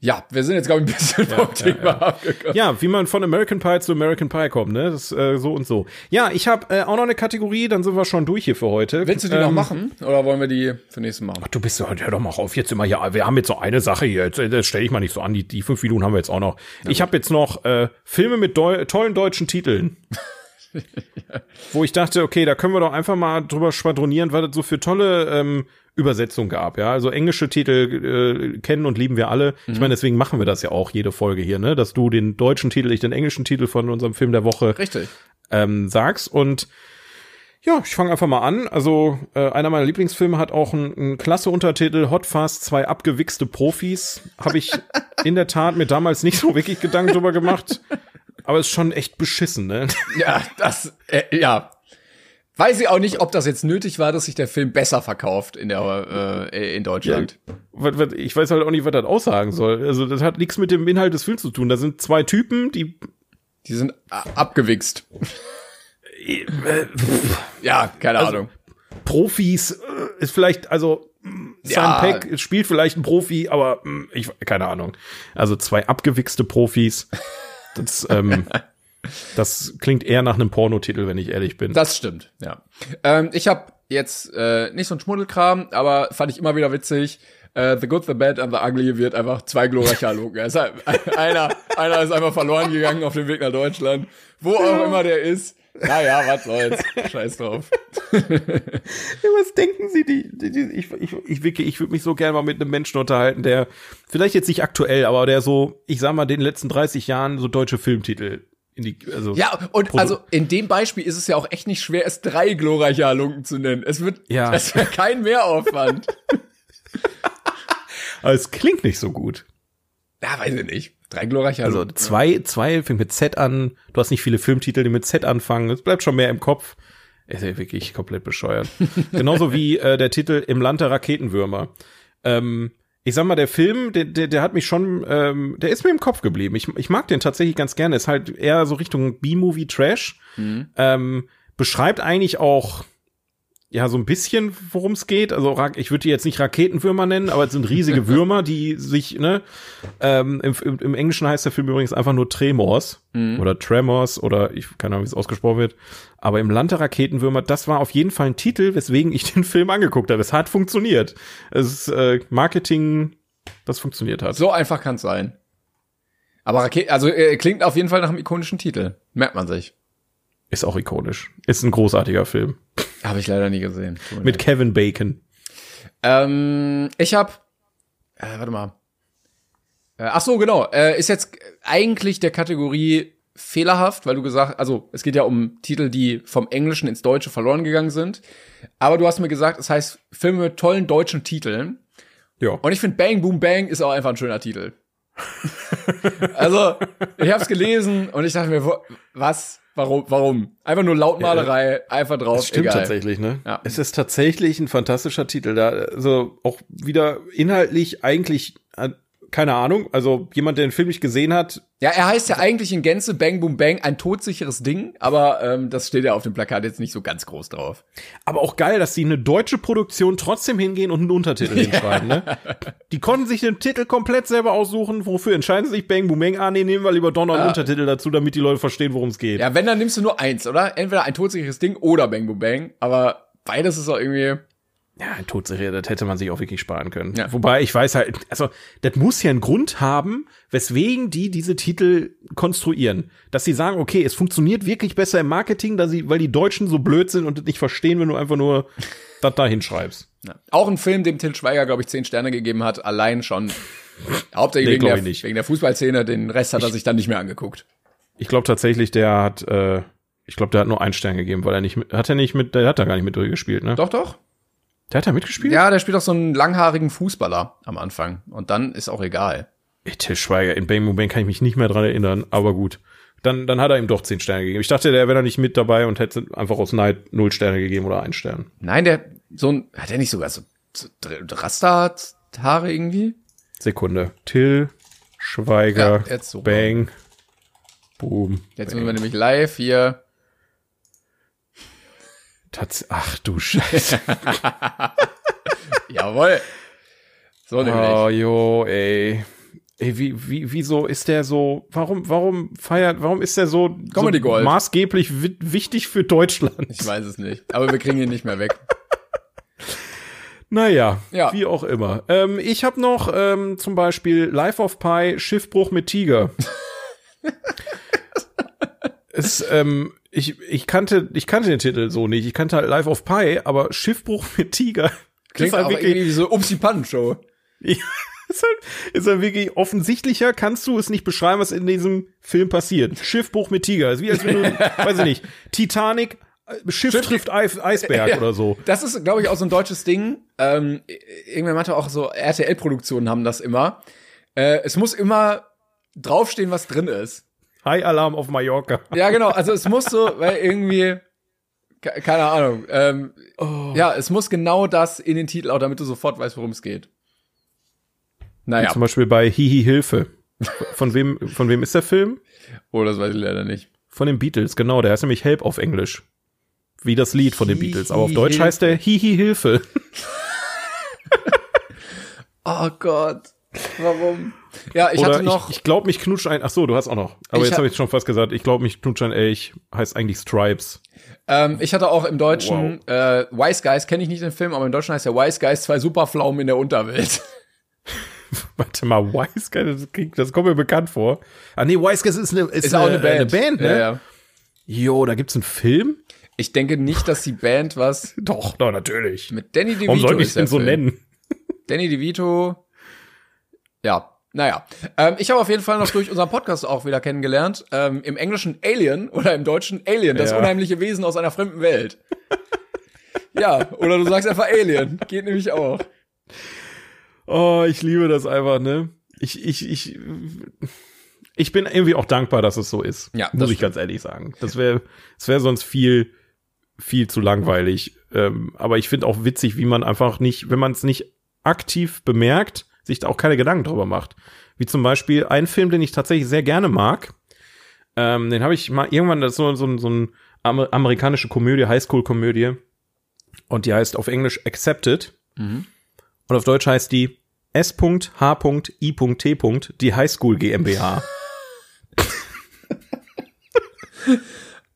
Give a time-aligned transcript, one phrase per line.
[0.00, 2.56] Ja, wir sind jetzt, glaube ich, ein bisschen vom Thema abgekommen.
[2.56, 4.90] Ja, wie man von American Pie zu American Pie kommt, ne?
[4.90, 5.86] Das ist äh, so und so.
[6.10, 8.68] Ja, ich habe äh, auch noch eine Kategorie, dann sind wir schon durch hier für
[8.68, 9.06] heute.
[9.06, 9.92] Willst du die noch Ähm, machen?
[10.00, 11.34] Oder wollen wir die für nächstes Mal?
[11.50, 13.80] Du bist so, hör doch mal auf, jetzt immer, ja, wir haben jetzt so eine
[13.80, 16.04] Sache hier, jetzt, äh, das stell ich mal nicht so an, die, die fünf Minuten
[16.04, 16.56] haben wir jetzt auch noch.
[16.88, 19.96] ich habe jetzt noch äh, Filme mit deu tollen deutschen Titeln.
[21.72, 24.62] wo ich dachte, okay, da können wir doch einfach mal drüber schwadronieren, was es so
[24.62, 26.78] für tolle ähm, Übersetzungen gab.
[26.78, 29.54] Ja, also englische Titel äh, kennen und lieben wir alle.
[29.66, 32.36] Ich meine, deswegen machen wir das ja auch jede Folge hier, ne, dass du den
[32.36, 35.08] deutschen Titel, ich den englischen Titel von unserem Film der Woche Richtig.
[35.50, 36.68] ähm, sagst und
[37.64, 38.66] ja, ich fange einfach mal an.
[38.66, 43.46] Also äh, einer meiner Lieblingsfilme hat auch einen, einen klasse Untertitel Hot Fast, zwei abgewichste
[43.46, 44.22] Profis.
[44.36, 44.72] Habe ich
[45.22, 47.80] in der Tat mir damals nicht so wirklich Gedanken drüber gemacht.
[48.44, 49.86] Aber ist schon echt beschissen, ne?
[50.18, 51.70] Ja, das, äh, ja.
[52.56, 55.56] Weiß ich auch nicht, ob das jetzt nötig war, dass sich der Film besser verkauft
[55.56, 57.38] in der äh, in Deutschland.
[57.72, 59.86] Was, ich weiß halt auch nicht, was das aussagen soll.
[59.86, 61.70] Also das hat nichts mit dem Inhalt des Films zu tun.
[61.70, 63.00] Da sind zwei Typen, die
[63.66, 65.06] Die sind a- abgewichst.
[66.26, 66.44] äh,
[67.62, 68.48] Ja, keine Also, Ahnung.
[69.06, 69.78] Profis äh,
[70.22, 72.00] ist vielleicht, also Simon Ja.
[72.00, 74.94] Peck spielt vielleicht ein Profi, aber mh, ich keine Ahnung.
[75.34, 77.08] Also zwei abgewichste Profis.
[77.74, 78.46] Das, ähm,
[79.36, 81.72] das klingt eher nach einem Pornotitel, wenn ich ehrlich bin.
[81.72, 82.62] Das stimmt, ja.
[83.02, 87.20] Ähm, ich habe jetzt äh, nicht so ein Schmuddelkram, aber fand ich immer wieder witzig.
[87.54, 90.40] Äh, the Good, the Bad and the Ugly wird einfach zwei glorreiche Halunken.
[91.16, 94.08] Einer, einer ist einfach verloren gegangen auf dem Weg nach Deutschland.
[94.40, 95.56] Wo auch immer der ist.
[95.74, 96.80] Naja, was soll's.
[97.10, 97.70] Scheiß drauf.
[98.12, 102.34] was denken Sie, die, die, die ich, ich, ich wirklich, ich würde mich so gerne
[102.34, 103.66] mal mit einem Menschen unterhalten, der
[104.08, 107.48] vielleicht jetzt nicht aktuell, aber der so, ich sag mal, den letzten 30 Jahren so
[107.48, 108.42] deutsche Filmtitel
[108.74, 111.66] in die, also Ja, und Produ- also in dem Beispiel ist es ja auch echt
[111.66, 113.82] nicht schwer, es drei glorreiche Halunken zu nennen.
[113.82, 114.52] Es wird, Ja.
[114.54, 116.06] es wäre kein Mehraufwand.
[118.22, 119.44] aber es klingt nicht so gut.
[120.22, 120.96] ja, weiß ich nicht.
[121.12, 123.72] Drei glorreiche Also zwei, zwei fängt mit Z an.
[123.92, 125.68] Du hast nicht viele Filmtitel, die mit Z anfangen.
[125.70, 126.76] Es bleibt schon mehr im Kopf.
[127.26, 128.68] Ist ja wirklich komplett bescheuert.
[129.12, 131.68] Genauso wie äh, der Titel Im Land der Raketenwürmer.
[132.24, 132.72] Ähm,
[133.04, 135.90] ich sag mal, der Film, der, der, der hat mich schon, ähm, der ist mir
[135.90, 136.54] im Kopf geblieben.
[136.56, 137.96] Ich, ich mag den tatsächlich ganz gerne.
[137.96, 140.18] Ist halt eher so Richtung B-Movie Trash.
[140.76, 142.84] Ähm, beschreibt eigentlich auch
[143.72, 145.32] ja so ein bisschen, worum es geht.
[145.32, 149.18] Also ich würde die jetzt nicht Raketenwürmer nennen, aber es sind riesige Würmer, die sich,
[149.18, 149.40] ne,
[150.00, 154.54] ähm, im, im, im Englischen heißt der Film übrigens einfach nur Tremors oder Tremors oder
[154.54, 155.76] ich keine Ahnung, wie es ausgesprochen wird.
[156.18, 159.44] Aber im Land der Raketenwürmer, das war auf jeden Fall ein Titel, weswegen ich den
[159.44, 160.20] Film angeguckt habe.
[160.20, 161.14] Es hat funktioniert.
[161.50, 163.16] Es ist äh, Marketing,
[163.64, 164.36] das funktioniert hat.
[164.36, 165.36] So einfach kann's sein.
[166.44, 168.96] Aber Raketen, also äh, klingt auf jeden Fall nach einem ikonischen Titel.
[169.14, 169.74] Merkt man sich.
[170.52, 171.30] Ist auch ikonisch.
[171.46, 172.58] Ist ein großartiger Film.
[173.02, 173.98] Habe ich leider nie gesehen.
[174.22, 175.22] Mit Kevin Bacon.
[176.02, 177.46] Ähm, ich hab,
[178.16, 178.74] äh, warte mal.
[179.96, 180.70] Äh, ach so, genau.
[180.70, 185.62] Äh, ist jetzt eigentlich der Kategorie fehlerhaft, weil du gesagt, also es geht ja um
[185.62, 188.20] Titel, die vom Englischen ins Deutsche verloren gegangen sind.
[188.78, 191.78] Aber du hast mir gesagt, es heißt Filme mit tollen deutschen Titeln.
[192.40, 192.50] Ja.
[192.50, 194.74] Und ich finde Bang Boom Bang ist auch einfach ein schöner Titel.
[196.34, 196.76] also,
[197.16, 198.82] ich hab's gelesen und ich dachte mir,
[199.14, 199.61] was?
[199.74, 200.04] Warum?
[200.08, 200.56] Warum?
[200.64, 202.36] Einfach nur Lautmalerei, einfach drauf.
[202.36, 202.78] Das stimmt egal.
[202.78, 203.40] tatsächlich, ne?
[203.46, 203.60] Ja.
[203.64, 205.54] Es ist tatsächlich ein fantastischer Titel.
[205.54, 208.90] Da, also auch wieder inhaltlich eigentlich, äh,
[209.32, 212.72] keine Ahnung, also jemand, der den Film nicht gesehen hat, Ja, er heißt ja eigentlich
[212.72, 216.34] in Gänze Bang Boom Bang, ein todsicheres Ding, aber ähm, das steht ja auf dem
[216.34, 217.84] Plakat jetzt nicht so ganz groß drauf.
[218.24, 222.22] aber auch geil, dass die eine deutsche Produktion trotzdem hingehen und einen Untertitel hinschreiben, ne?
[222.92, 226.38] Die konnten sich den Titel komplett selber aussuchen, wofür entscheiden sie sich Bang Boom Bang,
[226.38, 229.18] ah nee, nehmen wir lieber Donner einen Untertitel dazu, damit die Leute verstehen, worum es
[229.18, 229.40] geht.
[229.40, 230.78] Ja, wenn, dann nimmst du nur eins, oder?
[230.78, 234.40] Entweder ein todsicheres Ding oder Bang Boom Bang, aber beides ist auch irgendwie,
[235.00, 237.14] Ja, ein Todserie, das hätte man sich auch wirklich sparen können.
[237.14, 237.32] Ja.
[237.32, 238.50] Wobei ich weiß halt, also
[238.82, 243.10] das muss ja einen Grund haben, weswegen die diese Titel konstruieren.
[243.30, 246.68] Dass sie sagen, okay, es funktioniert wirklich besser im Marketing, da sie, weil die Deutschen
[246.68, 248.68] so blöd sind und das nicht verstehen, wenn du einfach nur
[249.22, 250.08] das da hinschreibst.
[250.26, 250.34] ja.
[250.50, 253.50] auch ein Film, dem Til Schweiger, glaube ich, zehn Sterne gegeben hat, allein schon.
[254.34, 255.24] Hauptsächlich Nee, wegen, der, ich nicht.
[255.24, 257.66] wegen der Fußballszene, den Rest hat er sich dann nicht mehr angeguckt.
[258.18, 259.82] Ich glaube tatsächlich, der hat, äh,
[260.26, 262.34] ich glaube, der hat nur einen Stern gegeben, weil er nicht, mit, hat er nicht
[262.34, 263.74] mit, der hat da gar nicht mit durchgespielt, ne?
[263.74, 264.18] Doch, doch.
[264.92, 265.52] Der hat da mitgespielt?
[265.52, 268.22] Ja, der spielt doch so einen langhaarigen Fußballer am Anfang.
[268.30, 269.48] Und dann ist auch egal.
[269.84, 272.78] Ey, Til Schweiger, in Bang Bang kann ich mich nicht mehr dran erinnern, aber gut.
[273.22, 274.60] Dann, dann hat er ihm doch zehn Sterne gegeben.
[274.60, 277.58] Ich dachte, der wäre da nicht mit dabei und hätte einfach aus Neid null Sterne
[277.60, 278.50] gegeben oder einen Stern.
[278.58, 279.04] Nein, der,
[279.34, 280.42] so ein, hat er nicht sogar so,
[280.74, 280.88] so
[281.30, 283.14] Rasta-Haare irgendwie?
[283.58, 284.12] Sekunde.
[284.24, 284.68] Till
[285.18, 286.42] Schweiger, Ja, jetzt so.
[286.42, 286.88] Bang,
[287.98, 288.40] Boom.
[288.56, 290.01] Jetzt sind wir nämlich live hier.
[292.52, 294.00] Tats Ach du Scheiße.
[295.88, 296.40] Jawohl.
[297.46, 297.90] So nämlich.
[297.90, 299.24] oh, jo, ey.
[299.78, 304.18] Ey, wie, wie, wieso ist der so, warum, warum feiert, warum ist der so, Comedy
[304.18, 304.44] so Gold.
[304.44, 306.54] maßgeblich wi wichtig für Deutschland?
[306.68, 307.52] Ich weiß es nicht.
[307.52, 308.58] Aber wir kriegen ihn nicht mehr weg.
[310.54, 311.32] Naja, Ja.
[311.32, 312.02] wie auch immer.
[312.08, 316.28] Ähm, ich habe noch ähm, zum Beispiel Life of Pi, Schiffbruch mit Tiger.
[319.12, 322.26] es, ähm, ich, ich kannte, ich kannte den Titel so nicht.
[322.26, 324.90] Ich kannte halt Life of Pi, aber Schiffbruch mit Tiger.
[325.34, 327.16] Klingt halt wirklich irgendwie so Upsi Pan Show.
[327.60, 327.76] Ja,
[328.28, 332.48] ist halt, ist halt wirklich offensichtlicher kannst du es nicht beschreiben, was in diesem Film
[332.48, 332.98] passiert.
[332.98, 333.92] Schiffbruch mit Tiger.
[333.92, 334.42] Ist wie als wenn du,
[334.76, 338.56] weiß ich nicht, Titanic, äh, Schiff, Schiff trifft Eis, Eisberg ja, oder so.
[338.64, 340.18] Das ist, glaube ich, auch so ein deutsches Ding.
[340.38, 340.82] Ähm,
[341.26, 343.82] irgendwann meinte auch so, RTL-Produktionen haben das immer.
[344.34, 345.46] Äh, es muss immer
[345.94, 347.26] draufstehen, was drin ist.
[347.64, 348.80] High Alarm auf Mallorca.
[348.94, 349.28] Ja, genau.
[349.28, 350.96] Also es muss so, weil irgendwie,
[351.80, 352.64] keine Ahnung.
[352.68, 353.72] Ähm, oh.
[353.76, 356.62] Ja, es muss genau das in den Titel auch, damit du sofort weißt, worum es
[356.62, 356.88] geht.
[358.44, 358.68] Naja.
[358.68, 360.06] Wie zum Beispiel bei Hihi Hilfe.
[360.74, 362.20] Von wem, von wem ist der Film?
[362.72, 363.70] Oh, das weiß ich leider nicht.
[363.88, 364.82] Von den Beatles, genau.
[364.82, 366.02] Der heißt nämlich Help auf Englisch.
[366.82, 367.92] Wie das Lied von den Beatles.
[367.92, 368.44] Aber auf Deutsch Hilfe.
[368.44, 369.62] heißt der Hihi Hilfe.
[372.44, 373.28] oh Gott.
[373.78, 374.32] Warum?
[374.74, 375.50] Ja, ich Oder hatte noch.
[375.50, 376.42] Ich, ich glaube, mich knutscht ein.
[376.42, 377.16] Ach so, du hast auch noch.
[377.30, 378.32] Aber jetzt habe ich schon fast gesagt.
[378.32, 379.52] Ich glaube, mich knutscht ein Elch.
[379.74, 380.80] Heißt eigentlich Stripes.
[381.28, 382.94] Ähm, ich hatte auch im Deutschen wow.
[382.94, 385.62] äh, Wise Guys kenne ich nicht den Film, aber im Deutschen heißt der Wise Guys
[385.62, 387.22] zwei Superpflaumen in der Unterwelt.
[388.56, 391.20] Warte mal, Wise Guys, das, das, kommt mir bekannt vor.
[391.56, 393.70] Ah nee, Wise Guys ist eine ist, ist eine, auch eine Band, eine Band ne?
[393.70, 394.00] Ja, ja.
[394.64, 395.96] Jo, da gibt's einen Film.
[396.36, 398.14] Ich denke nicht, dass die Band was.
[398.20, 399.32] doch, doch natürlich.
[399.32, 399.88] Mit Danny DeVito.
[399.88, 400.98] Warum soll ich denn so nennen?
[401.66, 402.61] Danny DeVito.
[403.84, 404.64] Ja, naja,
[404.96, 407.64] ähm, ich habe auf jeden Fall noch durch unseren Podcast auch wieder kennengelernt.
[407.70, 410.38] Ähm, Im Englischen Alien oder im Deutschen Alien, das ja.
[410.38, 411.98] unheimliche Wesen aus einer fremden Welt.
[413.38, 414.98] ja, oder du sagst einfach Alien.
[415.08, 415.80] Geht nämlich auch.
[417.26, 418.88] Oh, ich liebe das einfach, ne?
[419.20, 419.98] Ich, ich, ich,
[421.36, 423.10] ich bin irgendwie auch dankbar, dass es so ist.
[423.14, 424.34] Ja, muss ich ganz ehrlich sagen.
[424.40, 424.82] Das wäre,
[425.18, 426.12] es wäre sonst viel,
[426.78, 427.96] viel zu langweilig.
[428.12, 431.12] Ähm, aber ich finde auch witzig, wie man einfach nicht, wenn man es nicht
[431.44, 434.16] aktiv bemerkt, sich da auch keine Gedanken drüber macht.
[434.56, 437.14] Wie zum Beispiel ein Film, den ich tatsächlich sehr gerne mag.
[437.96, 440.08] Ähm, den habe ich mal irgendwann, das ist so, so, so eine
[440.42, 442.56] amerikanische Komödie, Highschool-Komödie.
[443.48, 445.14] Und die heißt auf Englisch Accepted.
[445.36, 445.66] Mhm.
[446.28, 447.18] Und auf Deutsch heißt die
[447.52, 449.38] S.H.I.T.
[449.80, 451.02] die Highschool GmbH.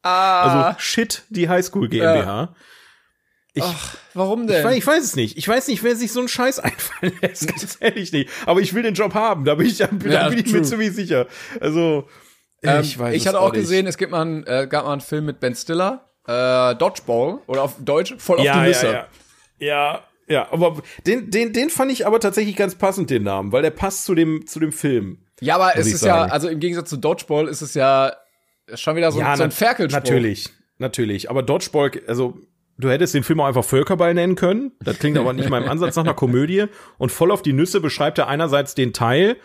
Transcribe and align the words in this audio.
ah. 0.02 0.42
Also 0.42 0.80
Shit, 0.80 1.24
die 1.30 1.48
Highschool 1.48 1.88
GmbH. 1.88 2.24
Ja. 2.24 2.54
Ich, 3.56 3.62
Ach, 3.64 3.96
warum 4.12 4.46
denn? 4.46 4.58
Ich 4.58 4.64
weiß, 4.64 4.76
ich 4.76 4.86
weiß, 4.86 5.02
es 5.02 5.16
nicht. 5.16 5.38
Ich 5.38 5.48
weiß 5.48 5.68
nicht, 5.68 5.82
wer 5.82 5.96
sich 5.96 6.12
so 6.12 6.20
einen 6.20 6.28
Scheiß 6.28 6.58
einfallen 6.60 7.14
lässt. 7.22 7.48
Ganz 7.48 7.78
ehrlich 7.80 8.12
nicht. 8.12 8.28
Aber 8.44 8.60
ich 8.60 8.74
will 8.74 8.82
den 8.82 8.92
Job 8.92 9.14
haben. 9.14 9.46
Da 9.46 9.54
bin 9.54 9.66
ich, 9.66 9.78
da 9.78 9.86
bin, 9.86 10.12
ja, 10.12 10.30
ich 10.30 10.52
mir 10.52 10.60
ziemlich 10.60 10.92
sicher. 10.92 11.26
Also, 11.58 12.06
ähm, 12.62 12.82
ich 12.82 12.98
weiß 12.98 13.16
Ich 13.16 13.26
hatte 13.26 13.40
auch 13.40 13.52
gesehen, 13.52 13.86
es 13.86 13.96
gibt 13.96 14.12
mal 14.12 14.20
einen, 14.20 14.46
äh, 14.46 14.66
gab 14.68 14.84
mal 14.84 14.92
einen 14.92 15.00
Film 15.00 15.24
mit 15.24 15.40
Ben 15.40 15.54
Stiller, 15.54 16.04
äh, 16.26 16.74
Dodgeball 16.74 17.38
oder 17.46 17.62
auf 17.62 17.76
Deutsch 17.78 18.14
voll 18.18 18.44
ja, 18.44 18.52
auf 18.52 18.58
die 18.60 18.66
Nüsse. 18.66 18.86
Ja, 18.86 18.92
ja. 18.92 19.06
ja, 19.66 20.04
ja, 20.28 20.52
aber 20.52 20.82
den, 21.06 21.30
den, 21.30 21.54
den 21.54 21.70
fand 21.70 21.90
ich 21.90 22.06
aber 22.06 22.20
tatsächlich 22.20 22.56
ganz 22.56 22.74
passend, 22.74 23.08
den 23.08 23.22
Namen, 23.22 23.52
weil 23.52 23.62
der 23.62 23.70
passt 23.70 24.04
zu 24.04 24.14
dem, 24.14 24.46
zu 24.46 24.60
dem 24.60 24.72
Film. 24.72 25.24
Ja, 25.40 25.54
aber 25.54 25.76
es 25.76 25.86
ist 25.86 26.00
sagen. 26.00 26.28
ja, 26.28 26.32
also 26.34 26.48
im 26.48 26.60
Gegensatz 26.60 26.90
zu 26.90 26.98
Dodgeball 26.98 27.48
ist 27.48 27.62
es 27.62 27.72
ja 27.72 28.12
schon 28.74 28.96
wieder 28.96 29.12
so, 29.12 29.20
ja, 29.20 29.34
so 29.34 29.44
ein 29.44 29.50
Ferkelspruch. 29.50 30.02
Natürlich, 30.02 30.50
natürlich. 30.76 31.30
Aber 31.30 31.42
Dodgeball, 31.42 31.92
also 32.06 32.36
Du 32.78 32.90
hättest 32.90 33.14
den 33.14 33.22
Film 33.22 33.40
auch 33.40 33.46
einfach 33.46 33.64
Völkerball 33.64 34.12
nennen 34.12 34.34
können. 34.34 34.72
Das 34.80 34.98
klingt 34.98 35.16
aber 35.16 35.32
nicht 35.32 35.48
mal 35.48 35.62
im 35.62 35.68
Ansatz 35.68 35.96
nach 35.96 36.04
einer 36.04 36.14
Komödie. 36.14 36.66
Und 36.98 37.10
voll 37.10 37.30
auf 37.30 37.42
die 37.42 37.54
Nüsse 37.54 37.80
beschreibt 37.80 38.18
er 38.18 38.28
einerseits 38.28 38.74
den 38.74 38.92
Teil, 38.92 39.36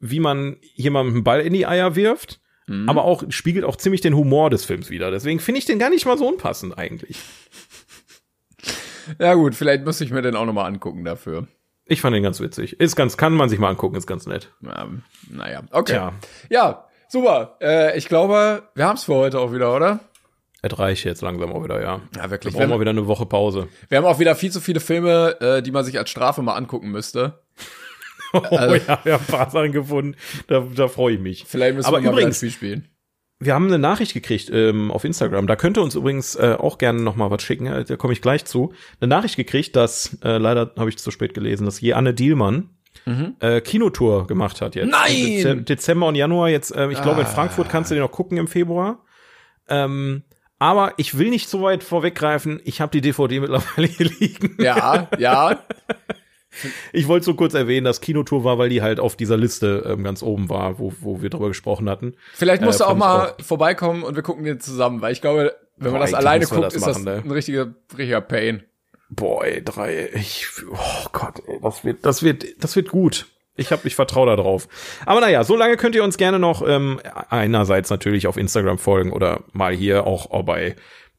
wie 0.00 0.20
man 0.20 0.56
jemandem 0.74 1.16
einen 1.16 1.24
Ball 1.24 1.40
in 1.40 1.52
die 1.52 1.66
Eier 1.66 1.96
wirft, 1.96 2.40
mhm. 2.66 2.88
aber 2.88 3.04
auch 3.04 3.24
spiegelt 3.28 3.64
auch 3.64 3.76
ziemlich 3.76 4.00
den 4.00 4.14
Humor 4.14 4.48
des 4.50 4.64
Films 4.64 4.90
wieder. 4.90 5.10
Deswegen 5.10 5.40
finde 5.40 5.58
ich 5.58 5.64
den 5.64 5.78
gar 5.78 5.90
nicht 5.90 6.06
mal 6.06 6.16
so 6.16 6.26
unpassend 6.26 6.78
eigentlich. 6.78 7.18
Ja 9.18 9.34
gut, 9.34 9.54
vielleicht 9.54 9.84
muss 9.84 10.00
ich 10.00 10.10
mir 10.10 10.22
den 10.22 10.36
auch 10.36 10.44
noch 10.44 10.52
mal 10.52 10.66
angucken 10.66 11.04
dafür. 11.04 11.46
Ich 11.86 12.02
fand 12.02 12.14
den 12.14 12.22
ganz 12.22 12.40
witzig. 12.40 12.78
Ist 12.78 12.96
ganz, 12.96 13.16
kann 13.16 13.32
man 13.32 13.48
sich 13.48 13.58
mal 13.58 13.70
angucken, 13.70 13.96
ist 13.96 14.06
ganz 14.06 14.26
nett. 14.26 14.52
Ähm, 14.62 15.02
naja, 15.30 15.62
okay. 15.70 15.92
Tja. 15.92 16.12
Ja, 16.50 16.84
super. 17.08 17.56
Äh, 17.62 17.96
ich 17.96 18.08
glaube, 18.08 18.64
wir 18.74 18.86
haben's 18.86 19.04
für 19.04 19.14
heute 19.14 19.40
auch 19.40 19.54
wieder, 19.54 19.74
oder? 19.74 20.00
Es 20.60 20.78
reicht 20.78 21.04
jetzt 21.04 21.22
langsam 21.22 21.52
auch 21.52 21.62
wieder, 21.62 21.80
ja. 21.80 22.00
Ja, 22.16 22.30
wirklich. 22.30 22.54
Wir 22.54 22.58
brauchen 22.58 22.70
mal 22.70 22.80
wieder 22.80 22.90
eine 22.90 23.06
Woche 23.06 23.26
Pause. 23.26 23.68
Wir 23.88 23.98
haben 23.98 24.04
auch 24.04 24.18
wieder 24.18 24.34
viel 24.34 24.50
zu 24.50 24.60
viele 24.60 24.80
Filme, 24.80 25.40
äh, 25.40 25.62
die 25.62 25.70
man 25.70 25.84
sich 25.84 25.98
als 25.98 26.10
Strafe 26.10 26.42
mal 26.42 26.54
angucken 26.54 26.90
müsste. 26.90 27.40
oh 28.32 28.38
also, 28.38 28.74
ja, 28.74 28.98
wir 29.04 29.12
haben 29.14 29.24
ein 29.26 29.32
paar 29.32 29.50
Sachen 29.50 29.72
gefunden. 29.72 30.16
Da, 30.48 30.66
da 30.74 30.88
freue 30.88 31.14
ich 31.14 31.20
mich. 31.20 31.44
Vielleicht 31.46 31.76
müssen 31.76 31.86
Aber 31.86 32.02
wir 32.02 32.10
mal 32.10 32.18
übrigens, 32.18 32.42
ein 32.42 32.50
Spiel 32.50 32.50
spielen. 32.50 32.88
Wir 33.40 33.54
haben 33.54 33.66
eine 33.66 33.78
Nachricht 33.78 34.14
gekriegt 34.14 34.50
ähm, 34.52 34.90
auf 34.90 35.04
Instagram. 35.04 35.46
Da 35.46 35.54
könnt 35.54 35.78
ihr 35.78 35.82
uns 35.82 35.94
übrigens 35.94 36.34
äh, 36.34 36.56
auch 36.58 36.76
gerne 36.76 37.00
noch 37.00 37.14
mal 37.14 37.30
was 37.30 37.42
schicken. 37.42 37.66
Da 37.86 37.96
komme 37.96 38.12
ich 38.12 38.20
gleich 38.20 38.44
zu. 38.44 38.72
Eine 39.00 39.08
Nachricht 39.08 39.36
gekriegt, 39.36 39.76
dass 39.76 40.18
äh, 40.24 40.38
leider 40.38 40.72
habe 40.76 40.88
ich 40.88 40.98
zu 40.98 41.12
spät 41.12 41.34
gelesen, 41.34 41.64
dass 41.64 41.80
je 41.80 41.92
Anne 41.92 42.14
Dielmann 42.14 42.70
mhm. 43.06 43.36
äh, 43.38 43.60
Kinotour 43.60 44.26
gemacht 44.26 44.60
hat 44.60 44.74
jetzt. 44.74 44.90
Nein! 44.90 45.64
Dezember 45.64 46.08
und 46.08 46.16
Januar 46.16 46.48
jetzt. 46.48 46.74
Äh, 46.74 46.90
ich 46.90 46.98
ah. 46.98 47.02
glaube 47.02 47.20
in 47.20 47.28
Frankfurt 47.28 47.68
kannst 47.68 47.92
du 47.92 47.94
den 47.94 48.02
noch 48.02 48.10
gucken 48.10 48.38
im 48.38 48.48
Februar. 48.48 49.04
Ähm, 49.68 50.24
aber 50.58 50.94
ich 50.96 51.18
will 51.18 51.30
nicht 51.30 51.48
so 51.48 51.62
weit 51.62 51.84
vorweggreifen. 51.84 52.60
Ich 52.64 52.80
habe 52.80 52.90
die 52.90 53.00
DVD 53.00 53.40
mittlerweile 53.40 53.86
hier 53.86 54.10
liegen. 54.18 54.56
Ja, 54.62 55.08
ja. 55.18 55.62
Ich 56.92 57.06
wollte 57.06 57.26
so 57.26 57.34
kurz 57.34 57.54
erwähnen, 57.54 57.84
dass 57.84 58.00
Kinotour 58.00 58.42
war, 58.42 58.58
weil 58.58 58.68
die 58.68 58.82
halt 58.82 59.00
auf 59.00 59.16
dieser 59.16 59.36
Liste 59.36 59.84
ähm, 59.86 60.02
ganz 60.02 60.22
oben 60.22 60.48
war, 60.48 60.78
wo, 60.78 60.92
wo 61.00 61.22
wir 61.22 61.30
drüber 61.30 61.48
gesprochen 61.48 61.88
hatten. 61.88 62.14
Vielleicht 62.34 62.62
musst 62.62 62.80
äh, 62.80 62.84
du 62.84 62.90
auch 62.90 62.96
mal 62.96 63.28
auch 63.28 63.44
vorbeikommen 63.44 64.02
und 64.02 64.16
wir 64.16 64.22
gucken 64.22 64.44
den 64.44 64.58
zusammen, 64.58 65.00
weil 65.00 65.12
ich 65.12 65.20
glaube, 65.20 65.54
wenn 65.76 65.92
man 65.92 66.00
das 66.00 66.14
alleine 66.14 66.46
guckt, 66.46 66.64
das 66.64 66.74
ist 66.74 66.80
machen, 66.80 67.04
das 67.04 67.16
ne? 67.16 67.22
ein 67.24 67.30
richtiger, 67.30 67.74
richtiger 67.96 68.20
Pain. 68.20 68.64
Boah, 69.10 69.44
ey, 69.44 69.62
drei, 69.64 70.10
ich, 70.14 70.46
oh 70.70 71.08
Gott, 71.12 71.40
ey, 71.46 71.60
das 71.62 71.84
wird, 71.84 72.04
das 72.04 72.22
wird, 72.22 72.62
das 72.62 72.74
wird 72.74 72.88
gut. 72.88 73.26
Ich 73.58 73.72
hab, 73.72 73.84
ich 73.84 73.94
vertraue 73.94 74.26
da 74.26 74.36
drauf. 74.36 74.68
Aber 75.04 75.20
naja, 75.20 75.44
so 75.44 75.56
lange 75.56 75.76
könnt 75.76 75.94
ihr 75.94 76.04
uns 76.04 76.16
gerne 76.16 76.38
noch 76.38 76.66
ähm, 76.66 77.00
einerseits 77.28 77.90
natürlich 77.90 78.26
auf 78.26 78.36
Instagram 78.36 78.78
folgen 78.78 79.12
oder 79.12 79.42
mal 79.52 79.74
hier 79.74 80.06
auch, 80.06 80.42
bei 80.44 80.76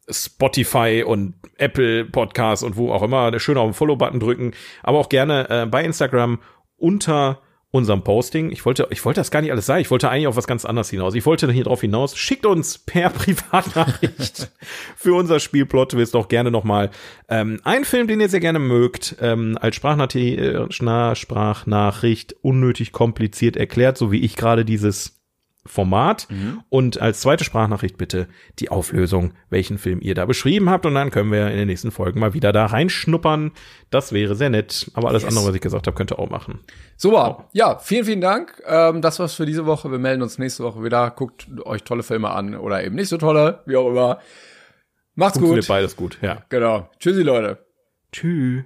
Spotify 0.09 1.03
und 1.05 1.35
Apple 1.57 2.05
Podcasts 2.05 2.63
und 2.63 2.77
wo 2.77 2.91
auch 2.91 3.03
immer, 3.03 3.37
schön 3.39 3.57
auf 3.57 3.69
den 3.69 3.73
Follow-Button 3.73 4.19
drücken, 4.19 4.53
aber 4.81 4.97
auch 4.97 5.09
gerne 5.09 5.49
äh, 5.49 5.65
bei 5.65 5.83
Instagram 5.83 6.39
unter 6.77 7.41
unserem 7.71 8.03
Posting. 8.03 8.51
Ich 8.51 8.65
wollte, 8.65 8.87
ich 8.89 9.05
wollte 9.05 9.19
das 9.19 9.29
gar 9.29 9.41
nicht 9.41 9.51
alles 9.51 9.67
sagen. 9.67 9.81
Ich 9.81 9.91
wollte 9.91 10.09
eigentlich 10.09 10.27
auf 10.27 10.35
was 10.35 10.47
ganz 10.47 10.65
anderes 10.65 10.89
hinaus. 10.89 11.13
Ich 11.13 11.25
wollte 11.25 11.51
hier 11.51 11.63
drauf 11.63 11.81
hinaus. 11.81 12.17
Schickt 12.17 12.45
uns 12.45 12.79
per 12.79 13.09
Privatnachricht 13.11 14.51
für 14.95 15.13
unser 15.13 15.39
Spiel 15.39 15.65
Plot 15.65 15.91
Twist 15.91 16.15
doch 16.15 16.27
gerne 16.27 16.49
nochmal 16.49 16.89
ähm, 17.27 17.59
einen 17.63 17.85
Film, 17.85 18.07
den 18.07 18.19
ihr 18.19 18.29
sehr 18.29 18.39
gerne 18.39 18.59
mögt, 18.59 19.17
ähm, 19.21 19.57
als 19.61 19.75
Sprachnachricht, 19.75 20.73
Sprachnachricht 21.17 22.35
unnötig 22.41 22.91
kompliziert 22.91 23.55
erklärt, 23.55 23.97
so 23.97 24.11
wie 24.11 24.21
ich 24.21 24.35
gerade 24.35 24.65
dieses 24.65 25.18
Format 25.65 26.27
und 26.69 27.01
als 27.01 27.19
zweite 27.19 27.43
Sprachnachricht 27.43 27.97
bitte 27.97 28.27
die 28.59 28.69
Auflösung, 28.69 29.33
welchen 29.49 29.77
Film 29.77 29.99
ihr 30.01 30.15
da 30.15 30.25
beschrieben 30.25 30.69
habt 30.69 30.85
und 30.85 30.95
dann 30.95 31.11
können 31.11 31.31
wir 31.31 31.49
in 31.51 31.57
den 31.57 31.67
nächsten 31.67 31.91
Folgen 31.91 32.19
mal 32.19 32.33
wieder 32.33 32.51
da 32.53 32.65
reinschnuppern. 32.65 33.51
Das 33.89 34.11
wäre 34.13 34.35
sehr 34.35 34.49
nett, 34.49 34.89
aber 34.93 35.09
alles 35.09 35.23
Yes. 35.23 35.31
andere, 35.31 35.49
was 35.49 35.55
ich 35.55 35.61
gesagt 35.61 35.85
habe, 35.87 35.95
könnt 35.95 36.11
ihr 36.11 36.19
auch 36.19 36.29
machen. 36.29 36.59
Super. 36.97 37.49
Ja, 37.53 37.77
vielen, 37.79 38.05
vielen 38.05 38.21
Dank. 38.21 38.61
Ähm, 38.65 39.01
das 39.01 39.19
war's 39.19 39.33
für 39.35 39.45
diese 39.45 39.65
Woche. 39.65 39.91
Wir 39.91 39.99
melden 39.99 40.21
uns 40.21 40.37
nächste 40.39 40.63
Woche 40.63 40.83
wieder. 40.83 41.11
Guckt 41.11 41.47
euch 41.65 41.83
tolle 41.83 42.03
Filme 42.03 42.29
an 42.29 42.55
oder 42.55 42.83
eben 42.83 42.95
nicht 42.95 43.09
so 43.09 43.17
tolle, 43.17 43.61
wie 43.65 43.75
auch 43.75 43.89
immer. 43.89 44.19
Macht's 45.15 45.39
gut. 45.39 45.67
beides 45.67 45.95
gut, 45.95 46.17
ja. 46.21 46.43
Genau. 46.49 46.89
Tschüssi, 46.99 47.21
Leute. 47.21 47.65
Tschüss. 48.11 48.63